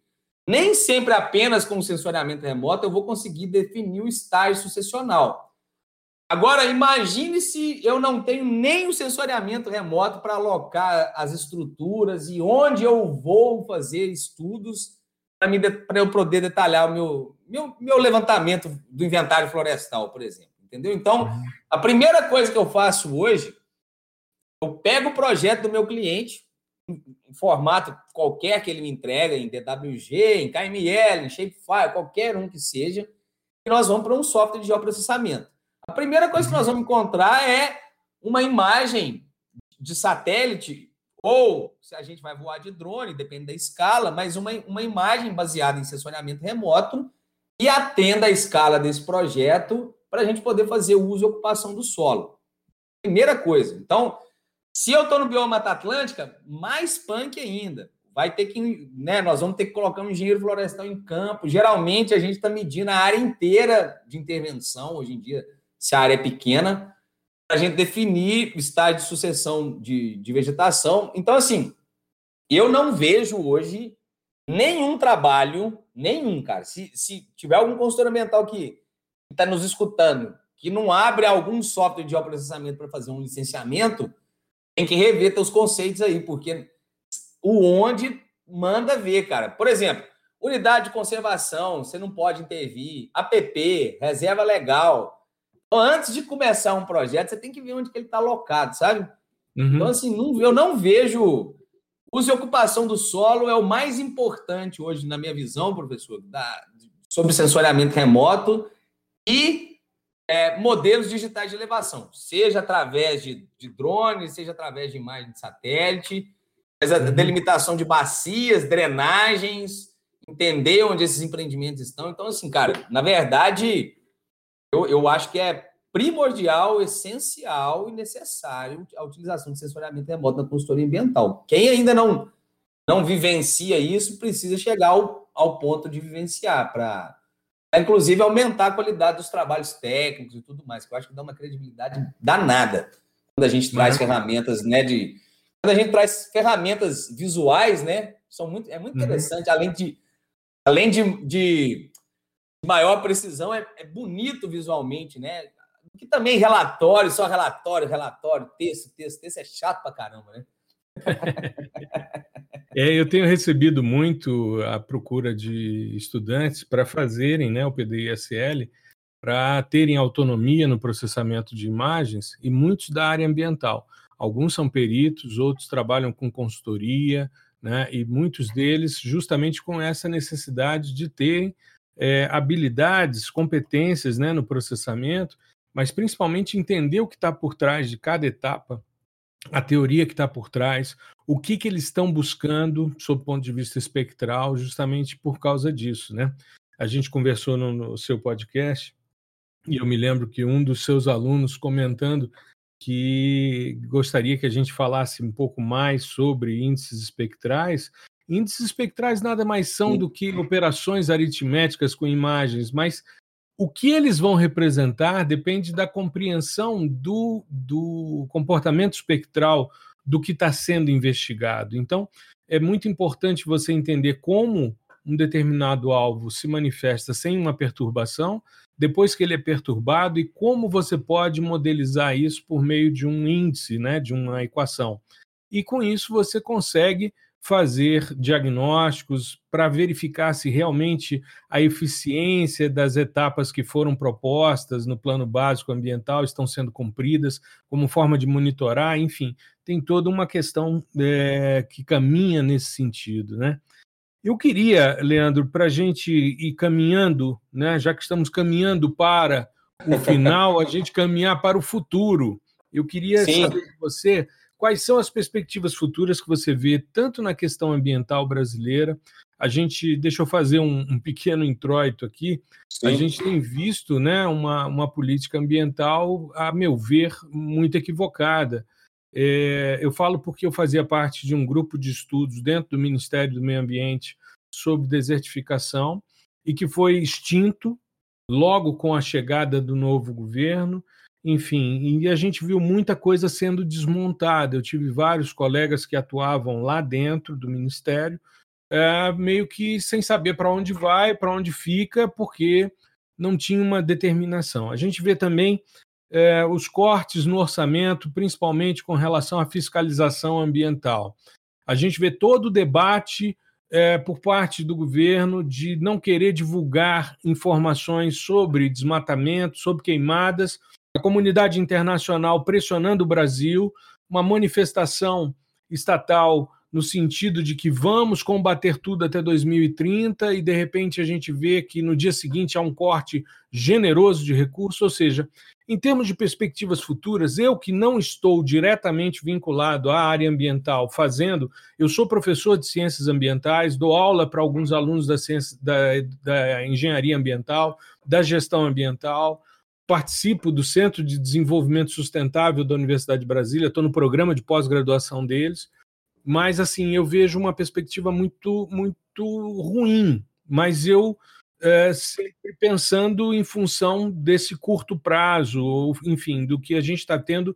Nem 0.48 0.74
sempre 0.74 1.14
apenas 1.14 1.64
com 1.66 1.78
o 1.78 1.84
sensoriamento 1.84 2.44
remoto 2.44 2.86
eu 2.86 2.92
vou 2.92 3.06
conseguir 3.06 3.48
definir 3.48 4.02
o 4.02 4.08
estágio 4.08 4.64
sucessional. 4.64 5.49
Agora, 6.32 6.64
imagine 6.66 7.42
se 7.42 7.84
eu 7.84 8.00
não 8.00 8.22
tenho 8.22 8.46
nem 8.46 8.88
o 8.88 8.94
sensoriamento 8.94 9.68
remoto 9.68 10.22
para 10.22 10.36
alocar 10.36 11.12
as 11.16 11.34
estruturas 11.34 12.30
e 12.30 12.40
onde 12.40 12.84
eu 12.84 13.12
vou 13.12 13.66
fazer 13.66 14.06
estudos 14.06 15.00
para 15.40 16.00
eu 16.00 16.12
poder 16.12 16.42
detalhar 16.42 16.88
o 16.88 16.94
meu, 16.94 17.36
meu, 17.48 17.76
meu 17.80 17.98
levantamento 17.98 18.70
do 18.90 19.04
inventário 19.04 19.50
florestal, 19.50 20.12
por 20.12 20.22
exemplo. 20.22 20.52
Entendeu? 20.62 20.94
Então, 20.94 21.24
uhum. 21.24 21.44
a 21.68 21.80
primeira 21.80 22.30
coisa 22.30 22.52
que 22.52 22.58
eu 22.58 22.70
faço 22.70 23.18
hoje, 23.18 23.58
eu 24.62 24.76
pego 24.76 25.10
o 25.10 25.14
projeto 25.16 25.64
do 25.64 25.72
meu 25.72 25.88
cliente, 25.88 26.48
em 26.88 27.34
formato 27.34 27.96
qualquer 28.14 28.62
que 28.62 28.70
ele 28.70 28.82
me 28.82 28.90
entrega, 28.90 29.36
em 29.36 29.48
DWG, 29.48 30.44
em 30.44 30.52
KML, 30.52 31.26
em 31.26 31.30
Shapefile, 31.30 31.94
qualquer 31.94 32.38
um 32.38 32.48
que 32.48 32.60
seja, 32.60 33.10
e 33.66 33.70
nós 33.70 33.88
vamos 33.88 34.04
para 34.04 34.14
um 34.14 34.22
software 34.22 34.60
de 34.60 34.68
geoprocessamento. 34.68 35.50
A 35.90 35.92
primeira 35.92 36.30
coisa 36.30 36.48
que 36.48 36.54
nós 36.54 36.68
vamos 36.68 36.84
encontrar 36.84 37.50
é 37.50 37.82
uma 38.22 38.44
imagem 38.44 39.28
de 39.80 39.96
satélite, 39.96 40.94
ou 41.24 41.76
se 41.82 41.96
a 41.96 42.04
gente 42.04 42.22
vai 42.22 42.38
voar 42.38 42.60
de 42.60 42.70
drone, 42.70 43.16
depende 43.16 43.48
da 43.48 43.54
escala, 43.54 44.12
mas 44.12 44.36
uma, 44.36 44.52
uma 44.68 44.84
imagem 44.84 45.34
baseada 45.34 45.80
em 45.80 45.84
sensoriamento 45.84 46.44
remoto 46.44 47.10
e 47.60 47.68
atenda 47.68 48.28
a 48.28 48.30
escala 48.30 48.80
desse 48.80 49.04
projeto 49.04 49.92
para 50.12 50.22
a 50.22 50.26
gente 50.26 50.42
poder 50.42 50.68
fazer 50.68 50.94
uso 50.94 51.26
e 51.26 51.28
ocupação 51.28 51.74
do 51.74 51.82
solo. 51.82 52.40
Primeira 53.02 53.36
coisa. 53.36 53.74
Então, 53.74 54.16
se 54.72 54.92
eu 54.92 55.06
estou 55.06 55.18
no 55.18 55.28
bioma 55.28 55.58
Atlântica, 55.58 56.40
mais 56.46 57.00
punk 57.00 57.40
ainda. 57.40 57.90
Vai 58.14 58.36
ter 58.36 58.46
que, 58.46 58.92
né? 58.94 59.24
Nós 59.24 59.42
vamos 59.42 59.56
ter 59.56 59.66
que 59.66 59.72
colocar 59.72 60.04
um 60.04 60.12
engenheiro 60.12 60.40
florestal 60.40 60.86
em 60.86 61.02
campo. 61.02 61.50
Geralmente 61.50 62.14
a 62.14 62.20
gente 62.20 62.36
está 62.36 62.48
medindo 62.48 62.92
a 62.92 62.96
área 62.96 63.18
inteira 63.18 64.00
de 64.06 64.20
intervenção 64.20 64.96
hoje 64.96 65.14
em 65.14 65.20
dia 65.20 65.44
se 65.80 65.96
a 65.96 66.02
área 66.02 66.16
é 66.16 66.18
pequena, 66.18 66.96
para 67.48 67.58
a 67.58 67.60
gente 67.60 67.76
definir 67.76 68.54
o 68.56 68.60
estágio 68.60 69.02
de 69.02 69.08
sucessão 69.08 69.80
de, 69.80 70.18
de 70.18 70.34
vegetação. 70.34 71.12
Então, 71.16 71.34
assim, 71.34 71.74
eu 72.48 72.70
não 72.70 72.96
vejo 72.96 73.38
hoje 73.38 73.98
nenhum 74.48 74.98
trabalho, 74.98 75.80
nenhum, 75.96 76.44
cara. 76.44 76.64
Se, 76.66 76.92
se 76.94 77.28
tiver 77.36 77.56
algum 77.56 77.78
consultor 77.78 78.08
ambiental 78.08 78.46
que 78.46 78.80
está 79.32 79.46
nos 79.46 79.64
escutando, 79.64 80.38
que 80.58 80.70
não 80.70 80.92
abre 80.92 81.26
algum 81.26 81.64
software 81.64 82.04
de 82.04 82.12
geoprocessamento 82.12 82.78
para 82.78 82.90
fazer 82.90 83.12
um 83.12 83.22
licenciamento, 83.22 84.14
tem 84.76 84.86
que 84.86 84.96
rever 84.96 85.34
teus 85.34 85.50
conceitos 85.50 86.02
aí, 86.02 86.20
porque 86.20 86.70
o 87.42 87.64
onde 87.64 88.22
manda 88.48 88.98
ver, 88.98 89.28
cara. 89.28 89.50
Por 89.50 89.68
exemplo, 89.68 90.04
unidade 90.40 90.86
de 90.86 90.94
conservação, 90.94 91.84
você 91.84 91.98
não 91.98 92.12
pode 92.12 92.42
intervir, 92.42 93.10
APP, 93.14 93.98
reserva 94.02 94.44
legal, 94.44 95.19
antes 95.72 96.14
de 96.14 96.24
começar 96.24 96.74
um 96.74 96.86
projeto, 96.86 97.30
você 97.30 97.38
tem 97.38 97.52
que 97.52 97.62
ver 97.62 97.74
onde 97.74 97.92
que 97.92 97.98
ele 97.98 98.06
está 98.06 98.18
alocado, 98.18 98.76
sabe? 98.76 99.08
Uhum. 99.56 99.76
Então, 99.76 99.88
assim, 99.88 100.16
não, 100.16 100.42
eu 100.42 100.52
não 100.52 100.78
vejo. 100.78 101.56
Uso 102.12 102.32
e 102.32 102.34
ocupação 102.34 102.88
do 102.88 102.98
solo 102.98 103.50
é 103.50 103.56
o 103.56 103.62
mais 103.62 104.00
importante 104.00 104.82
hoje, 104.82 105.06
na 105.06 105.18
minha 105.18 105.34
visão, 105.34 105.76
professor, 105.76 106.20
da, 106.22 106.64
sobre 107.08 107.34
sensoriamento 107.34 107.94
remoto 107.96 108.70
e 109.28 109.78
é, 110.28 110.60
modelos 110.60 111.10
digitais 111.10 111.50
de 111.50 111.56
elevação, 111.56 112.10
seja 112.14 112.60
através 112.60 113.22
de, 113.24 113.48
de 113.58 113.70
drones, 113.70 114.34
seja 114.34 114.52
através 114.52 114.92
de 114.92 114.98
imagem 114.98 115.32
de 115.32 115.40
satélite, 115.40 116.28
mas 116.82 116.92
a 116.92 116.98
uhum. 116.98 117.12
delimitação 117.12 117.76
de 117.76 117.84
bacias, 117.84 118.68
drenagens, 118.68 119.90
entender 120.28 120.84
onde 120.84 121.04
esses 121.04 121.22
empreendimentos 121.22 121.82
estão. 121.82 122.10
Então, 122.10 122.28
assim, 122.28 122.50
cara, 122.50 122.86
na 122.90 123.02
verdade, 123.02 123.98
eu, 124.74 124.88
eu 124.88 125.08
acho 125.08 125.32
que 125.32 125.40
é 125.40 125.70
primordial, 125.92 126.82
essencial 126.82 127.90
e 127.90 127.92
necessário 127.92 128.86
a 128.96 129.04
utilização 129.04 129.52
de 129.52 129.60
sensoriamento 129.60 130.08
remoto 130.08 130.42
na 130.42 130.48
consultoria 130.48 130.86
ambiental. 130.86 131.44
Quem 131.48 131.70
ainda 131.70 131.94
não, 131.94 132.32
não 132.88 133.04
vivencia 133.04 133.78
isso 133.80 134.20
precisa 134.20 134.58
chegar 134.58 134.90
ao, 134.90 135.30
ao 135.34 135.58
ponto 135.60 135.90
de 135.90 136.00
vivenciar 136.00 136.72
para 136.72 137.16
inclusive 137.78 138.22
aumentar 138.22 138.68
a 138.68 138.72
qualidade 138.72 139.18
dos 139.18 139.30
trabalhos 139.30 139.74
técnicos 139.74 140.36
e 140.36 140.42
tudo 140.42 140.66
mais, 140.66 140.86
que 140.86 140.94
eu 140.94 140.98
acho 140.98 141.08
que 141.08 141.14
dá 141.14 141.22
uma 141.22 141.36
credibilidade 141.36 142.04
danada 142.20 142.90
quando 143.36 143.46
a 143.46 143.48
gente 143.48 143.72
traz 143.72 143.94
uhum. 143.94 144.00
ferramentas, 144.00 144.66
né, 144.66 144.84
de 144.84 145.16
quando 145.64 145.78
a 145.78 145.80
gente 145.80 145.92
traz 145.92 146.30
ferramentas 146.34 147.16
visuais, 147.16 147.84
né, 147.84 148.16
são 148.28 148.50
muito 148.50 148.72
é 148.72 148.80
muito 148.80 148.98
uhum. 148.98 149.04
interessante, 149.04 149.50
além 149.50 149.72
de 149.72 149.98
além 150.66 150.90
de, 150.90 151.26
de 151.26 151.89
maior 152.66 153.02
precisão, 153.02 153.54
é, 153.54 153.66
é 153.78 153.86
bonito 153.86 154.48
visualmente, 154.48 155.20
né? 155.20 155.50
que 156.00 156.06
também 156.06 156.38
relatório, 156.38 157.12
só 157.12 157.28
relatório, 157.28 157.88
relatório, 157.88 158.50
texto, 158.58 158.96
texto, 158.96 159.20
texto 159.20 159.38
é 159.38 159.44
chato 159.44 159.84
pra 159.84 159.92
caramba, 159.92 160.32
né? 160.32 160.46
É, 162.76 162.94
eu 162.94 163.10
tenho 163.10 163.26
recebido 163.26 163.82
muito 163.82 164.62
a 164.62 164.80
procura 164.80 165.34
de 165.36 165.92
estudantes 165.96 166.64
para 166.64 166.86
fazerem 166.86 167.52
né, 167.52 167.66
o 167.66 167.72
PDI-SL, 167.72 168.70
para 169.20 169.64
terem 169.64 169.98
autonomia 169.98 170.68
no 170.68 170.80
processamento 170.80 171.56
de 171.56 171.66
imagens, 171.66 172.38
e 172.42 172.50
muitos 172.50 172.90
da 172.90 173.08
área 173.08 173.28
ambiental. 173.28 173.88
Alguns 174.18 174.54
são 174.54 174.70
peritos, 174.70 175.40
outros 175.40 175.68
trabalham 175.68 176.14
com 176.14 176.32
consultoria, 176.32 177.30
né, 177.60 177.88
e 177.92 178.06
muitos 178.06 178.48
deles 178.50 179.00
justamente 179.00 179.64
com 179.64 179.82
essa 179.82 180.08
necessidade 180.08 180.94
de 180.94 181.10
terem 181.10 181.56
é, 182.00 182.30
habilidades, 182.32 183.30
competências 183.30 184.18
né, 184.18 184.32
no 184.32 184.44
processamento, 184.44 185.38
mas 185.74 185.92
principalmente 185.92 186.58
entender 186.58 187.02
o 187.02 187.08
que 187.08 187.16
está 187.16 187.32
por 187.32 187.54
trás 187.54 187.90
de 187.90 187.98
cada 187.98 188.26
etapa, 188.26 188.82
a 189.52 189.62
teoria 189.62 190.06
que 190.06 190.14
está 190.14 190.28
por 190.28 190.50
trás, 190.50 190.96
o 191.28 191.38
que, 191.40 191.58
que 191.58 191.68
eles 191.68 191.84
estão 191.84 192.12
buscando 192.12 192.96
sob 192.98 193.22
o 193.22 193.26
ponto 193.26 193.44
de 193.44 193.52
vista 193.52 193.78
espectral, 193.78 194.58
justamente 194.58 195.18
por 195.18 195.40
causa 195.40 195.72
disso. 195.72 196.16
Né? 196.16 196.34
A 196.78 196.88
gente 196.88 197.10
conversou 197.10 197.58
no, 197.58 197.74
no 197.74 197.98
seu 197.98 198.18
podcast 198.18 198.96
e 199.68 199.78
eu 199.78 199.86
me 199.86 199.98
lembro 199.98 200.28
que 200.28 200.46
um 200.46 200.64
dos 200.64 200.86
seus 200.86 201.08
alunos 201.08 201.58
comentando 201.58 202.32
que 202.82 203.78
gostaria 203.88 204.38
que 204.38 204.46
a 204.46 204.50
gente 204.50 204.72
falasse 204.72 205.22
um 205.22 205.32
pouco 205.32 205.62
mais 205.62 206.04
sobre 206.04 206.62
índices 206.62 207.02
espectrais. 207.02 207.92
Índices 208.30 208.68
espectrais 208.68 209.22
nada 209.22 209.44
mais 209.44 209.70
são 209.70 209.98
do 209.98 210.10
que 210.10 210.30
operações 210.32 211.10
aritméticas 211.10 211.96
com 211.96 212.06
imagens, 212.06 212.72
mas 212.72 213.04
o 213.58 213.68
que 213.68 213.90
eles 213.90 214.20
vão 214.20 214.36
representar 214.36 215.24
depende 215.24 215.74
da 215.74 215.88
compreensão 215.88 216.88
do, 216.88 217.44
do 217.50 218.28
comportamento 218.30 218.94
espectral 218.94 219.72
do 220.06 220.22
que 220.22 220.32
está 220.32 220.54
sendo 220.54 220.92
investigado. 220.92 221.76
Então, 221.76 222.08
é 222.48 222.60
muito 222.60 222.88
importante 222.88 223.46
você 223.46 223.74
entender 223.74 224.16
como 224.22 224.78
um 225.06 225.16
determinado 225.16 225.92
alvo 225.92 226.30
se 226.30 226.48
manifesta 226.48 227.14
sem 227.14 227.38
uma 227.38 227.54
perturbação, 227.54 228.42
depois 228.78 229.16
que 229.16 229.24
ele 229.24 229.34
é 229.34 229.38
perturbado, 229.38 230.20
e 230.20 230.26
como 230.26 230.70
você 230.70 230.98
pode 230.98 231.42
modelizar 231.42 232.18
isso 232.18 232.46
por 232.48 232.64
meio 232.64 232.92
de 232.92 233.06
um 233.06 233.28
índice, 233.28 233.78
né, 233.78 234.00
de 234.00 234.14
uma 234.14 234.44
equação. 234.44 235.02
E 235.52 235.64
com 235.64 235.82
isso 235.82 236.14
você 236.14 236.40
consegue 236.40 237.14
fazer 237.42 238.14
diagnósticos 238.16 239.42
para 239.50 239.70
verificar 239.70 240.34
se 240.34 240.50
realmente 240.50 241.22
a 241.50 241.62
eficiência 241.62 242.70
das 242.70 242.96
etapas 242.96 243.52
que 243.52 243.64
foram 243.64 243.96
propostas 243.96 244.86
no 244.86 244.98
plano 244.98 245.26
básico 245.26 245.72
ambiental 245.72 246.24
estão 246.24 246.46
sendo 246.46 246.72
cumpridas, 246.72 247.40
como 247.70 247.88
forma 247.88 248.18
de 248.18 248.28
monitorar, 248.28 249.00
enfim, 249.00 249.36
tem 249.64 249.82
toda 249.82 250.10
uma 250.10 250.28
questão 250.28 250.84
é, 250.98 251.66
que 251.70 251.84
caminha 251.84 252.44
nesse 252.44 252.72
sentido, 252.72 253.38
né? 253.38 253.60
Eu 254.22 254.38
queria, 254.38 254.98
Leandro, 255.02 255.48
para 255.48 255.66
a 255.66 255.70
gente 255.70 256.12
ir 256.12 256.54
caminhando, 256.54 257.40
né, 257.54 257.80
já 257.80 257.94
que 257.94 258.02
estamos 258.02 258.30
caminhando 258.30 258.94
para 258.94 259.50
o 259.88 259.98
final, 259.98 260.60
a 260.60 260.66
gente 260.66 260.92
caminhar 260.92 261.42
para 261.42 261.58
o 261.58 261.62
futuro. 261.62 262.42
Eu 262.72 262.86
queria 262.86 263.24
Sim. 263.24 263.44
saber 263.44 263.62
de 263.62 263.78
você 263.80 264.28
quais 264.60 264.84
são 264.84 264.98
as 264.98 265.10
perspectivas 265.10 265.74
futuras 265.74 266.20
que 266.20 266.28
você 266.28 266.54
vê, 266.54 266.78
tanto 266.78 267.22
na 267.22 267.34
questão 267.34 267.72
ambiental 267.72 268.28
brasileira. 268.28 269.00
A 269.40 269.48
gente, 269.48 269.96
deixa 269.96 270.22
eu 270.22 270.26
fazer 270.26 270.60
um, 270.60 270.82
um 270.82 271.00
pequeno 271.00 271.46
introito 271.46 272.06
aqui. 272.06 272.44
Sim. 272.70 272.88
A 272.88 272.92
gente 272.92 273.24
tem 273.24 273.40
visto 273.40 274.02
né, 274.02 274.28
uma, 274.28 274.68
uma 274.68 274.92
política 274.92 275.40
ambiental, 275.40 276.30
a 276.36 276.52
meu 276.52 276.76
ver, 276.76 277.16
muito 277.32 277.78
equivocada. 277.78 278.68
É, 279.16 279.80
eu 279.82 279.94
falo 279.94 280.20
porque 280.20 280.46
eu 280.46 280.52
fazia 280.52 280.84
parte 280.84 281.26
de 281.26 281.34
um 281.34 281.46
grupo 281.46 281.78
de 281.78 281.90
estudos 281.90 282.42
dentro 282.42 282.72
do 282.72 282.78
Ministério 282.78 283.36
do 283.36 283.42
Meio 283.42 283.62
Ambiente 283.62 284.18
sobre 284.54 284.90
desertificação 284.90 286.04
e 286.46 286.54
que 286.54 286.68
foi 286.68 286.98
extinto 286.98 287.80
logo 288.30 288.76
com 288.76 288.94
a 288.94 289.00
chegada 289.00 289.62
do 289.62 289.74
novo 289.74 290.14
governo. 290.14 290.84
Enfim, 291.24 292.00
e 292.00 292.08
a 292.08 292.16
gente 292.16 292.46
viu 292.46 292.60
muita 292.60 292.96
coisa 292.96 293.28
sendo 293.28 293.66
desmontada. 293.66 294.56
Eu 294.56 294.62
tive 294.62 294.90
vários 294.90 295.34
colegas 295.34 295.86
que 295.86 295.96
atuavam 295.96 296.62
lá 296.62 296.80
dentro 296.80 297.36
do 297.36 297.50
Ministério, 297.50 298.20
é, 298.72 299.12
meio 299.14 299.48
que 299.48 299.82
sem 299.82 300.02
saber 300.02 300.36
para 300.36 300.52
onde 300.52 300.72
vai, 300.72 301.14
para 301.16 301.32
onde 301.32 301.52
fica, 301.52 302.08
porque 302.08 302.72
não 303.18 303.36
tinha 303.36 303.62
uma 303.62 303.82
determinação. 303.82 304.72
A 304.72 304.78
gente 304.78 305.02
vê 305.02 305.16
também 305.16 305.62
é, 306.10 306.46
os 306.46 306.68
cortes 306.68 307.26
no 307.26 307.38
orçamento, 307.38 308.10
principalmente 308.12 308.84
com 308.84 308.96
relação 308.96 309.40
à 309.40 309.46
fiscalização 309.46 310.40
ambiental. 310.40 311.16
A 311.68 311.76
gente 311.76 312.00
vê 312.00 312.10
todo 312.10 312.46
o 312.46 312.52
debate 312.52 313.38
é, 313.72 313.98
por 313.98 314.20
parte 314.20 314.64
do 314.64 314.76
governo 314.76 315.44
de 315.44 315.76
não 315.76 316.00
querer 316.00 316.34
divulgar 316.34 317.18
informações 317.24 318.18
sobre 318.18 318.70
desmatamento, 318.70 319.58
sobre 319.60 319.84
queimadas, 319.84 320.60
a 320.96 321.00
comunidade 321.00 321.60
internacional 321.60 322.44
pressionando 322.44 323.04
o 323.04 323.08
Brasil, 323.08 323.72
uma 324.10 324.24
manifestação 324.24 325.34
estatal 325.70 326.52
no 326.72 326.82
sentido 326.84 327.42
de 327.42 327.56
que 327.56 327.70
vamos 327.70 328.22
combater 328.22 328.78
tudo 328.78 329.04
até 329.04 329.22
2030 329.22 330.36
e 330.36 330.42
de 330.42 330.54
repente 330.54 331.02
a 331.02 331.04
gente 331.04 331.32
vê 331.32 331.64
que 331.64 331.82
no 331.82 331.96
dia 331.96 332.12
seguinte 332.12 332.58
há 332.58 332.62
um 332.62 332.74
corte 332.74 333.24
generoso 333.52 334.24
de 334.24 334.36
recursos, 334.36 334.82
ou 334.82 334.90
seja, 334.90 335.28
em 335.68 335.80
termos 335.80 336.06
de 336.06 336.16
perspectivas 336.16 336.80
futuras, 336.80 337.40
eu 337.40 337.58
que 337.58 337.72
não 337.72 337.98
estou 337.98 338.44
diretamente 338.44 339.26
vinculado 339.26 339.90
à 339.90 340.00
área 340.00 340.30
ambiental, 340.30 340.90
fazendo, 340.90 341.50
eu 341.78 341.90
sou 341.90 342.08
professor 342.08 342.56
de 342.58 342.68
ciências 342.68 343.08
ambientais, 343.08 343.76
dou 343.76 343.96
aula 343.96 344.30
para 344.30 344.42
alguns 344.42 344.72
alunos 344.72 345.08
da, 345.08 345.18
ciência, 345.18 345.58
da, 345.62 346.02
da 346.24 346.66
engenharia 346.68 347.18
ambiental, 347.18 347.80
da 348.06 348.22
gestão 348.22 348.66
ambiental, 348.66 349.44
participo 349.90 350.52
do 350.52 350.64
Centro 350.64 351.04
de 351.04 351.18
Desenvolvimento 351.18 351.92
Sustentável 351.92 352.64
da 352.64 352.76
Universidade 352.76 353.22
de 353.22 353.28
Brasília, 353.28 353.68
estou 353.68 353.84
no 353.84 353.92
programa 353.92 354.36
de 354.36 354.44
pós-graduação 354.44 355.26
deles 355.26 355.68
mas 356.24 356.60
assim 356.60 356.96
eu 356.96 357.06
vejo 357.06 357.40
uma 357.40 357.54
perspectiva 357.54 358.12
muito 358.12 358.68
muito 358.70 359.62
ruim. 359.62 360.24
Mas 360.48 360.86
eu 360.86 361.18
é, 361.62 361.92
sempre 361.94 362.56
pensando 362.60 363.34
em 363.34 363.44
função 363.44 364.10
desse 364.10 364.56
curto 364.56 364.98
prazo, 364.98 365.64
ou 365.64 365.98
enfim, 366.06 366.46
do 366.46 366.60
que 366.60 366.76
a 366.76 366.82
gente 366.82 367.00
está 367.00 367.18
tendo 367.18 367.56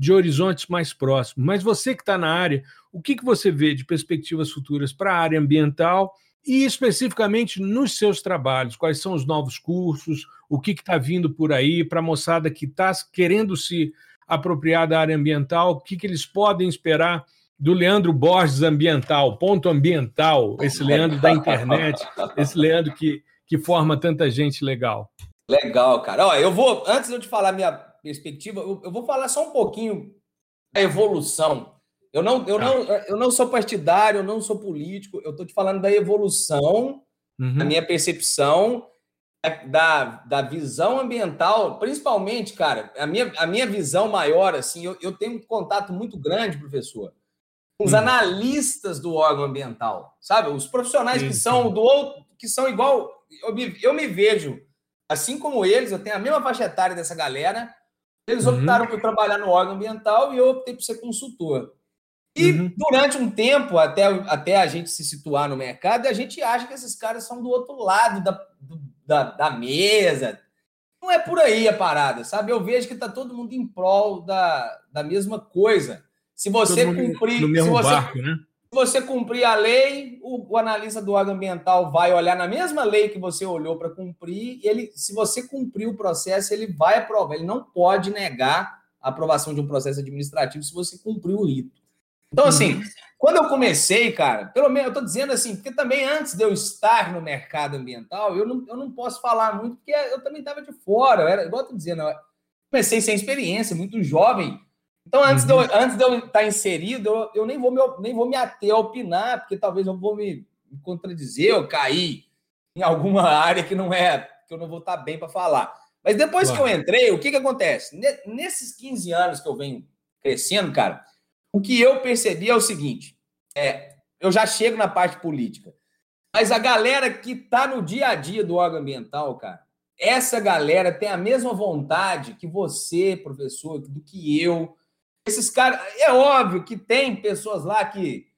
de 0.00 0.12
horizontes 0.12 0.66
mais 0.66 0.92
próximos. 0.92 1.44
Mas 1.44 1.62
você 1.62 1.94
que 1.94 2.02
está 2.02 2.16
na 2.16 2.32
área, 2.32 2.62
o 2.92 3.00
que, 3.00 3.14
que 3.14 3.24
você 3.24 3.50
vê 3.50 3.74
de 3.74 3.84
perspectivas 3.84 4.50
futuras 4.50 4.92
para 4.92 5.12
a 5.12 5.18
área 5.18 5.38
ambiental 5.38 6.12
e 6.46 6.64
especificamente 6.64 7.60
nos 7.60 7.96
seus 7.96 8.20
trabalhos? 8.20 8.76
Quais 8.76 9.00
são 9.00 9.14
os 9.14 9.26
novos 9.26 9.58
cursos? 9.58 10.26
O 10.48 10.60
que 10.60 10.72
está 10.72 10.98
vindo 10.98 11.30
por 11.30 11.52
aí 11.52 11.84
para 11.84 12.00
a 12.00 12.02
moçada 12.02 12.50
que 12.50 12.66
está 12.66 12.92
querendo 13.12 13.56
se 13.56 13.92
apropriar 14.26 14.88
da 14.88 15.00
área 15.00 15.16
ambiental? 15.16 15.72
O 15.72 15.80
que, 15.80 15.96
que 15.96 16.06
eles 16.06 16.26
podem 16.26 16.68
esperar? 16.68 17.24
do 17.62 17.72
Leandro 17.72 18.12
Borges 18.12 18.60
Ambiental, 18.60 19.38
ponto 19.38 19.68
ambiental, 19.68 20.56
esse 20.60 20.82
Leandro 20.82 21.20
da 21.20 21.30
internet, 21.30 22.04
esse 22.36 22.58
Leandro 22.58 22.92
que, 22.92 23.22
que 23.46 23.56
forma 23.56 23.96
tanta 23.96 24.28
gente 24.28 24.64
legal. 24.64 25.08
Legal, 25.48 26.02
cara. 26.02 26.26
Ó, 26.26 26.34
eu 26.34 26.50
vou, 26.50 26.82
antes 26.88 27.08
de 27.08 27.14
eu 27.14 27.20
te 27.20 27.28
falar 27.28 27.52
minha 27.52 27.70
perspectiva, 27.70 28.60
eu, 28.60 28.80
eu 28.82 28.90
vou 28.90 29.06
falar 29.06 29.28
só 29.28 29.48
um 29.48 29.52
pouquinho 29.52 30.12
da 30.74 30.80
evolução. 30.80 31.71
Eu 32.12 32.22
não, 32.22 32.46
eu, 32.46 32.58
tá. 32.58 32.64
não, 32.64 32.82
eu 33.08 33.16
não 33.16 33.30
sou 33.30 33.48
partidário, 33.48 34.18
eu 34.18 34.24
não 34.24 34.40
sou 34.40 34.58
político, 34.58 35.20
eu 35.24 35.30
estou 35.30 35.46
te 35.46 35.54
falando 35.54 35.80
da 35.80 35.90
evolução, 35.90 37.02
uhum. 37.40 37.56
da 37.56 37.64
minha 37.64 37.84
percepção, 37.84 38.86
da, 39.66 40.04
da 40.26 40.42
visão 40.42 41.00
ambiental, 41.00 41.78
principalmente, 41.78 42.52
cara, 42.52 42.92
a 42.96 43.06
minha, 43.06 43.32
a 43.36 43.46
minha 43.46 43.66
visão 43.66 44.08
maior, 44.08 44.54
assim, 44.54 44.84
eu, 44.84 44.96
eu 45.00 45.12
tenho 45.12 45.36
um 45.36 45.42
contato 45.42 45.92
muito 45.92 46.16
grande, 46.16 46.58
professor, 46.58 47.12
os 47.80 47.92
hum. 47.92 47.96
analistas 47.96 49.00
do 49.00 49.14
órgão 49.14 49.44
ambiental, 49.44 50.16
sabe? 50.20 50.50
Os 50.50 50.68
profissionais 50.68 51.20
sim, 51.20 51.28
que 51.28 51.34
são 51.34 51.72
do 51.72 51.80
outro, 51.80 52.24
que 52.38 52.46
são 52.46 52.68
igual. 52.68 53.10
Eu 53.42 53.52
me, 53.54 53.76
eu 53.82 53.92
me 53.92 54.06
vejo, 54.06 54.60
assim 55.08 55.38
como 55.38 55.64
eles, 55.64 55.90
eu 55.90 55.98
tenho 55.98 56.14
a 56.14 56.20
mesma 56.20 56.40
faixa 56.40 56.64
etária 56.64 56.94
dessa 56.94 57.14
galera. 57.14 57.74
Eles 58.28 58.46
uhum. 58.46 58.58
optaram 58.58 58.86
por 58.86 59.00
trabalhar 59.00 59.38
no 59.38 59.48
órgão 59.48 59.74
ambiental 59.74 60.32
e 60.32 60.36
eu 60.36 60.50
optei 60.50 60.74
por 60.74 60.82
ser 60.82 61.00
consultor. 61.00 61.74
E 62.34 62.50
uhum. 62.50 62.72
durante 62.76 63.18
um 63.18 63.30
tempo, 63.30 63.76
até, 63.76 64.04
até 64.04 64.56
a 64.56 64.66
gente 64.66 64.90
se 64.90 65.04
situar 65.04 65.48
no 65.48 65.56
mercado, 65.56 66.06
a 66.06 66.12
gente 66.12 66.42
acha 66.42 66.66
que 66.66 66.72
esses 66.72 66.94
caras 66.94 67.24
são 67.24 67.42
do 67.42 67.48
outro 67.48 67.76
lado 67.76 68.24
da, 68.24 68.40
da, 69.06 69.22
da 69.24 69.50
mesa. 69.50 70.38
Não 71.00 71.10
é 71.10 71.18
por 71.18 71.38
aí 71.38 71.68
a 71.68 71.76
parada, 71.76 72.24
sabe? 72.24 72.50
Eu 72.50 72.64
vejo 72.64 72.88
que 72.88 72.94
está 72.94 73.08
todo 73.08 73.34
mundo 73.34 73.52
em 73.52 73.66
prol 73.66 74.22
da, 74.22 74.80
da 74.90 75.02
mesma 75.02 75.38
coisa. 75.38 76.04
Se 76.34 76.48
você 76.48 76.86
cumprir. 76.86 77.40
No 77.40 77.48
mesmo 77.48 77.76
se 77.76 77.82
você, 77.82 77.90
barco, 77.90 78.18
né? 78.18 78.36
Se 78.36 78.74
você 78.74 79.02
cumprir 79.02 79.44
a 79.44 79.54
lei, 79.54 80.18
o, 80.22 80.54
o, 80.54 80.56
analista 80.56 81.02
do 81.02 81.12
órgão 81.12 81.34
ambiental 81.34 81.92
vai 81.92 82.14
olhar 82.14 82.34
na 82.34 82.48
mesma 82.48 82.82
lei 82.84 83.10
que 83.10 83.18
você 83.18 83.44
olhou 83.44 83.76
para 83.76 83.90
cumprir, 83.90 84.58
e 84.62 84.66
ele, 84.66 84.90
se 84.94 85.12
você 85.12 85.42
cumprir 85.42 85.86
o 85.86 85.96
processo, 85.96 86.54
ele 86.54 86.72
vai 86.72 86.98
aprovar. 86.98 87.34
Ele 87.34 87.44
não 87.44 87.62
pode 87.62 88.10
negar 88.10 88.80
a 88.98 89.10
aprovação 89.10 89.52
de 89.52 89.60
um 89.60 89.66
processo 89.66 90.00
administrativo 90.00 90.64
se 90.64 90.72
você 90.72 90.96
cumprir 90.96 91.34
o 91.34 91.44
rito. 91.44 91.81
Então, 92.32 92.46
assim, 92.46 92.74
uhum. 92.74 92.82
quando 93.18 93.36
eu 93.36 93.48
comecei, 93.48 94.10
cara, 94.12 94.46
pelo 94.46 94.68
menos 94.68 94.86
eu 94.86 94.92
estou 94.92 95.04
dizendo 95.04 95.32
assim, 95.32 95.54
porque 95.54 95.72
também 95.72 96.04
antes 96.04 96.34
de 96.34 96.42
eu 96.42 96.52
estar 96.52 97.12
no 97.12 97.20
mercado 97.20 97.76
ambiental, 97.76 98.36
eu 98.36 98.46
não, 98.46 98.64
eu 98.66 98.76
não 98.76 98.90
posso 98.90 99.20
falar 99.20 99.60
muito, 99.60 99.76
porque 99.76 99.92
eu 99.92 100.22
também 100.22 100.40
estava 100.40 100.62
de 100.62 100.72
fora, 100.72 101.22
eu 101.22 101.28
era, 101.28 101.44
igual 101.44 101.60
eu 101.60 101.64
estou 101.64 101.76
dizendo, 101.76 102.02
eu 102.02 102.14
comecei 102.70 103.00
sem 103.00 103.14
experiência, 103.14 103.76
muito 103.76 104.02
jovem. 104.02 104.58
Então, 105.06 105.22
antes, 105.22 105.44
uhum. 105.44 105.48
de, 105.48 105.72
eu, 105.72 105.76
antes 105.78 105.96
de 105.96 106.04
eu 106.04 106.18
estar 106.20 106.44
inserido, 106.44 107.08
eu, 107.08 107.30
eu, 107.34 107.46
nem, 107.46 107.58
vou 107.58 107.70
me, 107.70 107.80
nem 108.00 108.14
vou 108.14 108.28
me 108.28 108.36
ater 108.36 108.72
a 108.72 108.78
opinar, 108.78 109.40
porque 109.40 109.58
talvez 109.58 109.86
eu 109.86 109.98
vou 109.98 110.16
me, 110.16 110.46
me 110.70 110.78
contradizer 110.82 111.54
ou 111.54 111.68
cair 111.68 112.24
em 112.74 112.82
alguma 112.82 113.22
área 113.28 113.62
que 113.62 113.74
não 113.74 113.92
é, 113.92 114.28
que 114.48 114.54
eu 114.54 114.58
não 114.58 114.68
vou 114.68 114.78
estar 114.78 114.96
bem 114.96 115.18
para 115.18 115.28
falar. 115.28 115.74
Mas 116.02 116.16
depois 116.16 116.48
claro. 116.48 116.64
que 116.64 116.70
eu 116.70 116.78
entrei, 116.80 117.10
o 117.10 117.18
que, 117.18 117.30
que 117.30 117.36
acontece? 117.36 117.96
Nesses 118.26 118.74
15 118.74 119.12
anos 119.12 119.40
que 119.40 119.48
eu 119.48 119.56
venho 119.56 119.86
crescendo, 120.20 120.72
cara, 120.72 121.04
o 121.52 121.60
que 121.60 121.80
eu 121.80 122.00
percebi 122.00 122.48
é 122.48 122.54
o 122.54 122.60
seguinte: 122.60 123.16
é, 123.54 123.96
eu 124.20 124.32
já 124.32 124.46
chego 124.46 124.76
na 124.76 124.88
parte 124.88 125.20
política, 125.20 125.74
mas 126.34 126.50
a 126.50 126.58
galera 126.58 127.12
que 127.12 127.32
está 127.32 127.66
no 127.66 127.82
dia 127.82 128.08
a 128.08 128.14
dia 128.14 128.42
do 128.42 128.56
órgão 128.56 128.80
ambiental, 128.80 129.36
cara, 129.36 129.62
essa 129.98 130.40
galera 130.40 130.92
tem 130.92 131.08
a 131.08 131.16
mesma 131.16 131.52
vontade 131.52 132.34
que 132.34 132.46
você, 132.46 133.16
professor, 133.16 133.78
do 133.78 134.00
que 134.00 134.40
eu. 134.42 134.76
Esses 135.26 135.50
caras, 135.50 135.80
é 135.98 136.12
óbvio 136.12 136.64
que 136.64 136.76
tem 136.76 137.14
pessoas 137.14 137.64
lá 137.64 137.84
que 137.84 138.32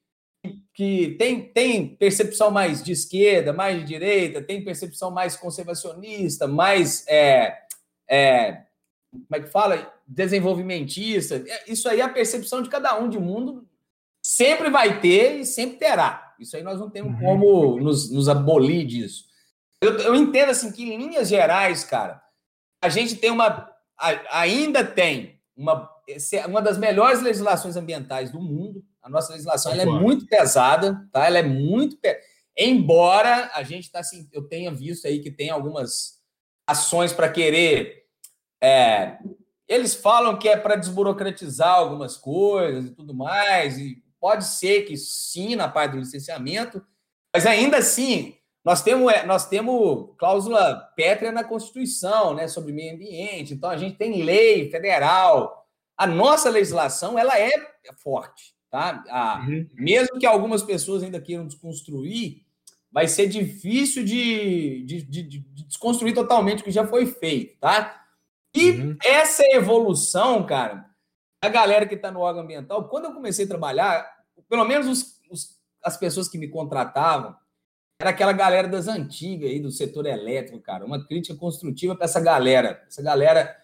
que 0.74 1.14
tem, 1.18 1.40
tem 1.40 1.86
percepção 1.86 2.50
mais 2.50 2.82
de 2.82 2.92
esquerda, 2.92 3.52
mais 3.52 3.78
de 3.78 3.84
direita, 3.84 4.42
tem 4.42 4.64
percepção 4.64 5.10
mais 5.10 5.36
conservacionista, 5.36 6.48
mais 6.48 7.06
é, 7.06 7.56
é, 8.10 8.64
como 9.14 9.36
é 9.36 9.40
que 9.40 9.50
fala? 9.50 9.92
Desenvolvimentista. 10.06 11.42
É, 11.46 11.70
isso 11.70 11.88
aí 11.88 12.00
é 12.00 12.02
a 12.04 12.08
percepção 12.08 12.62
de 12.62 12.68
cada 12.68 12.98
um 12.98 13.08
de 13.08 13.18
mundo. 13.18 13.66
Sempre 14.22 14.70
vai 14.70 15.00
ter 15.00 15.40
e 15.40 15.46
sempre 15.46 15.78
terá. 15.78 16.34
Isso 16.38 16.56
aí 16.56 16.62
nós 16.62 16.80
não 16.80 16.90
temos 16.90 17.14
uhum. 17.14 17.20
como 17.20 17.80
nos, 17.80 18.10
nos 18.10 18.28
abolir 18.28 18.86
disso. 18.86 19.24
Eu, 19.80 19.98
eu, 19.98 20.14
entendo 20.14 20.50
assim 20.50 20.72
que, 20.72 20.82
em 20.82 20.96
linhas 20.96 21.28
gerais, 21.28 21.84
cara, 21.84 22.22
a 22.82 22.88
gente 22.88 23.16
tem 23.16 23.30
uma. 23.30 23.70
Ainda 24.30 24.84
tem 24.84 25.40
uma, 25.56 25.88
uma 26.48 26.62
das 26.62 26.78
melhores 26.78 27.22
legislações 27.22 27.76
ambientais 27.76 28.30
do 28.30 28.40
mundo. 28.40 28.82
A 29.02 29.08
nossa 29.08 29.32
legislação 29.32 29.72
ela 29.72 29.82
é 29.82 29.86
muito 29.86 30.26
pesada, 30.26 31.06
tá? 31.12 31.26
Ela 31.26 31.38
é 31.38 31.42
muito. 31.42 31.98
Pe... 31.98 32.18
Embora 32.56 33.50
a 33.52 33.62
gente 33.62 33.90
tá 33.90 34.00
assim, 34.00 34.28
eu 34.32 34.48
tenha 34.48 34.72
visto 34.72 35.06
aí 35.06 35.20
que 35.20 35.30
tem 35.30 35.50
algumas 35.50 36.20
ações 36.66 37.12
para 37.12 37.28
querer 37.28 38.03
é, 38.64 39.18
eles 39.68 39.94
falam 39.94 40.38
que 40.38 40.48
é 40.48 40.56
para 40.56 40.76
desburocratizar 40.76 41.74
algumas 41.74 42.16
coisas 42.16 42.86
e 42.86 42.90
tudo 42.90 43.14
mais, 43.14 43.78
e 43.78 44.02
pode 44.18 44.44
ser 44.44 44.82
que 44.82 44.96
sim, 44.96 45.54
na 45.54 45.68
parte 45.68 45.92
do 45.92 45.98
licenciamento, 45.98 46.82
mas 47.32 47.44
ainda 47.44 47.76
assim, 47.76 48.36
nós 48.64 48.82
temos, 48.82 49.12
é, 49.12 49.26
nós 49.26 49.46
temos 49.46 50.14
cláusula 50.16 50.76
pétrea 50.96 51.30
na 51.30 51.44
Constituição, 51.44 52.32
né, 52.32 52.48
sobre 52.48 52.72
meio 52.72 52.94
ambiente, 52.94 53.52
então 53.52 53.68
a 53.68 53.76
gente 53.76 53.96
tem 53.96 54.22
lei 54.22 54.70
federal. 54.70 55.68
A 55.96 56.06
nossa 56.06 56.48
legislação, 56.48 57.18
ela 57.18 57.38
é 57.38 57.52
forte, 58.02 58.54
tá? 58.70 59.04
A, 59.08 59.44
uhum. 59.46 59.68
Mesmo 59.74 60.18
que 60.18 60.26
algumas 60.26 60.62
pessoas 60.62 61.02
ainda 61.02 61.20
queiram 61.20 61.46
desconstruir, 61.46 62.42
vai 62.90 63.06
ser 63.08 63.26
difícil 63.28 64.04
de, 64.04 64.82
de, 64.84 65.02
de, 65.02 65.22
de 65.22 65.38
desconstruir 65.66 66.14
totalmente 66.14 66.62
o 66.62 66.64
que 66.64 66.70
já 66.70 66.86
foi 66.86 67.06
feito, 67.06 67.58
tá? 67.60 68.03
E 68.54 68.70
uhum. 68.70 68.96
essa 69.04 69.42
evolução, 69.52 70.46
cara, 70.46 70.86
a 71.42 71.48
galera 71.48 71.86
que 71.86 71.94
está 71.94 72.10
no 72.10 72.20
órgão 72.20 72.42
ambiental, 72.42 72.88
quando 72.88 73.06
eu 73.06 73.12
comecei 73.12 73.44
a 73.44 73.48
trabalhar, 73.48 74.08
pelo 74.48 74.64
menos 74.64 74.86
os, 74.86 75.20
os, 75.30 75.58
as 75.82 75.96
pessoas 75.96 76.28
que 76.28 76.38
me 76.38 76.48
contratavam, 76.48 77.34
era 78.00 78.10
aquela 78.10 78.32
galera 78.32 78.68
das 78.68 78.88
antigas 78.88 79.50
aí 79.50 79.60
do 79.60 79.70
setor 79.70 80.06
elétrico, 80.06 80.60
cara. 80.60 80.84
Uma 80.84 81.04
crítica 81.04 81.38
construtiva 81.38 81.94
para 81.94 82.04
essa 82.04 82.20
galera. 82.20 82.82
Essa 82.86 83.02
galera, 83.02 83.56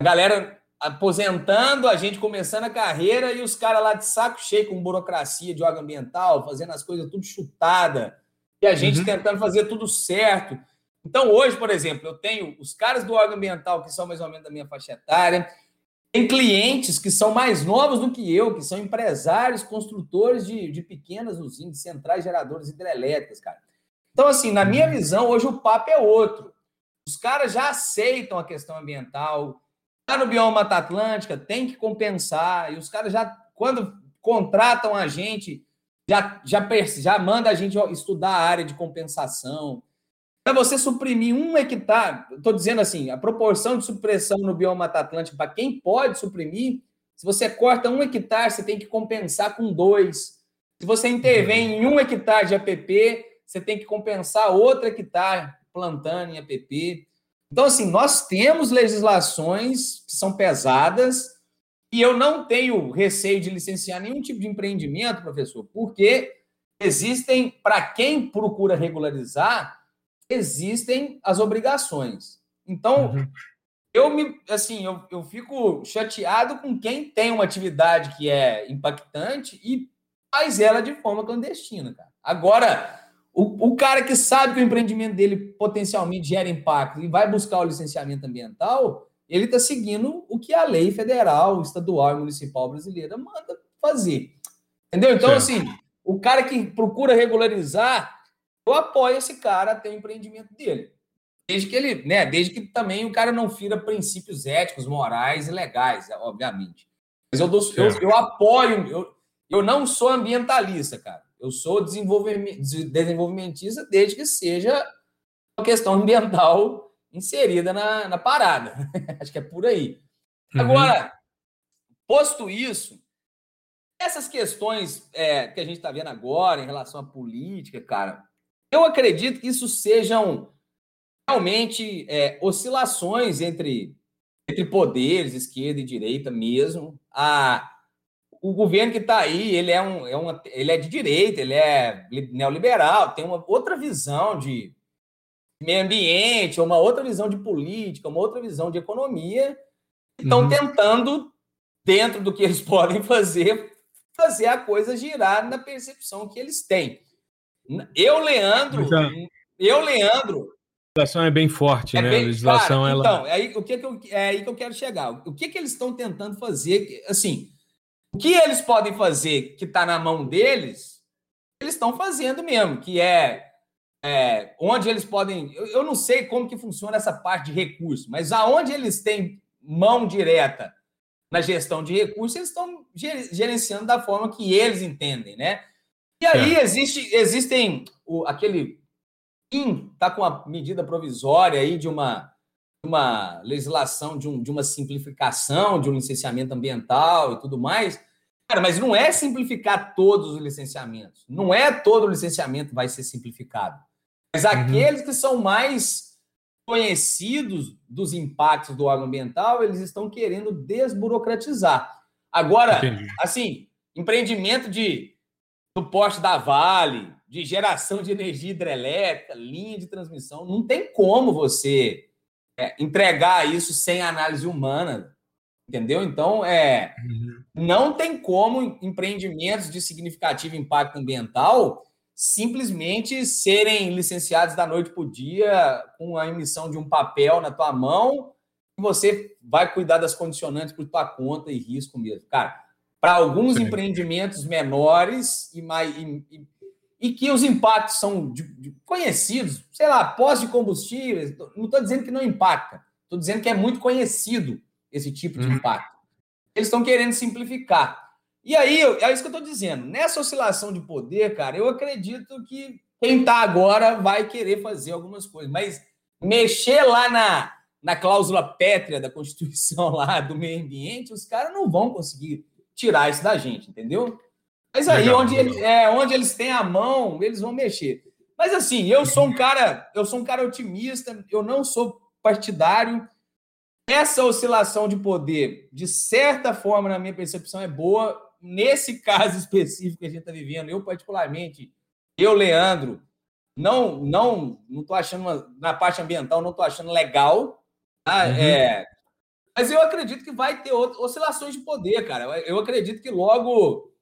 a 0.00 0.04
galera 0.04 0.58
aposentando, 0.80 1.88
a 1.88 1.96
gente 1.96 2.18
começando 2.18 2.64
a 2.64 2.70
carreira 2.70 3.32
e 3.32 3.42
os 3.42 3.56
caras 3.56 3.82
lá 3.82 3.94
de 3.94 4.06
saco 4.06 4.40
cheio 4.40 4.68
com 4.68 4.82
burocracia 4.82 5.54
de 5.54 5.62
órgão 5.62 5.82
ambiental, 5.82 6.44
fazendo 6.44 6.70
as 6.70 6.82
coisas 6.82 7.10
tudo 7.10 7.24
chutada, 7.24 8.16
e 8.62 8.66
a 8.66 8.74
gente 8.74 9.00
uhum. 9.00 9.04
tentando 9.04 9.38
fazer 9.38 9.64
tudo 9.66 9.88
certo. 9.88 10.58
Então, 11.08 11.32
hoje, 11.32 11.56
por 11.56 11.70
exemplo, 11.70 12.06
eu 12.06 12.18
tenho 12.18 12.54
os 12.60 12.74
caras 12.74 13.02
do 13.02 13.14
órgão 13.14 13.38
ambiental, 13.38 13.82
que 13.82 13.90
são 13.90 14.06
mais 14.06 14.20
ou 14.20 14.28
menos 14.28 14.44
da 14.44 14.50
minha 14.50 14.66
faixa 14.66 14.92
etária, 14.92 15.48
tem 16.12 16.28
clientes 16.28 16.98
que 16.98 17.10
são 17.10 17.32
mais 17.32 17.64
novos 17.64 18.00
do 18.00 18.12
que 18.12 18.34
eu, 18.34 18.54
que 18.54 18.60
são 18.60 18.76
empresários, 18.76 19.62
construtores 19.62 20.46
de, 20.46 20.70
de 20.70 20.82
pequenas 20.82 21.38
usinas, 21.40 21.80
centrais 21.80 22.24
geradoras 22.24 22.68
hidrelétricas, 22.68 23.40
cara. 23.40 23.56
Então, 24.12 24.28
assim, 24.28 24.52
na 24.52 24.66
minha 24.66 24.86
visão, 24.86 25.30
hoje 25.30 25.46
o 25.46 25.60
papo 25.60 25.90
é 25.90 25.96
outro. 25.96 26.52
Os 27.06 27.16
caras 27.16 27.52
já 27.52 27.70
aceitam 27.70 28.38
a 28.38 28.44
questão 28.44 28.76
ambiental. 28.76 29.62
Lá 30.10 30.18
no 30.18 30.26
bioma 30.26 30.50
Mata 30.50 30.76
Atlântica, 30.76 31.38
tem 31.38 31.66
que 31.66 31.76
compensar. 31.76 32.70
E 32.70 32.76
os 32.76 32.90
caras 32.90 33.14
já, 33.14 33.34
quando 33.54 33.94
contratam 34.20 34.94
a 34.94 35.08
gente, 35.08 35.64
já, 36.06 36.42
já, 36.44 36.68
já 36.98 37.18
manda 37.18 37.48
a 37.48 37.54
gente 37.54 37.78
estudar 37.92 38.30
a 38.30 38.42
área 38.42 38.64
de 38.64 38.74
compensação. 38.74 39.82
Para 40.48 40.54
você 40.54 40.78
suprimir 40.78 41.34
um 41.34 41.58
hectare, 41.58 42.24
estou 42.34 42.54
dizendo 42.54 42.80
assim, 42.80 43.10
a 43.10 43.18
proporção 43.18 43.76
de 43.76 43.84
supressão 43.84 44.38
no 44.38 44.54
bioma 44.54 44.86
Mata 44.86 45.00
Atlântica, 45.00 45.36
para 45.36 45.50
quem 45.50 45.78
pode 45.78 46.18
suprimir, 46.18 46.80
se 47.14 47.26
você 47.26 47.50
corta 47.50 47.90
um 47.90 48.02
hectare, 48.02 48.50
você 48.50 48.62
tem 48.62 48.78
que 48.78 48.86
compensar 48.86 49.54
com 49.54 49.70
dois. 49.70 50.38
Se 50.80 50.86
você 50.86 51.06
intervém 51.06 51.74
em 51.74 51.86
um 51.86 52.00
hectare 52.00 52.46
de 52.46 52.54
APP, 52.54 53.26
você 53.44 53.60
tem 53.60 53.78
que 53.78 53.84
compensar 53.84 54.50
outro 54.50 54.86
hectare 54.86 55.52
plantando 55.70 56.32
em 56.32 56.38
APP. 56.38 57.06
Então, 57.52 57.66
assim, 57.66 57.90
nós 57.90 58.26
temos 58.26 58.70
legislações 58.70 60.06
que 60.06 60.16
são 60.16 60.34
pesadas 60.34 61.26
e 61.92 62.00
eu 62.00 62.16
não 62.16 62.46
tenho 62.46 62.90
receio 62.90 63.38
de 63.38 63.50
licenciar 63.50 64.00
nenhum 64.00 64.22
tipo 64.22 64.40
de 64.40 64.48
empreendimento, 64.48 65.20
professor, 65.20 65.68
porque 65.74 66.32
existem, 66.80 67.50
para 67.62 67.82
quem 67.82 68.30
procura 68.30 68.74
regularizar, 68.74 69.77
existem 70.28 71.18
as 71.22 71.40
obrigações. 71.40 72.38
Então, 72.66 73.12
uhum. 73.12 73.28
eu 73.94 74.10
me 74.10 74.40
assim, 74.48 74.84
eu, 74.84 75.02
eu 75.10 75.22
fico 75.22 75.84
chateado 75.84 76.58
com 76.58 76.78
quem 76.78 77.08
tem 77.10 77.30
uma 77.30 77.44
atividade 77.44 78.16
que 78.16 78.28
é 78.28 78.70
impactante 78.70 79.60
e 79.64 79.90
faz 80.30 80.60
ela 80.60 80.80
de 80.80 80.94
forma 80.96 81.24
clandestina, 81.24 81.94
cara. 81.94 82.10
Agora, 82.22 83.08
o, 83.32 83.68
o 83.68 83.76
cara 83.76 84.02
que 84.02 84.14
sabe 84.14 84.54
que 84.54 84.60
o 84.60 84.62
empreendimento 84.62 85.14
dele 85.14 85.36
potencialmente 85.36 86.28
gera 86.28 86.48
impacto 86.48 87.00
e 87.00 87.08
vai 87.08 87.30
buscar 87.30 87.60
o 87.60 87.64
licenciamento 87.64 88.26
ambiental, 88.26 89.08
ele 89.28 89.44
está 89.44 89.58
seguindo 89.58 90.24
o 90.28 90.38
que 90.38 90.52
a 90.52 90.64
lei 90.64 90.90
federal, 90.90 91.62
estadual 91.62 92.16
e 92.16 92.18
municipal 92.18 92.68
brasileira 92.70 93.16
manda 93.16 93.58
fazer. 93.80 94.34
Entendeu? 94.88 95.16
Então, 95.16 95.28
certo. 95.30 95.38
assim, 95.38 95.78
o 96.02 96.18
cara 96.18 96.42
que 96.42 96.66
procura 96.66 97.14
regularizar 97.14 98.17
eu 98.68 98.74
apoio 98.74 99.16
esse 99.16 99.36
cara 99.36 99.72
a 99.72 99.76
ter 99.76 99.90
o 99.90 99.94
empreendimento 99.94 100.54
dele. 100.54 100.92
Desde 101.48 101.68
que 101.68 101.76
ele, 101.76 102.06
né? 102.06 102.26
Desde 102.26 102.52
que 102.52 102.60
também 102.60 103.04
o 103.04 103.12
cara 103.12 103.32
não 103.32 103.48
fira 103.48 103.80
princípios 103.80 104.44
éticos, 104.44 104.86
morais 104.86 105.48
e 105.48 105.50
legais, 105.50 106.08
obviamente. 106.20 106.86
Mas 107.32 107.40
eu, 107.40 107.48
dou, 107.48 107.60
eu, 107.76 108.00
eu, 108.00 108.14
apoio, 108.14 108.86
eu, 108.86 109.14
eu 109.48 109.62
não 109.62 109.86
sou 109.86 110.08
ambientalista, 110.08 110.98
cara. 110.98 111.22
Eu 111.40 111.50
sou 111.50 111.84
desenvolvimentista 111.84 113.86
desde 113.86 114.16
que 114.16 114.26
seja 114.26 114.74
uma 115.58 115.64
questão 115.64 115.94
ambiental 115.94 116.92
inserida 117.12 117.72
na, 117.72 118.08
na 118.08 118.18
parada. 118.18 118.90
Acho 119.20 119.32
que 119.32 119.38
é 119.38 119.42
por 119.42 119.64
aí. 119.64 120.02
Uhum. 120.54 120.60
Agora, 120.60 121.12
posto 122.06 122.50
isso, 122.50 123.02
essas 123.98 124.28
questões 124.28 125.08
é, 125.12 125.48
que 125.48 125.60
a 125.60 125.64
gente 125.64 125.76
está 125.76 125.90
vendo 125.90 126.08
agora 126.08 126.62
em 126.62 126.66
relação 126.66 127.00
à 127.00 127.04
política, 127.04 127.80
cara, 127.80 128.27
eu 128.70 128.84
acredito 128.84 129.40
que 129.40 129.48
isso 129.48 129.68
sejam 129.68 130.52
realmente 131.28 132.06
é, 132.08 132.38
oscilações 132.40 133.40
entre, 133.40 133.94
entre 134.48 134.64
poderes, 134.64 135.34
esquerda 135.34 135.80
e 135.80 135.84
direita 135.84 136.30
mesmo. 136.30 136.98
A, 137.10 137.70
o 138.40 138.52
governo 138.52 138.92
que 138.92 138.98
está 138.98 139.18
aí, 139.18 139.54
ele 139.54 139.70
é, 139.70 139.82
um, 139.82 140.06
é 140.06 140.16
uma, 140.16 140.40
ele 140.46 140.72
é 140.72 140.76
de 140.76 140.88
direita, 140.88 141.40
ele 141.40 141.54
é 141.54 142.06
neoliberal, 142.32 143.14
tem 143.14 143.24
uma 143.24 143.44
outra 143.46 143.76
visão 143.76 144.38
de 144.38 144.74
meio 145.60 145.84
ambiente, 145.84 146.60
uma 146.60 146.78
outra 146.78 147.02
visão 147.02 147.28
de 147.28 147.36
política, 147.36 148.08
uma 148.08 148.20
outra 148.20 148.40
visão 148.40 148.70
de 148.70 148.78
economia. 148.78 149.58
Estão 150.18 150.42
uhum. 150.42 150.48
tentando, 150.48 151.32
dentro 151.84 152.22
do 152.22 152.32
que 152.32 152.42
eles 152.42 152.60
podem 152.62 153.02
fazer, 153.02 153.72
fazer 154.16 154.46
a 154.46 154.58
coisa 154.58 154.96
girar 154.96 155.48
na 155.48 155.58
percepção 155.58 156.28
que 156.28 156.38
eles 156.38 156.66
têm. 156.66 157.00
Eu, 157.94 158.18
Leandro, 158.20 158.88
eu, 159.58 159.80
Leandro. 159.82 160.48
A 160.96 161.00
legislação 161.00 161.24
é 161.24 161.30
bem 161.30 161.48
forte, 161.48 161.96
é 161.96 162.02
né? 162.02 162.10
Bem, 162.10 162.22
a 162.22 162.26
legislação, 162.26 162.82
cara, 162.82 162.90
ela... 162.90 163.00
Então, 163.00 163.26
é 163.26 163.32
aí, 163.32 163.52
o 163.54 163.62
que, 163.62 163.78
que 163.78 163.86
eu, 163.86 164.00
é 164.10 164.28
aí 164.30 164.42
que 164.42 164.48
eu 164.48 164.54
quero 164.54 164.74
chegar. 164.74 165.10
O 165.26 165.34
que, 165.34 165.48
que 165.48 165.58
eles 165.58 165.72
estão 165.72 165.92
tentando 165.92 166.36
fazer? 166.38 167.04
Assim, 167.08 167.50
o 168.12 168.18
que 168.18 168.32
eles 168.32 168.60
podem 168.60 168.94
fazer 168.94 169.54
que 169.56 169.64
está 169.64 169.84
na 169.84 169.98
mão 169.98 170.26
deles, 170.26 171.02
eles 171.60 171.74
estão 171.74 171.96
fazendo 171.96 172.42
mesmo, 172.42 172.80
que 172.80 173.00
é, 173.00 173.44
é 174.02 174.54
onde 174.58 174.88
eles 174.88 175.04
podem. 175.04 175.52
Eu, 175.54 175.66
eu, 175.66 175.82
não 175.82 175.94
sei 175.94 176.24
como 176.24 176.48
que 176.48 176.56
funciona 176.56 176.96
essa 176.96 177.12
parte 177.12 177.46
de 177.46 177.52
recurso, 177.52 178.10
mas 178.10 178.32
aonde 178.32 178.72
eles 178.72 179.02
têm 179.02 179.42
mão 179.60 180.06
direta 180.06 180.72
na 181.30 181.42
gestão 181.42 181.84
de 181.84 181.92
recursos, 181.92 182.36
eles 182.36 182.48
estão 182.48 182.86
gerenciando 182.94 183.84
da 183.84 184.00
forma 184.00 184.30
que 184.30 184.54
eles 184.54 184.80
entendem, 184.80 185.36
né? 185.36 185.62
E 186.20 186.26
aí 186.26 186.56
é. 186.56 186.62
existe, 186.62 187.14
existem 187.14 187.84
o, 188.04 188.26
aquele 188.26 188.80
PIN 189.50 189.90
está 189.92 190.10
com 190.10 190.24
a 190.24 190.46
medida 190.46 190.84
provisória 190.84 191.60
aí 191.60 191.78
de 191.78 191.88
uma, 191.88 192.32
uma 192.84 193.40
legislação, 193.42 194.18
de, 194.18 194.28
um, 194.28 194.42
de 194.42 194.50
uma 194.50 194.62
simplificação 194.62 195.80
de 195.80 195.88
um 195.88 195.94
licenciamento 195.94 196.52
ambiental 196.52 197.34
e 197.34 197.40
tudo 197.40 197.58
mais. 197.58 198.02
Cara, 198.48 198.60
mas 198.60 198.78
não 198.78 198.96
é 198.96 199.12
simplificar 199.12 199.94
todos 199.94 200.30
os 200.30 200.40
licenciamentos. 200.40 201.24
Não 201.28 201.52
é 201.52 201.70
todo 201.70 202.04
o 202.04 202.10
licenciamento 202.10 202.74
vai 202.74 202.88
ser 202.88 203.02
simplificado. 203.02 203.78
Mas 204.34 204.44
uhum. 204.44 204.50
aqueles 204.50 205.02
que 205.02 205.12
são 205.12 205.36
mais 205.36 206.16
conhecidos 206.66 207.76
dos 207.88 208.12
impactos 208.12 208.76
do 208.76 208.84
órgão 208.84 209.06
ambiental, 209.06 209.62
eles 209.62 209.80
estão 209.80 210.10
querendo 210.10 210.52
desburocratizar. 210.52 211.98
Agora, 212.30 212.78
Entendi. 212.78 213.06
assim, 213.20 213.68
empreendimento 213.96 214.70
de 214.70 215.17
do 215.80 215.90
poste 215.90 216.20
da 216.20 216.36
Vale, 216.36 217.12
de 217.28 217.44
geração 217.44 218.02
de 218.02 218.10
energia 218.10 218.50
hidrelétrica, 218.50 219.34
linha 219.34 219.78
de 219.78 219.86
transmissão, 219.86 220.44
não 220.44 220.66
tem 220.66 220.92
como 220.92 221.32
você 221.32 222.08
é, 222.58 222.74
entregar 222.82 223.46
isso 223.46 223.72
sem 223.72 224.02
análise 224.02 224.46
humana, 224.46 225.16
entendeu? 225.68 226.02
Então, 226.02 226.44
é, 226.44 226.96
uhum. 227.06 227.44
não 227.54 227.92
tem 227.92 228.18
como 228.18 228.78
empreendimentos 228.82 229.70
de 229.70 229.80
significativo 229.80 230.56
impacto 230.56 230.96
ambiental 230.98 231.84
simplesmente 232.12 233.24
serem 233.24 233.94
licenciados 233.94 234.56
da 234.56 234.66
noite 234.66 234.90
para 234.90 235.04
o 235.04 235.10
dia 235.10 235.84
com 235.96 236.18
a 236.18 236.26
emissão 236.26 236.68
de 236.68 236.76
um 236.76 236.88
papel 236.88 237.40
na 237.40 237.52
tua 237.52 237.72
mão 237.72 238.32
e 238.76 238.82
você 238.82 239.36
vai 239.40 239.72
cuidar 239.72 239.98
das 239.98 240.16
condicionantes 240.16 240.74
por 240.74 240.84
tua 240.88 241.06
conta 241.06 241.52
e 241.52 241.58
risco 241.58 241.96
mesmo. 241.96 242.28
Cara, 242.28 242.60
para 243.00 243.12
alguns 243.12 243.56
Sim. 243.56 243.64
empreendimentos 243.64 244.44
menores 244.44 245.52
e, 245.54 245.62
mais, 245.62 245.96
e, 245.96 246.24
e, 246.30 246.46
e, 247.00 247.12
que 247.12 247.30
os 247.30 247.42
impactos 247.42 248.00
são 248.00 248.32
de, 248.32 248.42
de 248.54 248.76
conhecidos, 248.84 249.64
sei 249.72 249.88
lá, 249.88 250.04
pós 250.04 250.40
de 250.40 250.48
combustíveis, 250.48 251.36
não 251.56 251.66
estou 251.66 251.80
dizendo 251.80 252.04
que 252.04 252.10
não 252.10 252.22
impacta, 252.22 252.82
estou 253.04 253.18
dizendo 253.18 253.40
que 253.40 253.48
é 253.48 253.54
muito 253.54 253.78
conhecido 253.78 254.60
esse 254.90 255.12
tipo 255.12 255.38
de 255.38 255.46
uhum. 255.46 255.54
impacto. 255.54 255.96
Eles 256.54 256.66
estão 256.66 256.82
querendo 256.82 257.12
simplificar. 257.12 258.08
E 258.44 258.56
aí, 258.56 258.80
é 258.80 259.12
isso 259.12 259.22
que 259.22 259.28
eu 259.28 259.32
estou 259.32 259.42
dizendo. 259.42 259.84
Nessa 259.84 260.20
oscilação 260.20 260.72
de 260.72 260.80
poder, 260.80 261.34
cara, 261.34 261.56
eu 261.56 261.68
acredito 261.68 262.42
que 262.44 262.80
quem 263.00 263.20
está 263.20 263.36
agora 263.36 264.00
vai 264.00 264.26
querer 264.26 264.60
fazer 264.60 264.92
algumas 264.92 265.26
coisas, 265.26 265.52
mas 265.52 265.80
mexer 266.20 266.82
lá 266.82 267.08
na, 267.08 267.52
na 267.82 267.94
cláusula 267.94 268.42
pétrea 268.42 269.00
da 269.00 269.10
Constituição 269.10 269.90
lá 269.94 270.20
do 270.20 270.34
meio 270.34 270.64
ambiente, 270.64 271.12
os 271.12 271.24
caras 271.24 271.52
não 271.52 271.70
vão 271.70 271.90
conseguir 271.90 272.44
tirar 272.78 273.10
isso 273.10 273.22
da 273.22 273.36
gente, 273.36 273.68
entendeu? 273.68 274.18
Mas 274.74 274.88
aí, 274.88 275.04
legal, 275.04 275.20
onde, 275.20 275.34
legal. 275.34 275.52
Eles, 275.52 275.62
é, 275.62 275.90
onde 275.90 276.14
eles 276.14 276.34
têm 276.34 276.52
a 276.52 276.62
mão, 276.62 277.20
eles 277.22 277.40
vão 277.40 277.52
mexer. 277.52 278.04
Mas 278.38 278.54
assim, 278.54 278.86
eu 278.86 279.04
sou 279.04 279.26
um 279.26 279.34
cara, 279.34 279.90
eu 279.94 280.04
sou 280.04 280.20
um 280.20 280.24
cara 280.24 280.46
otimista, 280.46 281.24
eu 281.30 281.42
não 281.42 281.64
sou 281.64 282.00
partidário. 282.22 283.06
Essa 283.88 284.22
oscilação 284.22 284.86
de 284.86 284.96
poder, 284.96 285.68
de 285.72 285.88
certa 285.88 286.54
forma, 286.54 286.88
na 286.88 286.98
minha 286.98 287.14
percepção, 287.14 287.60
é 287.60 287.66
boa 287.66 288.16
nesse 288.40 289.00
caso 289.02 289.36
específico 289.38 289.98
que 289.98 290.06
a 290.06 290.10
gente 290.10 290.20
está 290.20 290.30
vivendo, 290.30 290.68
eu 290.68 290.84
particularmente, 290.84 291.72
eu, 292.16 292.32
Leandro, 292.32 293.02
não 293.56 293.98
não 294.04 294.62
não 294.68 294.82
estou 294.82 294.94
achando, 294.94 295.22
uma, 295.22 295.52
na 295.58 295.74
parte 295.74 296.00
ambiental, 296.00 296.40
não 296.40 296.50
estou 296.50 296.64
achando 296.64 296.92
legal. 296.92 297.60
Tá? 298.04 298.26
Uhum. 298.26 298.34
É, 298.34 298.86
mas 299.58 299.72
eu 299.72 299.82
acredito 299.82 300.22
que 300.22 300.30
vai 300.30 300.62
ter 300.62 300.72
oscilações 300.72 301.54
de 301.54 301.60
poder, 301.62 302.06
cara. 302.06 302.38
Eu 302.46 302.60
acredito 302.60 303.02
que 303.02 303.10
logo, 303.10 303.92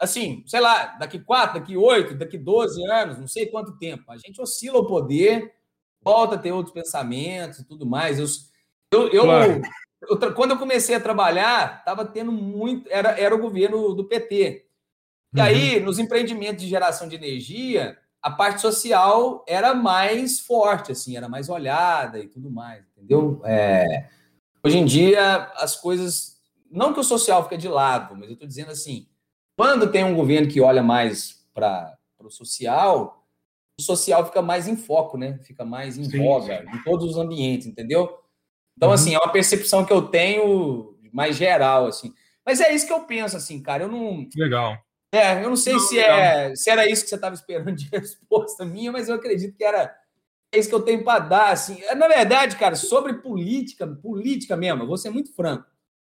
assim, 0.00 0.42
sei 0.46 0.58
lá, 0.58 0.96
daqui 0.98 1.20
quatro, 1.20 1.60
daqui 1.60 1.76
oito, 1.76 2.14
daqui 2.16 2.36
12 2.36 2.84
anos, 2.90 3.18
não 3.18 3.28
sei 3.28 3.46
quanto 3.46 3.78
tempo, 3.78 4.10
a 4.10 4.16
gente 4.16 4.40
oscila 4.40 4.78
o 4.78 4.86
poder, 4.86 5.54
volta 6.02 6.34
a 6.34 6.38
ter 6.38 6.50
outros 6.50 6.74
pensamentos 6.74 7.60
e 7.60 7.64
tudo 7.64 7.86
mais. 7.86 8.18
Eu, 8.18 8.26
eu, 8.92 9.08
eu 9.12 9.22
claro. 9.22 9.62
Eu, 10.02 10.34
quando 10.34 10.50
eu 10.50 10.58
comecei 10.58 10.96
a 10.96 11.00
trabalhar, 11.00 11.78
estava 11.78 12.04
tendo 12.04 12.32
muito. 12.32 12.90
Era, 12.90 13.10
era 13.10 13.34
o 13.34 13.40
governo 13.40 13.94
do 13.94 14.08
PT. 14.08 14.66
E 15.34 15.38
uhum. 15.38 15.44
aí, 15.44 15.80
nos 15.80 16.00
empreendimentos 16.00 16.64
de 16.64 16.68
geração 16.68 17.08
de 17.08 17.14
energia, 17.14 17.96
a 18.20 18.30
parte 18.32 18.60
social 18.60 19.44
era 19.46 19.72
mais 19.72 20.40
forte, 20.40 20.90
assim, 20.90 21.16
era 21.16 21.28
mais 21.28 21.48
olhada 21.48 22.18
e 22.18 22.26
tudo 22.26 22.50
mais, 22.50 22.84
entendeu? 22.88 23.40
É, 23.44 24.08
hoje 24.66 24.78
em 24.78 24.84
dia, 24.84 25.50
as 25.56 25.76
coisas. 25.76 26.36
Não 26.70 26.92
que 26.92 27.00
o 27.00 27.04
social 27.04 27.44
fica 27.44 27.56
de 27.56 27.68
lado, 27.68 28.14
mas 28.16 28.28
eu 28.28 28.34
estou 28.34 28.48
dizendo 28.48 28.70
assim: 28.70 29.08
quando 29.56 29.90
tem 29.90 30.04
um 30.04 30.14
governo 30.14 30.48
que 30.48 30.60
olha 30.60 30.82
mais 30.82 31.46
para 31.54 31.96
o 32.20 32.30
social, 32.30 33.26
o 33.78 33.82
social 33.82 34.26
fica 34.26 34.42
mais 34.42 34.66
em 34.66 34.76
foco, 34.76 35.16
né? 35.16 35.38
Fica 35.42 35.64
mais 35.64 35.96
em 35.96 36.04
sim, 36.04 36.18
voga 36.18 36.62
sim. 36.62 36.76
em 36.76 36.82
todos 36.82 37.10
os 37.10 37.16
ambientes, 37.16 37.66
entendeu? 37.66 38.18
Então, 38.76 38.90
assim, 38.90 39.10
uhum. 39.10 39.16
assim, 39.16 39.24
é 39.24 39.26
uma 39.26 39.32
percepção 39.32 39.84
que 39.84 39.92
eu 39.92 40.02
tenho 40.02 40.98
mais 41.12 41.36
geral, 41.36 41.86
assim. 41.86 42.12
Mas 42.44 42.60
é 42.60 42.72
isso 42.74 42.86
que 42.86 42.92
eu 42.92 43.04
penso, 43.04 43.36
assim, 43.36 43.62
cara. 43.62 43.84
Eu 43.84 43.88
não. 43.88 44.28
Legal. 44.36 44.76
É, 45.12 45.42
eu 45.42 45.48
não 45.48 45.56
sei 45.56 45.72
não, 45.72 45.80
se, 45.80 45.98
é, 45.98 46.54
se 46.54 46.68
era 46.68 46.88
isso 46.88 47.02
que 47.02 47.08
você 47.08 47.14
estava 47.14 47.34
esperando 47.34 47.72
de 47.72 47.88
resposta 47.92 48.64
minha, 48.64 48.92
mas 48.92 49.08
eu 49.08 49.14
acredito 49.14 49.56
que 49.56 49.64
era 49.64 49.94
é 50.56 50.60
isso 50.60 50.68
que 50.68 50.74
eu 50.74 50.82
tenho 50.82 51.04
para 51.04 51.20
dar, 51.20 51.52
assim. 51.52 51.80
É, 51.82 51.94
na 51.94 52.08
verdade, 52.08 52.56
cara, 52.56 52.74
sobre 52.74 53.14
política, 53.14 53.86
política 53.86 54.56
mesmo, 54.56 54.82
eu 54.82 54.86
vou 54.86 54.96
ser 54.96 55.10
muito 55.10 55.34
franco. 55.34 55.66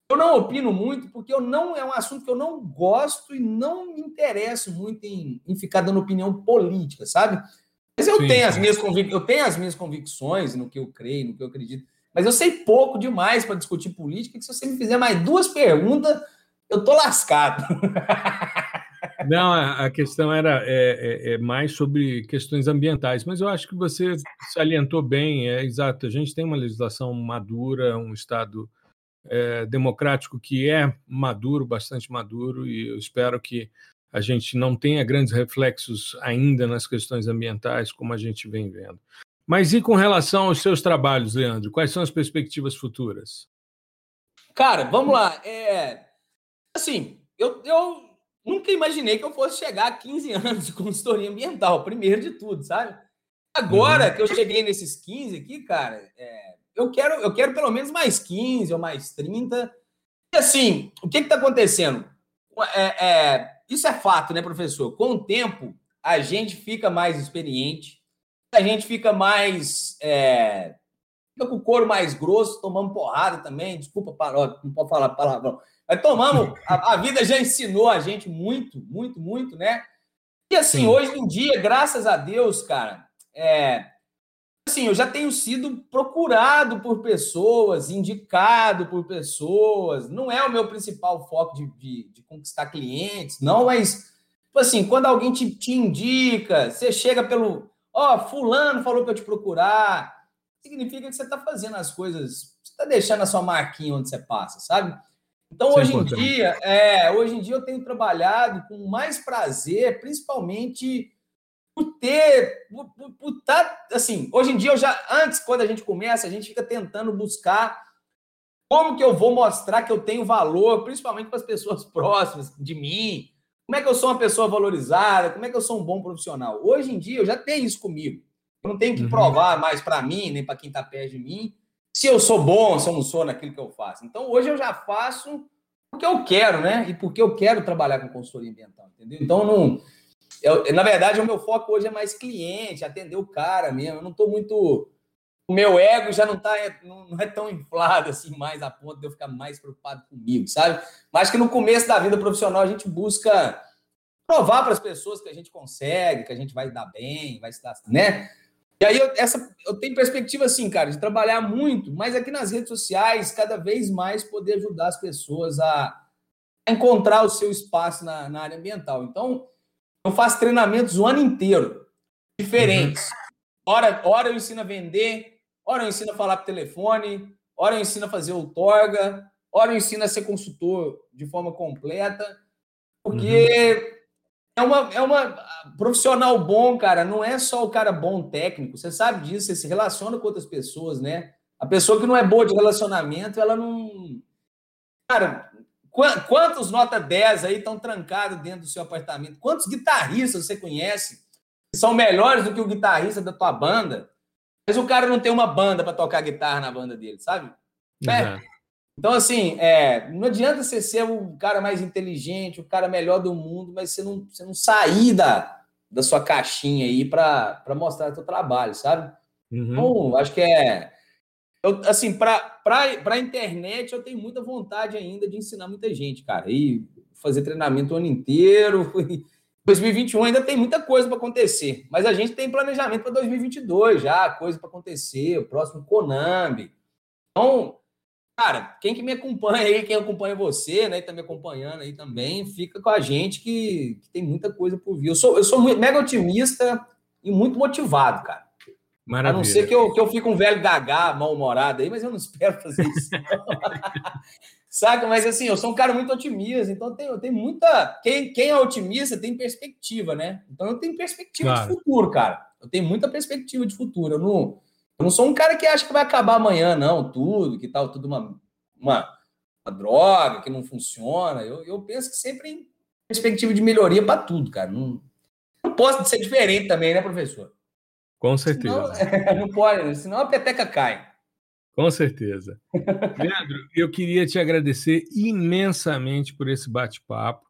Eu 0.09 0.17
não 0.17 0.35
opino 0.37 0.73
muito 0.73 1.09
porque 1.09 1.33
eu 1.33 1.39
não 1.39 1.75
é 1.75 1.85
um 1.85 1.93
assunto 1.93 2.25
que 2.25 2.31
eu 2.31 2.35
não 2.35 2.59
gosto 2.59 3.33
e 3.33 3.39
não 3.39 3.93
me 3.93 4.01
interesso 4.01 4.71
muito 4.71 5.05
em, 5.05 5.41
em 5.47 5.55
ficar 5.55 5.81
dando 5.81 5.99
opinião 5.99 6.41
política, 6.43 7.05
sabe? 7.05 7.41
Mas 7.97 8.07
eu 8.07 8.17
sim, 8.17 8.27
tenho 8.27 8.47
as 8.47 8.57
minhas 8.57 8.77
convic... 8.77 9.09
eu 9.09 9.21
tenho 9.21 9.45
as 9.45 9.55
minhas 9.55 9.75
convicções 9.75 10.53
no 10.55 10.69
que 10.69 10.79
eu 10.79 10.87
creio, 10.87 11.27
no 11.27 11.35
que 11.35 11.43
eu 11.43 11.47
acredito. 11.47 11.85
Mas 12.13 12.25
eu 12.25 12.31
sei 12.31 12.51
pouco 12.65 12.97
demais 12.97 13.45
para 13.45 13.55
discutir 13.55 13.91
política, 13.91 14.37
que 14.37 14.43
se 14.43 14.53
você 14.53 14.65
me 14.65 14.77
fizer 14.77 14.97
mais 14.97 15.23
duas 15.23 15.47
perguntas, 15.47 16.19
eu 16.69 16.83
tô 16.83 16.93
lascado. 16.93 17.63
Não, 19.28 19.53
a 19.53 19.89
questão 19.89 20.32
era 20.32 20.63
é, 20.65 20.69
é, 20.69 21.34
é, 21.34 21.38
mais 21.38 21.74
sobre 21.74 22.24
questões 22.24 22.67
ambientais, 22.67 23.26
mas 23.26 23.41
eu 23.41 23.47
acho 23.47 23.67
que 23.67 23.76
você 23.76 24.15
salientou 24.53 25.01
bem, 25.01 25.49
é 25.49 25.63
exato. 25.63 26.05
A 26.05 26.09
gente 26.09 26.34
tem 26.34 26.45
uma 26.45 26.57
legislação 26.57 27.13
madura, 27.13 27.97
um 27.97 28.13
Estado 28.13 28.69
é, 29.26 29.65
democrático 29.65 30.39
que 30.39 30.69
é 30.69 30.93
maduro, 31.07 31.65
bastante 31.65 32.11
maduro, 32.11 32.67
e 32.67 32.88
eu 32.88 32.97
espero 32.97 33.39
que 33.39 33.69
a 34.11 34.19
gente 34.19 34.57
não 34.57 34.76
tenha 34.76 35.03
grandes 35.03 35.34
reflexos 35.34 36.17
ainda 36.22 36.67
nas 36.67 36.86
questões 36.86 37.28
ambientais, 37.28 37.91
como 37.91 38.13
a 38.13 38.17
gente 38.17 38.49
vem 38.49 38.69
vendo. 38.69 38.99
Mas 39.47 39.74
e 39.74 39.82
com 39.82 39.95
relação 39.95 40.45
aos 40.45 40.61
seus 40.61 40.82
trabalhos, 40.82 41.36
Leandro? 41.36 41.72
Quais 41.72 41.91
são 41.91 42.03
as 42.03 42.11
perspectivas 42.11 42.76
futuras? 42.76 43.47
Cara, 44.53 44.84
vamos 44.84 45.13
lá. 45.13 45.41
É... 45.45 46.05
Assim, 46.76 47.19
eu, 47.38 47.61
eu 47.63 48.11
nunca 48.45 48.71
imaginei 48.71 49.17
que 49.17 49.23
eu 49.23 49.33
fosse 49.33 49.59
chegar 49.63 49.87
a 49.87 49.97
15 49.97 50.31
anos 50.33 50.65
de 50.67 50.73
consultoria 50.73 51.29
ambiental, 51.29 51.83
primeiro 51.83 52.21
de 52.21 52.31
tudo, 52.31 52.63
sabe? 52.63 52.97
Agora 53.53 54.09
uhum. 54.09 54.15
que 54.15 54.21
eu 54.21 54.27
cheguei 54.27 54.63
nesses 54.63 54.95
15 54.95 55.37
aqui, 55.37 55.63
cara, 55.63 56.09
é... 56.17 56.55
eu, 56.75 56.89
quero, 56.91 57.15
eu 57.15 57.33
quero 57.33 57.53
pelo 57.53 57.71
menos 57.71 57.91
mais 57.91 58.19
15 58.19 58.73
ou 58.73 58.79
mais 58.79 59.13
30. 59.13 59.73
E 60.33 60.37
assim, 60.37 60.91
o 61.03 61.09
que 61.09 61.17
está 61.17 61.35
acontecendo? 61.35 62.05
É, 62.75 63.05
é... 63.05 63.51
Isso 63.69 63.87
é 63.87 63.93
fato, 63.93 64.33
né, 64.33 64.41
professor? 64.41 64.95
Com 64.95 65.11
o 65.11 65.23
tempo, 65.23 65.73
a 66.03 66.19
gente 66.19 66.55
fica 66.55 66.89
mais 66.89 67.19
experiente, 67.19 68.01
a 68.53 68.61
gente 68.61 68.85
fica 68.85 69.13
mais. 69.13 69.97
É, 70.01 70.75
fica 71.33 71.49
com 71.49 71.55
o 71.55 71.61
couro 71.61 71.87
mais 71.87 72.13
grosso, 72.13 72.59
tomando 72.61 72.93
porrada 72.93 73.37
também. 73.41 73.79
Desculpa, 73.79 74.15
não 74.63 74.73
pode 74.73 74.89
falar 74.89 75.09
palavrão. 75.09 75.59
Mas 75.91 76.01
tomamos. 76.01 76.57
A, 76.65 76.93
a, 76.93 76.95
vida 76.95 77.25
já 77.25 77.37
ensinou 77.37 77.89
a 77.89 77.99
gente 77.99 78.29
muito, 78.29 78.81
muito, 78.87 79.19
muito, 79.19 79.57
né? 79.57 79.83
E 80.49 80.55
assim, 80.55 80.79
Sim. 80.79 80.87
hoje 80.87 81.19
em 81.19 81.27
dia, 81.27 81.59
graças 81.59 82.07
a 82.07 82.15
Deus, 82.15 82.61
cara, 82.61 83.05
é, 83.35 83.87
assim, 84.69 84.87
eu 84.87 84.95
já 84.95 85.05
tenho 85.05 85.29
sido 85.33 85.83
procurado 85.91 86.79
por 86.79 87.01
pessoas, 87.01 87.89
indicado 87.89 88.85
por 88.85 89.05
pessoas. 89.05 90.09
Não 90.09 90.31
é 90.31 90.41
o 90.45 90.51
meu 90.51 90.65
principal 90.69 91.27
foco 91.27 91.55
de, 91.55 91.67
de, 91.77 92.09
de 92.13 92.23
conquistar 92.23 92.67
clientes, 92.67 93.41
não, 93.41 93.65
mas, 93.65 94.13
tipo 94.45 94.59
assim, 94.59 94.87
quando 94.87 95.07
alguém 95.07 95.33
te, 95.33 95.53
te 95.53 95.73
indica, 95.73 96.71
você 96.71 96.89
chega 96.89 97.21
pelo. 97.21 97.69
Ó, 97.93 98.15
oh, 98.15 98.19
Fulano 98.29 98.81
falou 98.81 99.03
para 99.03 99.11
eu 99.11 99.17
te 99.17 99.23
procurar. 99.23 100.15
Significa 100.63 101.09
que 101.09 101.13
você 101.13 101.23
está 101.23 101.37
fazendo 101.37 101.75
as 101.75 101.91
coisas, 101.91 102.55
você 102.63 102.71
está 102.71 102.85
deixando 102.85 103.23
a 103.23 103.25
sua 103.25 103.41
marquinha 103.41 103.93
onde 103.93 104.07
você 104.07 104.19
passa, 104.19 104.61
sabe? 104.61 104.97
Então, 105.52 105.72
é 105.72 105.82
hoje 105.82 105.95
em 105.95 106.04
dia, 106.04 106.58
é, 106.62 107.12
hoje 107.12 107.36
em 107.36 107.41
dia 107.41 107.56
eu 107.56 107.66
tenho 107.66 107.84
trabalhado 107.84 108.68
com 108.68 108.88
mais 108.88 109.20
prazer, 109.20 109.99
principalmente 109.99 111.12
por 111.76 111.97
ter, 111.99 112.68
por, 112.70 112.89
por, 112.93 113.12
por 113.14 113.41
tá, 113.41 113.86
assim, 113.91 114.30
hoje 114.34 114.52
em 114.52 114.58
dia 114.58 114.72
eu 114.72 114.78
já, 114.78 114.99
antes, 115.10 115.39
quando 115.39 115.62
a 115.62 115.66
gente 115.66 115.84
começa, 115.84 116.28
a 116.28 116.30
gente 116.30 116.47
fica 116.47 116.64
tentando 116.64 117.14
buscar 117.14 117.91
como 118.70 118.95
que 118.95 119.04
eu 119.04 119.14
vou 119.14 119.36
mostrar 119.36 119.84
que 119.84 119.91
eu 119.91 120.02
tenho 120.02 120.24
valor, 120.24 120.84
principalmente 120.84 121.28
para 121.28 121.38
as 121.38 121.45
pessoas 121.45 121.84
próximas 121.84 122.54
de 122.58 122.74
mim, 122.74 123.30
como 123.68 123.78
é 123.78 123.82
que 123.82 123.88
eu 123.88 123.95
sou 123.95 124.10
uma 124.10 124.18
pessoa 124.18 124.47
valorizada, 124.47 125.32
como 125.32 125.45
é 125.45 125.49
que 125.49 125.56
eu 125.56 125.62
sou 125.62 125.82
um 125.82 125.84
bom 125.84 126.02
profissional. 126.02 126.60
Hoje 126.64 126.93
em 126.93 126.99
dia 126.99 127.20
eu 127.20 127.26
já 127.26 127.38
tenho 127.38 127.66
isso 127.66 127.80
comigo. 127.80 128.24
Eu 128.64 128.70
não 128.70 128.78
tenho 128.78 128.95
que 128.95 129.04
uhum. 129.04 129.10
provar 129.10 129.60
mais 129.60 129.82
para 129.82 130.02
mim, 130.02 130.32
nem 130.32 130.45
para 130.45 130.56
quem 130.56 130.70
está 130.70 130.84
perto 130.84 131.12
de 131.12 131.20
mim, 131.20 131.54
se 131.93 132.07
eu 132.07 132.19
sou 132.19 132.41
bom, 132.41 132.79
se 132.79 132.89
eu 132.89 132.93
não 132.93 133.01
sou 133.01 133.25
naquilo 133.25 133.53
que 133.53 133.59
eu 133.59 133.69
faço. 133.71 134.05
Então 134.05 134.29
hoje 134.31 134.49
eu 134.49 134.57
já 134.57 134.73
faço 134.73 135.45
porque 135.89 136.05
eu 136.05 136.23
quero, 136.23 136.61
né? 136.61 136.85
E 136.89 136.93
porque 136.93 137.21
eu 137.21 137.35
quero 137.35 137.65
trabalhar 137.65 137.99
com 137.99 138.09
consultoria 138.09 138.49
ambiental, 138.49 138.89
entendeu? 138.95 139.19
Então 139.21 139.45
não 139.45 139.81
eu, 140.41 140.73
na 140.73 140.81
verdade, 140.81 141.19
o 141.19 141.25
meu 141.25 141.37
foco 141.37 141.71
hoje 141.71 141.87
é 141.87 141.91
mais 141.91 142.13
cliente, 142.13 142.83
atender 142.83 143.15
o 143.15 143.25
cara 143.25 143.71
mesmo. 143.71 143.99
Eu 143.99 144.03
não 144.03 144.11
estou 144.11 144.29
muito. 144.29 144.89
O 145.47 145.53
meu 145.53 145.77
ego 145.77 146.11
já 146.11 146.25
não, 146.25 146.37
tá, 146.37 146.53
não 146.83 147.19
é 147.19 147.27
tão 147.27 147.49
inflado 147.49 148.09
assim 148.09 148.35
mais 148.37 148.61
a 148.61 148.71
ponto 148.71 148.99
de 148.99 149.05
eu 149.05 149.11
ficar 149.11 149.27
mais 149.27 149.59
preocupado 149.59 150.03
comigo, 150.07 150.47
sabe? 150.47 150.81
Mas 151.11 151.29
que 151.29 151.37
no 151.37 151.49
começo 151.49 151.87
da 151.87 151.99
vida 151.99 152.17
profissional 152.17 152.61
a 152.61 152.67
gente 152.67 152.87
busca 152.87 153.61
provar 154.25 154.63
para 154.63 154.71
as 154.71 154.79
pessoas 154.79 155.19
que 155.21 155.27
a 155.27 155.33
gente 155.33 155.51
consegue, 155.51 156.23
que 156.23 156.31
a 156.31 156.35
gente 156.35 156.53
vai 156.53 156.71
dar 156.71 156.85
bem, 156.85 157.39
vai 157.39 157.49
estar, 157.49 157.73
né? 157.87 158.29
E 158.82 158.86
aí 158.86 158.97
eu, 158.97 159.13
essa, 159.15 159.55
eu 159.67 159.79
tenho 159.79 159.93
perspectiva 159.93 160.45
assim, 160.45 160.67
cara, 160.67 160.89
de 160.89 160.99
trabalhar 160.99 161.39
muito, 161.39 161.93
mas 161.93 162.15
aqui 162.15 162.32
nas 162.32 162.49
redes 162.49 162.67
sociais, 162.67 163.32
cada 163.32 163.55
vez 163.55 163.91
mais 163.91 164.23
poder 164.23 164.55
ajudar 164.55 164.88
as 164.88 164.99
pessoas 164.99 165.59
a 165.59 165.95
encontrar 166.67 167.21
o 167.21 167.29
seu 167.29 167.51
espaço 167.51 168.03
na, 168.03 168.27
na 168.27 168.41
área 168.41 168.57
ambiental. 168.57 169.03
Então, 169.03 169.47
eu 170.03 170.11
faço 170.11 170.39
treinamentos 170.39 170.97
o 170.97 171.05
ano 171.05 171.21
inteiro, 171.21 171.86
diferentes. 172.39 173.07
Uhum. 173.07 173.73
Hora, 173.73 174.01
hora 174.03 174.29
eu 174.29 174.36
ensino 174.36 174.61
a 174.61 174.63
vender, 174.63 175.38
hora 175.63 175.84
eu 175.84 175.89
ensino 175.89 176.13
a 176.13 176.15
falar 176.15 176.38
por 176.38 176.45
telefone, 176.45 177.32
hora 177.55 177.75
eu 177.75 177.82
ensino 177.82 178.07
a 178.07 178.09
fazer 178.09 178.34
outorga, 178.34 179.32
hora 179.53 179.73
eu 179.73 179.77
ensino 179.77 180.03
a 180.03 180.07
ser 180.07 180.23
consultor 180.23 180.99
de 181.13 181.27
forma 181.27 181.53
completa, 181.53 182.25
porque 183.03 183.75
uhum. 183.75 184.01
É, 184.56 184.62
uma, 184.62 184.93
é 184.93 185.02
uma 185.02 185.38
profissional 185.78 186.38
bom, 186.39 186.78
cara, 186.78 187.04
não 187.06 187.24
é 187.24 187.38
só 187.39 187.64
o 187.64 187.70
cara 187.70 187.91
bom 187.91 188.30
técnico, 188.30 188.78
você 188.78 188.91
sabe 188.91 189.28
disso, 189.28 189.47
você 189.47 189.56
se 189.56 189.68
relaciona 189.68 190.18
com 190.18 190.28
outras 190.28 190.45
pessoas, 190.45 190.99
né? 190.99 191.34
A 191.60 191.66
pessoa 191.66 191.99
que 191.99 192.08
não 192.08 192.18
é 192.18 192.24
boa 192.24 192.45
de 192.45 192.54
relacionamento, 192.54 193.39
ela 193.39 193.56
não. 193.56 194.22
Cara, 195.10 195.52
Quantos 195.91 196.72
nota 196.72 196.99
10 196.99 197.43
aí 197.43 197.58
estão 197.58 197.78
trancados 197.78 198.39
dentro 198.39 198.62
do 198.62 198.68
seu 198.68 198.82
apartamento? 198.82 199.39
Quantos 199.39 199.68
guitarristas 199.68 200.45
você 200.45 200.56
conhece 200.56 201.18
que 201.74 201.78
são 201.78 201.93
melhores 201.93 202.45
do 202.45 202.54
que 202.54 202.62
o 202.62 202.68
guitarrista 202.68 203.22
da 203.22 203.34
tua 203.34 203.52
banda? 203.52 204.10
Mas 204.68 204.78
o 204.78 204.88
cara 204.88 205.06
não 205.06 205.20
tem 205.20 205.32
uma 205.32 205.45
banda 205.45 205.84
para 205.84 205.91
tocar 205.91 206.22
guitarra 206.22 206.62
na 206.62 206.72
banda 206.72 206.95
dele, 206.95 207.20
sabe? 207.20 207.54
Uhum. 208.08 208.12
É. 208.12 208.51
Então, 209.02 209.14
assim, 209.14 209.60
é, 209.60 210.12
não 210.12 210.28
adianta 210.28 210.62
você 210.62 210.80
ser 210.80 211.04
o 211.04 211.36
cara 211.38 211.60
mais 211.60 211.82
inteligente, 211.82 212.62
o 212.62 212.64
cara 212.64 212.88
melhor 212.88 213.18
do 213.18 213.34
mundo, 213.34 213.74
mas 213.74 213.89
você 213.89 214.04
não, 214.04 214.28
você 214.30 214.45
não 214.45 214.54
sair 214.54 215.12
da, 215.12 215.60
da 215.89 216.04
sua 216.04 216.24
caixinha 216.24 216.86
aí 216.86 217.04
para 217.04 217.64
mostrar 217.76 218.12
o 218.12 218.14
seu 218.14 218.24
trabalho, 218.24 218.76
sabe? 218.76 219.12
Uhum. 219.52 219.72
Então, 219.72 220.16
acho 220.18 220.32
que 220.32 220.41
é 220.41 220.91
eu, 221.64 221.82
assim, 221.88 222.14
para 222.14 222.62
a 223.04 223.18
internet, 223.18 223.91
eu 223.91 224.04
tenho 224.04 224.20
muita 224.20 224.39
vontade 224.39 224.97
ainda 224.97 225.28
de 225.28 225.38
ensinar 225.38 225.68
muita 225.68 225.91
gente, 225.93 226.24
cara. 226.24 226.45
E 226.47 226.88
fazer 227.14 227.41
treinamento 227.41 227.95
o 227.95 227.97
ano 227.97 228.06
inteiro. 228.06 228.93
2021 229.66 230.24
ainda 230.24 230.43
tem 230.43 230.58
muita 230.58 230.80
coisa 230.80 231.08
para 231.08 231.18
acontecer, 231.18 231.88
mas 231.89 232.04
a 232.06 232.14
gente 232.14 232.34
tem 232.34 232.49
planejamento 232.49 233.02
para 233.02 233.14
2022 233.14 234.02
já, 234.04 234.28
coisa 234.32 234.60
para 234.60 234.68
acontecer, 234.68 235.39
o 235.39 235.47
próximo 235.47 235.84
Konami. 235.86 236.72
Então, 237.32 237.78
cara, 238.41 238.77
quem 238.81 238.95
que 238.95 239.03
me 239.03 239.11
acompanha 239.11 239.65
aí, 239.65 239.83
quem 239.83 239.95
acompanha 239.95 240.35
você, 240.35 240.89
né, 240.89 240.97
e 240.97 241.01
tá 241.01 241.13
me 241.13 241.21
acompanhando 241.21 241.81
aí 241.81 241.93
também, 241.93 242.45
fica 242.47 242.81
com 242.81 242.89
a 242.89 242.99
gente 242.99 243.39
que, 243.39 243.99
que 244.01 244.09
tem 244.09 244.23
muita 244.23 244.51
coisa 244.51 244.77
por 244.77 244.97
vir. 244.97 245.09
Eu 245.09 245.15
sou, 245.15 245.37
eu 245.37 245.43
sou 245.43 245.61
mega 245.77 245.99
otimista 245.99 246.83
e 247.23 247.31
muito 247.31 247.59
motivado, 247.59 248.23
cara. 248.23 248.43
Maravilha. 249.05 249.33
A 249.33 249.37
não 249.37 249.43
ser 249.43 249.67
que 249.67 249.75
eu, 249.75 249.93
que 249.93 249.99
eu 249.99 250.07
fique 250.07 250.27
um 250.27 250.35
velho 250.35 250.61
gagá, 250.61 251.13
mal-humorado 251.13 251.83
aí, 251.83 251.89
mas 251.89 252.03
eu 252.03 252.09
não 252.09 252.17
espero 252.17 252.59
fazer 252.61 252.83
isso. 252.87 253.09
Saca? 254.69 255.05
Mas 255.05 255.25
assim, 255.25 255.47
eu 255.47 255.57
sou 255.57 255.71
um 255.71 255.75
cara 255.75 255.93
muito 255.93 256.13
otimista, 256.13 256.71
então 256.71 256.89
eu 256.89 256.95
tenho, 256.95 257.11
eu 257.11 257.19
tenho 257.19 257.33
muita. 257.33 257.99
Quem, 258.01 258.31
quem 258.31 258.49
é 258.49 258.57
otimista 258.57 259.19
tem 259.19 259.35
perspectiva, 259.35 260.15
né? 260.15 260.43
Então 260.49 260.65
eu 260.67 260.79
tenho 260.79 260.95
perspectiva 260.95 261.49
claro. 261.51 261.67
de 261.67 261.75
futuro, 261.75 262.09
cara. 262.09 262.41
Eu 262.61 262.69
tenho 262.69 262.85
muita 262.85 263.09
perspectiva 263.09 263.65
de 263.65 263.75
futuro. 263.75 264.15
Eu 264.15 264.19
não, 264.19 264.61
eu 265.02 265.04
não 265.04 265.10
sou 265.10 265.28
um 265.28 265.34
cara 265.34 265.58
que 265.58 265.66
acha 265.66 265.86
que 265.86 265.91
vai 265.91 266.04
acabar 266.04 266.36
amanhã, 266.36 266.76
não, 266.76 267.12
tudo, 267.12 267.58
que 267.58 267.68
tal, 267.68 267.91
tudo 267.91 268.06
uma, 268.06 268.39
uma, 268.80 269.10
uma 269.66 269.76
droga, 269.76 270.41
que 270.41 270.49
não 270.49 270.64
funciona. 270.64 271.41
Eu, 271.41 271.64
eu 271.64 271.82
penso 271.82 272.12
que 272.12 272.18
sempre 272.18 272.49
em 272.49 272.68
perspectiva 273.08 273.52
de 273.52 273.64
melhoria 273.64 274.06
para 274.06 274.22
tudo, 274.22 274.52
cara. 274.52 274.70
Não, 274.70 275.02
não 275.64 275.74
posso 275.74 276.08
ser 276.08 276.20
diferente 276.20 276.68
também, 276.68 276.93
né, 276.93 277.02
professor? 277.02 277.52
Com 278.20 278.38
certeza. 278.38 278.93
Senão, 278.93 279.36
não 279.41 279.49
pode, 279.49 279.95
senão 279.95 280.20
a 280.20 280.28
peteca 280.28 280.68
cai. 280.68 281.10
Com 281.74 281.89
certeza. 281.89 282.62
Leandro, 283.18 283.58
eu 283.76 283.89
queria 283.89 284.28
te 284.28 284.38
agradecer 284.38 285.04
imensamente 285.16 286.36
por 286.36 286.47
esse 286.47 286.70
bate-papo. 286.70 287.49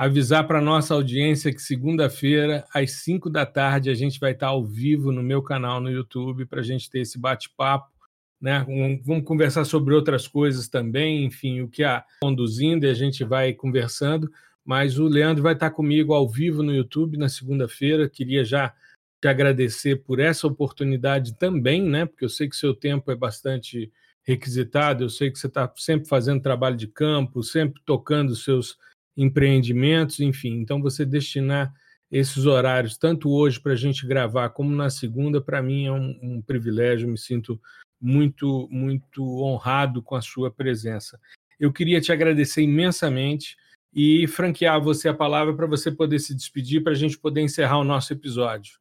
Avisar 0.00 0.46
para 0.46 0.62
nossa 0.62 0.94
audiência 0.94 1.52
que 1.52 1.60
segunda-feira, 1.60 2.66
às 2.72 2.90
5 3.02 3.28
da 3.28 3.44
tarde, 3.44 3.90
a 3.90 3.94
gente 3.94 4.18
vai 4.18 4.32
estar 4.32 4.46
ao 4.46 4.64
vivo 4.64 5.12
no 5.12 5.22
meu 5.22 5.42
canal 5.42 5.78
no 5.78 5.90
YouTube 5.90 6.46
para 6.46 6.60
a 6.60 6.62
gente 6.62 6.88
ter 6.88 7.00
esse 7.00 7.18
bate-papo. 7.18 7.92
Né? 8.40 8.64
Vamos 9.04 9.26
conversar 9.26 9.66
sobre 9.66 9.92
outras 9.92 10.26
coisas 10.26 10.68
também, 10.68 11.26
enfim, 11.26 11.60
o 11.60 11.68
que 11.68 11.84
a 11.84 12.02
conduzindo 12.22 12.86
e 12.86 12.88
a 12.88 12.94
gente 12.94 13.22
vai 13.24 13.52
conversando. 13.52 14.32
Mas 14.64 14.98
o 14.98 15.04
Leandro 15.04 15.42
vai 15.42 15.52
estar 15.52 15.70
comigo 15.70 16.14
ao 16.14 16.26
vivo 16.26 16.62
no 16.62 16.74
YouTube 16.74 17.18
na 17.18 17.28
segunda-feira. 17.28 18.08
Queria 18.08 18.42
já 18.42 18.72
te 19.20 19.28
agradecer 19.28 19.96
por 19.96 20.18
essa 20.18 20.46
oportunidade 20.46 21.36
também, 21.36 21.82
né? 21.82 22.06
Porque 22.06 22.24
eu 22.24 22.30
sei 22.30 22.48
que 22.48 22.56
seu 22.56 22.74
tempo 22.74 23.12
é 23.12 23.14
bastante 23.14 23.92
requisitado, 24.22 25.04
eu 25.04 25.10
sei 25.10 25.30
que 25.30 25.38
você 25.38 25.46
está 25.46 25.70
sempre 25.76 26.08
fazendo 26.08 26.40
trabalho 26.40 26.76
de 26.76 26.86
campo, 26.86 27.42
sempre 27.42 27.82
tocando 27.84 28.34
seus 28.34 28.78
empreendimentos, 29.16 30.20
enfim. 30.20 30.60
Então, 30.60 30.80
você 30.80 31.04
destinar 31.04 31.72
esses 32.10 32.44
horários, 32.46 32.98
tanto 32.98 33.30
hoje 33.30 33.60
para 33.60 33.72
a 33.72 33.76
gente 33.76 34.06
gravar, 34.06 34.50
como 34.50 34.74
na 34.74 34.90
segunda, 34.90 35.40
para 35.40 35.62
mim 35.62 35.86
é 35.86 35.92
um, 35.92 36.18
um 36.22 36.42
privilégio, 36.42 37.08
me 37.08 37.18
sinto 37.18 37.60
muito, 38.00 38.68
muito 38.70 39.22
honrado 39.42 40.02
com 40.02 40.16
a 40.16 40.22
sua 40.22 40.50
presença. 40.50 41.20
Eu 41.58 41.72
queria 41.72 42.00
te 42.00 42.10
agradecer 42.10 42.62
imensamente 42.62 43.56
e 43.92 44.26
franquear 44.26 44.80
você 44.80 45.08
a 45.08 45.14
palavra 45.14 45.54
para 45.54 45.66
você 45.66 45.90
poder 45.90 46.18
se 46.18 46.34
despedir, 46.34 46.82
para 46.82 46.92
a 46.92 46.96
gente 46.96 47.18
poder 47.18 47.42
encerrar 47.42 47.78
o 47.78 47.84
nosso 47.84 48.12
episódio. 48.12 48.80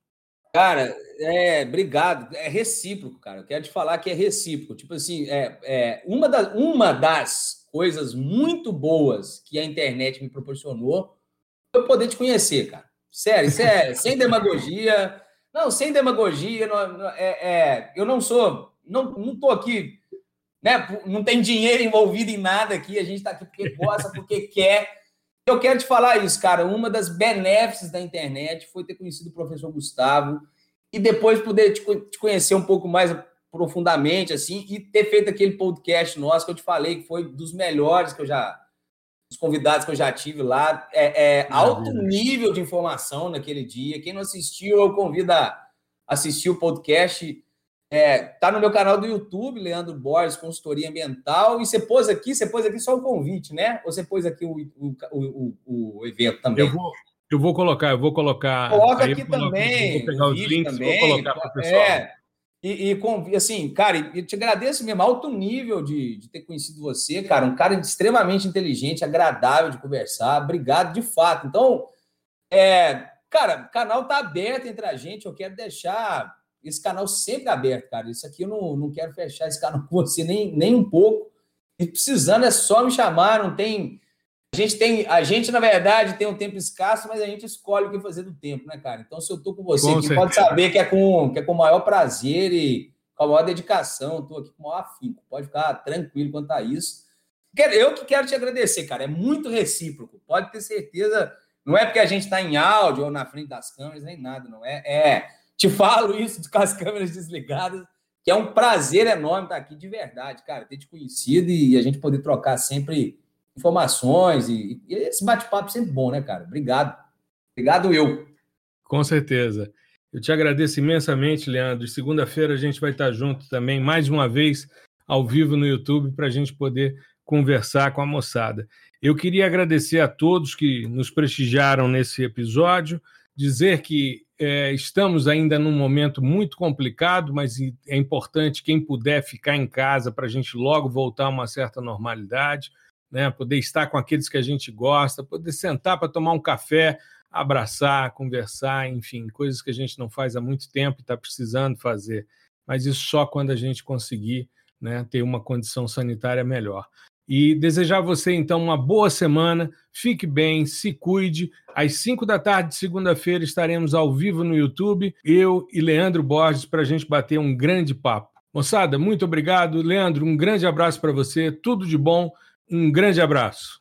Cara, 0.54 0.96
é, 1.20 1.64
obrigado. 1.64 2.36
É 2.36 2.48
recíproco, 2.48 3.20
cara. 3.20 3.42
Eu 3.42 3.46
quero 3.46 3.64
te 3.64 3.70
falar 3.70 3.98
que 4.00 4.10
é 4.10 4.14
recíproco. 4.14 4.76
Tipo 4.76 4.96
assim, 4.96 5.30
é, 5.30 5.60
é 5.64 6.04
uma, 6.06 6.28
da, 6.28 6.54
uma 6.56 6.92
das 6.92 7.59
coisas 7.72 8.14
muito 8.14 8.72
boas 8.72 9.42
que 9.46 9.60
a 9.60 9.64
internet 9.64 10.22
me 10.22 10.30
proporcionou 10.30 11.18
foi 11.74 11.86
poder 11.86 12.08
te 12.08 12.18
conhecer, 12.18 12.70
cara. 12.70 12.90
Sério, 13.12 13.50
isso 13.50 13.62
é 13.62 13.94
sem 13.96 14.18
demagogia. 14.18 15.22
Não, 15.54 15.72
sem 15.72 15.92
demagogia. 15.92 16.68
Não, 16.68 16.98
não, 16.98 17.10
é, 17.10 17.30
é, 17.30 17.94
eu 17.96 18.06
não 18.06 18.22
sou, 18.22 18.74
não, 18.86 19.12
não 19.12 19.40
tô 19.40 19.50
aqui, 19.50 20.00
né? 20.62 21.02
Não 21.06 21.24
tem 21.24 21.42
dinheiro 21.42 21.84
envolvido 21.84 22.32
em 22.32 22.38
nada 22.38 22.76
aqui. 22.76 23.00
A 23.00 23.04
gente 23.04 23.18
está 23.18 23.32
aqui 23.32 23.46
porque 23.46 23.70
gosta, 23.76 24.12
porque 24.12 24.42
quer. 24.54 25.00
Eu 25.48 25.60
quero 25.60 25.80
te 25.80 25.86
falar 25.86 26.24
isso, 26.24 26.40
cara. 26.40 26.66
Uma 26.66 26.90
das 26.90 27.10
benéficas 27.10 27.92
da 27.92 28.00
internet 28.00 28.68
foi 28.68 28.84
ter 28.84 28.96
conhecido 28.96 29.30
o 29.30 29.34
professor 29.34 29.72
Gustavo 29.72 30.40
e 30.94 31.00
depois 31.00 31.42
poder 31.42 31.72
te, 31.74 31.82
conhecer 32.20 32.54
um 32.54 32.66
pouco 32.66 32.88
mais 32.88 33.16
profundamente, 33.52 34.34
assim, 34.34 34.66
e 34.70 34.80
ter 34.80 35.06
feito 35.06 35.30
aquele 35.30 35.54
podcast 35.54 36.20
nosso 36.20 36.46
que 36.46 36.52
eu 36.52 36.56
te 36.56 36.62
falei 36.62 36.98
que 36.98 37.08
foi 37.08 37.32
dos 37.32 37.54
melhores 37.54 38.14
que 38.14 38.22
eu 38.22 38.26
já. 38.26 38.60
Os 39.32 39.38
convidados 39.38 39.86
que 39.86 39.92
eu 39.92 39.96
já 39.96 40.12
tive 40.12 40.42
lá. 40.42 40.88
É, 40.92 41.40
é 41.40 41.48
alto 41.52 41.92
nível 41.94 42.52
de 42.52 42.62
informação 42.62 43.30
naquele 43.30 43.64
dia. 43.64 44.02
Quem 44.02 44.12
não 44.12 44.22
assistiu, 44.22 44.80
eu 44.80 44.94
convido 44.94 45.32
a 45.32 45.56
assistir 46.08 46.50
o 46.50 46.58
podcast. 46.58 47.44
É, 47.92 48.20
tá 48.20 48.52
no 48.52 48.60
meu 48.60 48.72
canal 48.72 49.00
do 49.00 49.08
YouTube, 49.08 49.60
Leandro 49.60 49.94
Borges, 49.96 50.36
consultoria 50.36 50.90
ambiental. 50.90 51.62
E 51.62 51.66
você 51.66 51.80
pôs 51.80 52.10
aqui, 52.10 52.34
você 52.34 52.48
pôs 52.48 52.66
aqui 52.66 52.80
só 52.80 52.96
o 52.96 53.02
convite, 53.02 53.54
né? 53.54 53.82
Ou 53.86 53.92
você 53.92 54.04
pôs 54.04 54.26
aqui 54.26 54.46
o, 54.46 54.56
o, 54.78 55.54
o, 55.66 56.00
o 56.00 56.08
evento 56.08 56.42
também? 56.42 56.66
Eu 56.66 56.72
vou, 56.72 56.92
eu 57.32 57.40
vou 57.40 57.54
colocar, 57.54 57.92
eu 57.92 58.00
vou 58.00 58.12
colocar. 58.12 58.72
Coloca 58.72 59.06
aqui 59.06 59.24
também. 59.26 60.00
Vou 60.00 60.06
pegar 60.08 60.28
os 60.28 60.40
links, 60.40 60.74
também, 60.74 61.00
vou 61.00 61.10
colocar 61.10 61.34
para 61.36 61.50
o 61.50 61.54
pessoal. 61.54 61.82
É, 61.82 62.19
e, 62.62 62.92
e, 62.92 63.36
assim, 63.36 63.74
cara, 63.74 64.12
eu 64.14 64.26
te 64.26 64.36
agradeço 64.36 64.84
mesmo, 64.84 65.02
alto 65.02 65.30
nível 65.30 65.82
de, 65.82 66.18
de 66.18 66.28
ter 66.28 66.42
conhecido 66.42 66.82
você, 66.82 67.24
cara, 67.24 67.46
um 67.46 67.56
cara 67.56 67.74
extremamente 67.80 68.48
inteligente, 68.48 69.04
agradável 69.04 69.72
de 69.72 69.78
conversar. 69.78 70.44
Obrigado 70.44 70.94
de 70.94 71.02
fato. 71.02 71.48
Então, 71.48 71.88
é, 72.52 73.08
cara, 73.30 73.66
o 73.68 73.72
canal 73.72 74.08
tá 74.08 74.18
aberto 74.18 74.68
entre 74.68 74.86
a 74.86 74.96
gente. 74.98 75.26
Eu 75.26 75.34
quero 75.34 75.56
deixar 75.56 76.36
esse 76.62 76.82
canal 76.84 77.08
sempre 77.08 77.48
aberto, 77.48 77.90
cara. 77.90 78.10
Isso 78.10 78.28
aqui 78.28 78.44
eu 78.44 78.50
não, 78.50 78.76
não 78.76 78.92
quero 78.92 79.14
fechar 79.14 79.48
esse 79.48 79.62
canal 79.62 79.84
com 79.88 79.96
você 79.96 80.26
nem, 80.26 80.54
nem 80.54 80.76
um 80.76 80.90
pouco. 80.90 81.32
E 81.80 81.88
precisando 81.88 82.46
é 82.46 82.52
só 82.52 82.84
me 82.84 82.92
chamar, 82.92 83.42
não 83.42 83.56
tem. 83.56 84.02
A 84.54 84.58
gente 84.58 84.78
tem, 84.78 85.06
a 85.08 85.24
gente, 85.24 85.52
na 85.52 85.60
verdade, 85.60 86.18
tem 86.18 86.28
um 86.28 86.36
tempo 86.36 86.58
escasso, 86.58 87.08
mas 87.08 87.22
a 87.22 87.26
gente 87.26 87.46
escolhe 87.46 87.86
o 87.86 87.92
que 87.92 88.00
fazer 88.00 88.24
do 88.24 88.34
tempo, 88.34 88.68
né, 88.68 88.78
cara? 88.78 89.02
Então, 89.02 89.22
se 89.22 89.32
eu 89.32 89.42
tô 89.42 89.54
com 89.54 89.64
você 89.64 89.92
com 89.92 90.00
aqui, 90.00 90.16
pode 90.16 90.36
saber 90.36 90.72
que 90.72 90.80
é, 90.80 90.86
com, 90.86 91.32
que 91.32 91.40
é 91.40 91.42
com 91.42 91.52
o 91.52 91.58
maior 91.58 91.82
prazer 91.82 92.52
e 92.52 92.92
com 93.16 93.26
a 93.26 93.28
maior 93.28 93.44
dedicação, 93.44 94.20
estou 94.20 94.40
aqui 94.40 94.50
com 94.52 94.64
o 94.64 94.68
maior 94.68 94.82
afinco. 94.82 95.24
Pode 95.30 95.48
ficar 95.48 95.74
tranquilo 95.76 96.32
quanto 96.32 96.52
a 96.52 96.62
isso. 96.62 97.08
Eu 97.58 97.94
que 97.94 98.06
quero 98.06 98.28
te 98.28 98.34
agradecer, 98.34 98.86
cara. 98.86 99.04
É 99.04 99.08
muito 99.08 99.50
recíproco. 99.50 100.22
Pode 100.26 100.52
ter 100.52 100.62
certeza. 100.62 101.32
Não 101.66 101.78
é 101.78 101.86
porque 101.86 102.00
a 102.00 102.06
gente 102.06 102.24
está 102.24 102.42
em 102.42 102.58
áudio 102.58 103.06
ou 103.06 103.12
na 103.12 103.26
frente 103.26 103.50
das 103.50 103.76
câmeras, 103.76 104.04
nem 104.04 104.20
nada, 104.20 104.50
não 104.50 104.66
é. 104.66 104.82
É 104.86 105.30
te 105.58 105.70
falo 105.70 106.18
isso 106.18 106.42
com 106.50 106.60
as 106.60 106.74
câmeras 106.74 107.12
desligadas, 107.12 107.84
que 108.24 108.32
é 108.32 108.36
um 108.36 108.54
prazer 108.54 109.06
enorme 109.06 109.44
estar 109.44 109.58
aqui 109.58 109.76
de 109.76 109.88
verdade, 109.88 110.44
cara, 110.44 110.66
ter 110.66 110.78
te 110.78 110.88
conhecido 110.88 111.50
e 111.50 111.78
a 111.78 111.82
gente 111.82 112.00
poder 112.00 112.20
trocar 112.20 112.58
sempre 112.58 113.20
informações 113.60 114.50
e, 114.50 114.82
e 114.88 114.96
esse 114.96 115.24
bate-papo 115.24 115.70
sempre 115.70 115.92
bom, 115.92 116.10
né, 116.10 116.22
cara? 116.22 116.46
Obrigado. 116.46 116.98
Obrigado 117.56 117.94
eu. 117.94 118.28
Com 118.84 119.04
certeza. 119.04 119.72
Eu 120.12 120.20
te 120.20 120.32
agradeço 120.32 120.80
imensamente, 120.80 121.50
Leandro. 121.50 121.88
Segunda-feira 121.88 122.54
a 122.54 122.58
gente 122.58 122.82
vai 122.82 122.92
estar 122.92 123.12
junto 123.12 123.48
também, 123.48 123.80
mais 123.80 124.10
uma 124.10 124.28
vez, 124.28 124.68
ao 125.06 125.28
vivo 125.28 125.56
no 125.56 125.68
YouTube, 125.68 126.16
para 126.16 126.28
a 126.28 126.30
gente 126.32 126.54
poder 126.54 126.96
conversar 127.24 127.92
com 127.92 128.02
a 128.02 128.06
moçada. 128.06 128.68
Eu 129.02 129.16
queria 129.16 129.46
agradecer 129.46 130.00
a 130.00 130.08
todos 130.08 130.56
que 130.56 130.88
nos 130.88 131.12
prestigiaram 131.12 131.88
nesse 131.88 132.24
episódio, 132.24 133.00
dizer 133.36 133.82
que 133.82 134.24
é, 134.40 134.74
estamos 134.74 135.28
ainda 135.28 135.60
num 135.60 135.72
momento 135.72 136.24
muito 136.24 136.56
complicado, 136.58 137.34
mas 137.34 137.58
é 137.88 137.98
importante 137.98 138.64
quem 138.64 138.80
puder 138.80 139.22
ficar 139.22 139.56
em 139.56 139.68
casa 139.68 140.12
para 140.12 140.26
a 140.26 140.30
gente 140.30 140.56
logo 140.56 140.90
voltar 140.90 141.26
a 141.26 141.30
uma 141.30 141.46
certa 141.46 141.82
normalidade, 141.82 142.72
né? 143.12 143.30
poder 143.30 143.58
estar 143.58 143.88
com 143.88 143.98
aqueles 143.98 144.30
que 144.30 144.38
a 144.38 144.42
gente 144.42 144.72
gosta, 144.72 145.24
poder 145.24 145.52
sentar 145.52 146.00
para 146.00 146.10
tomar 146.10 146.34
um 146.34 146.40
café, 146.40 146.98
abraçar, 147.32 148.12
conversar, 148.12 148.90
enfim, 148.90 149.28
coisas 149.28 149.62
que 149.62 149.70
a 149.70 149.74
gente 149.74 149.98
não 150.00 150.10
faz 150.10 150.36
há 150.36 150.42
muito 150.42 150.72
tempo 150.72 151.00
e 151.00 151.02
está 151.02 151.16
precisando 151.16 151.78
fazer. 151.78 152.28
Mas 152.66 152.86
isso 152.86 153.02
só 153.08 153.26
quando 153.26 153.52
a 153.52 153.56
gente 153.56 153.84
conseguir 153.84 154.50
né, 154.80 155.06
ter 155.10 155.22
uma 155.22 155.40
condição 155.40 155.88
sanitária 155.88 156.44
melhor. 156.44 156.88
E 157.28 157.54
desejar 157.54 158.00
a 158.00 158.02
você, 158.02 158.34
então, 158.34 158.64
uma 158.64 158.76
boa 158.76 159.08
semana. 159.08 159.70
Fique 159.94 160.26
bem, 160.26 160.66
se 160.66 160.92
cuide. 160.92 161.52
Às 161.76 161.98
5 161.98 162.26
da 162.26 162.40
tarde 162.40 162.70
de 162.70 162.76
segunda-feira 162.76 163.44
estaremos 163.44 163.94
ao 163.94 164.12
vivo 164.12 164.44
no 164.44 164.56
YouTube, 164.56 165.14
eu 165.24 165.68
e 165.72 165.80
Leandro 165.80 166.24
Borges, 166.24 166.66
para 166.66 166.82
a 166.82 166.84
gente 166.86 167.08
bater 167.08 167.38
um 167.38 167.56
grande 167.56 167.94
papo. 167.94 168.30
Moçada, 168.52 168.98
muito 168.98 169.26
obrigado. 169.26 169.80
Leandro, 169.84 170.26
um 170.26 170.36
grande 170.36 170.66
abraço 170.66 171.00
para 171.00 171.12
você. 171.12 171.52
Tudo 171.52 171.86
de 171.86 172.00
bom. 172.00 172.32
Um 172.72 172.92
grande 172.92 173.22
abraço. 173.22 173.78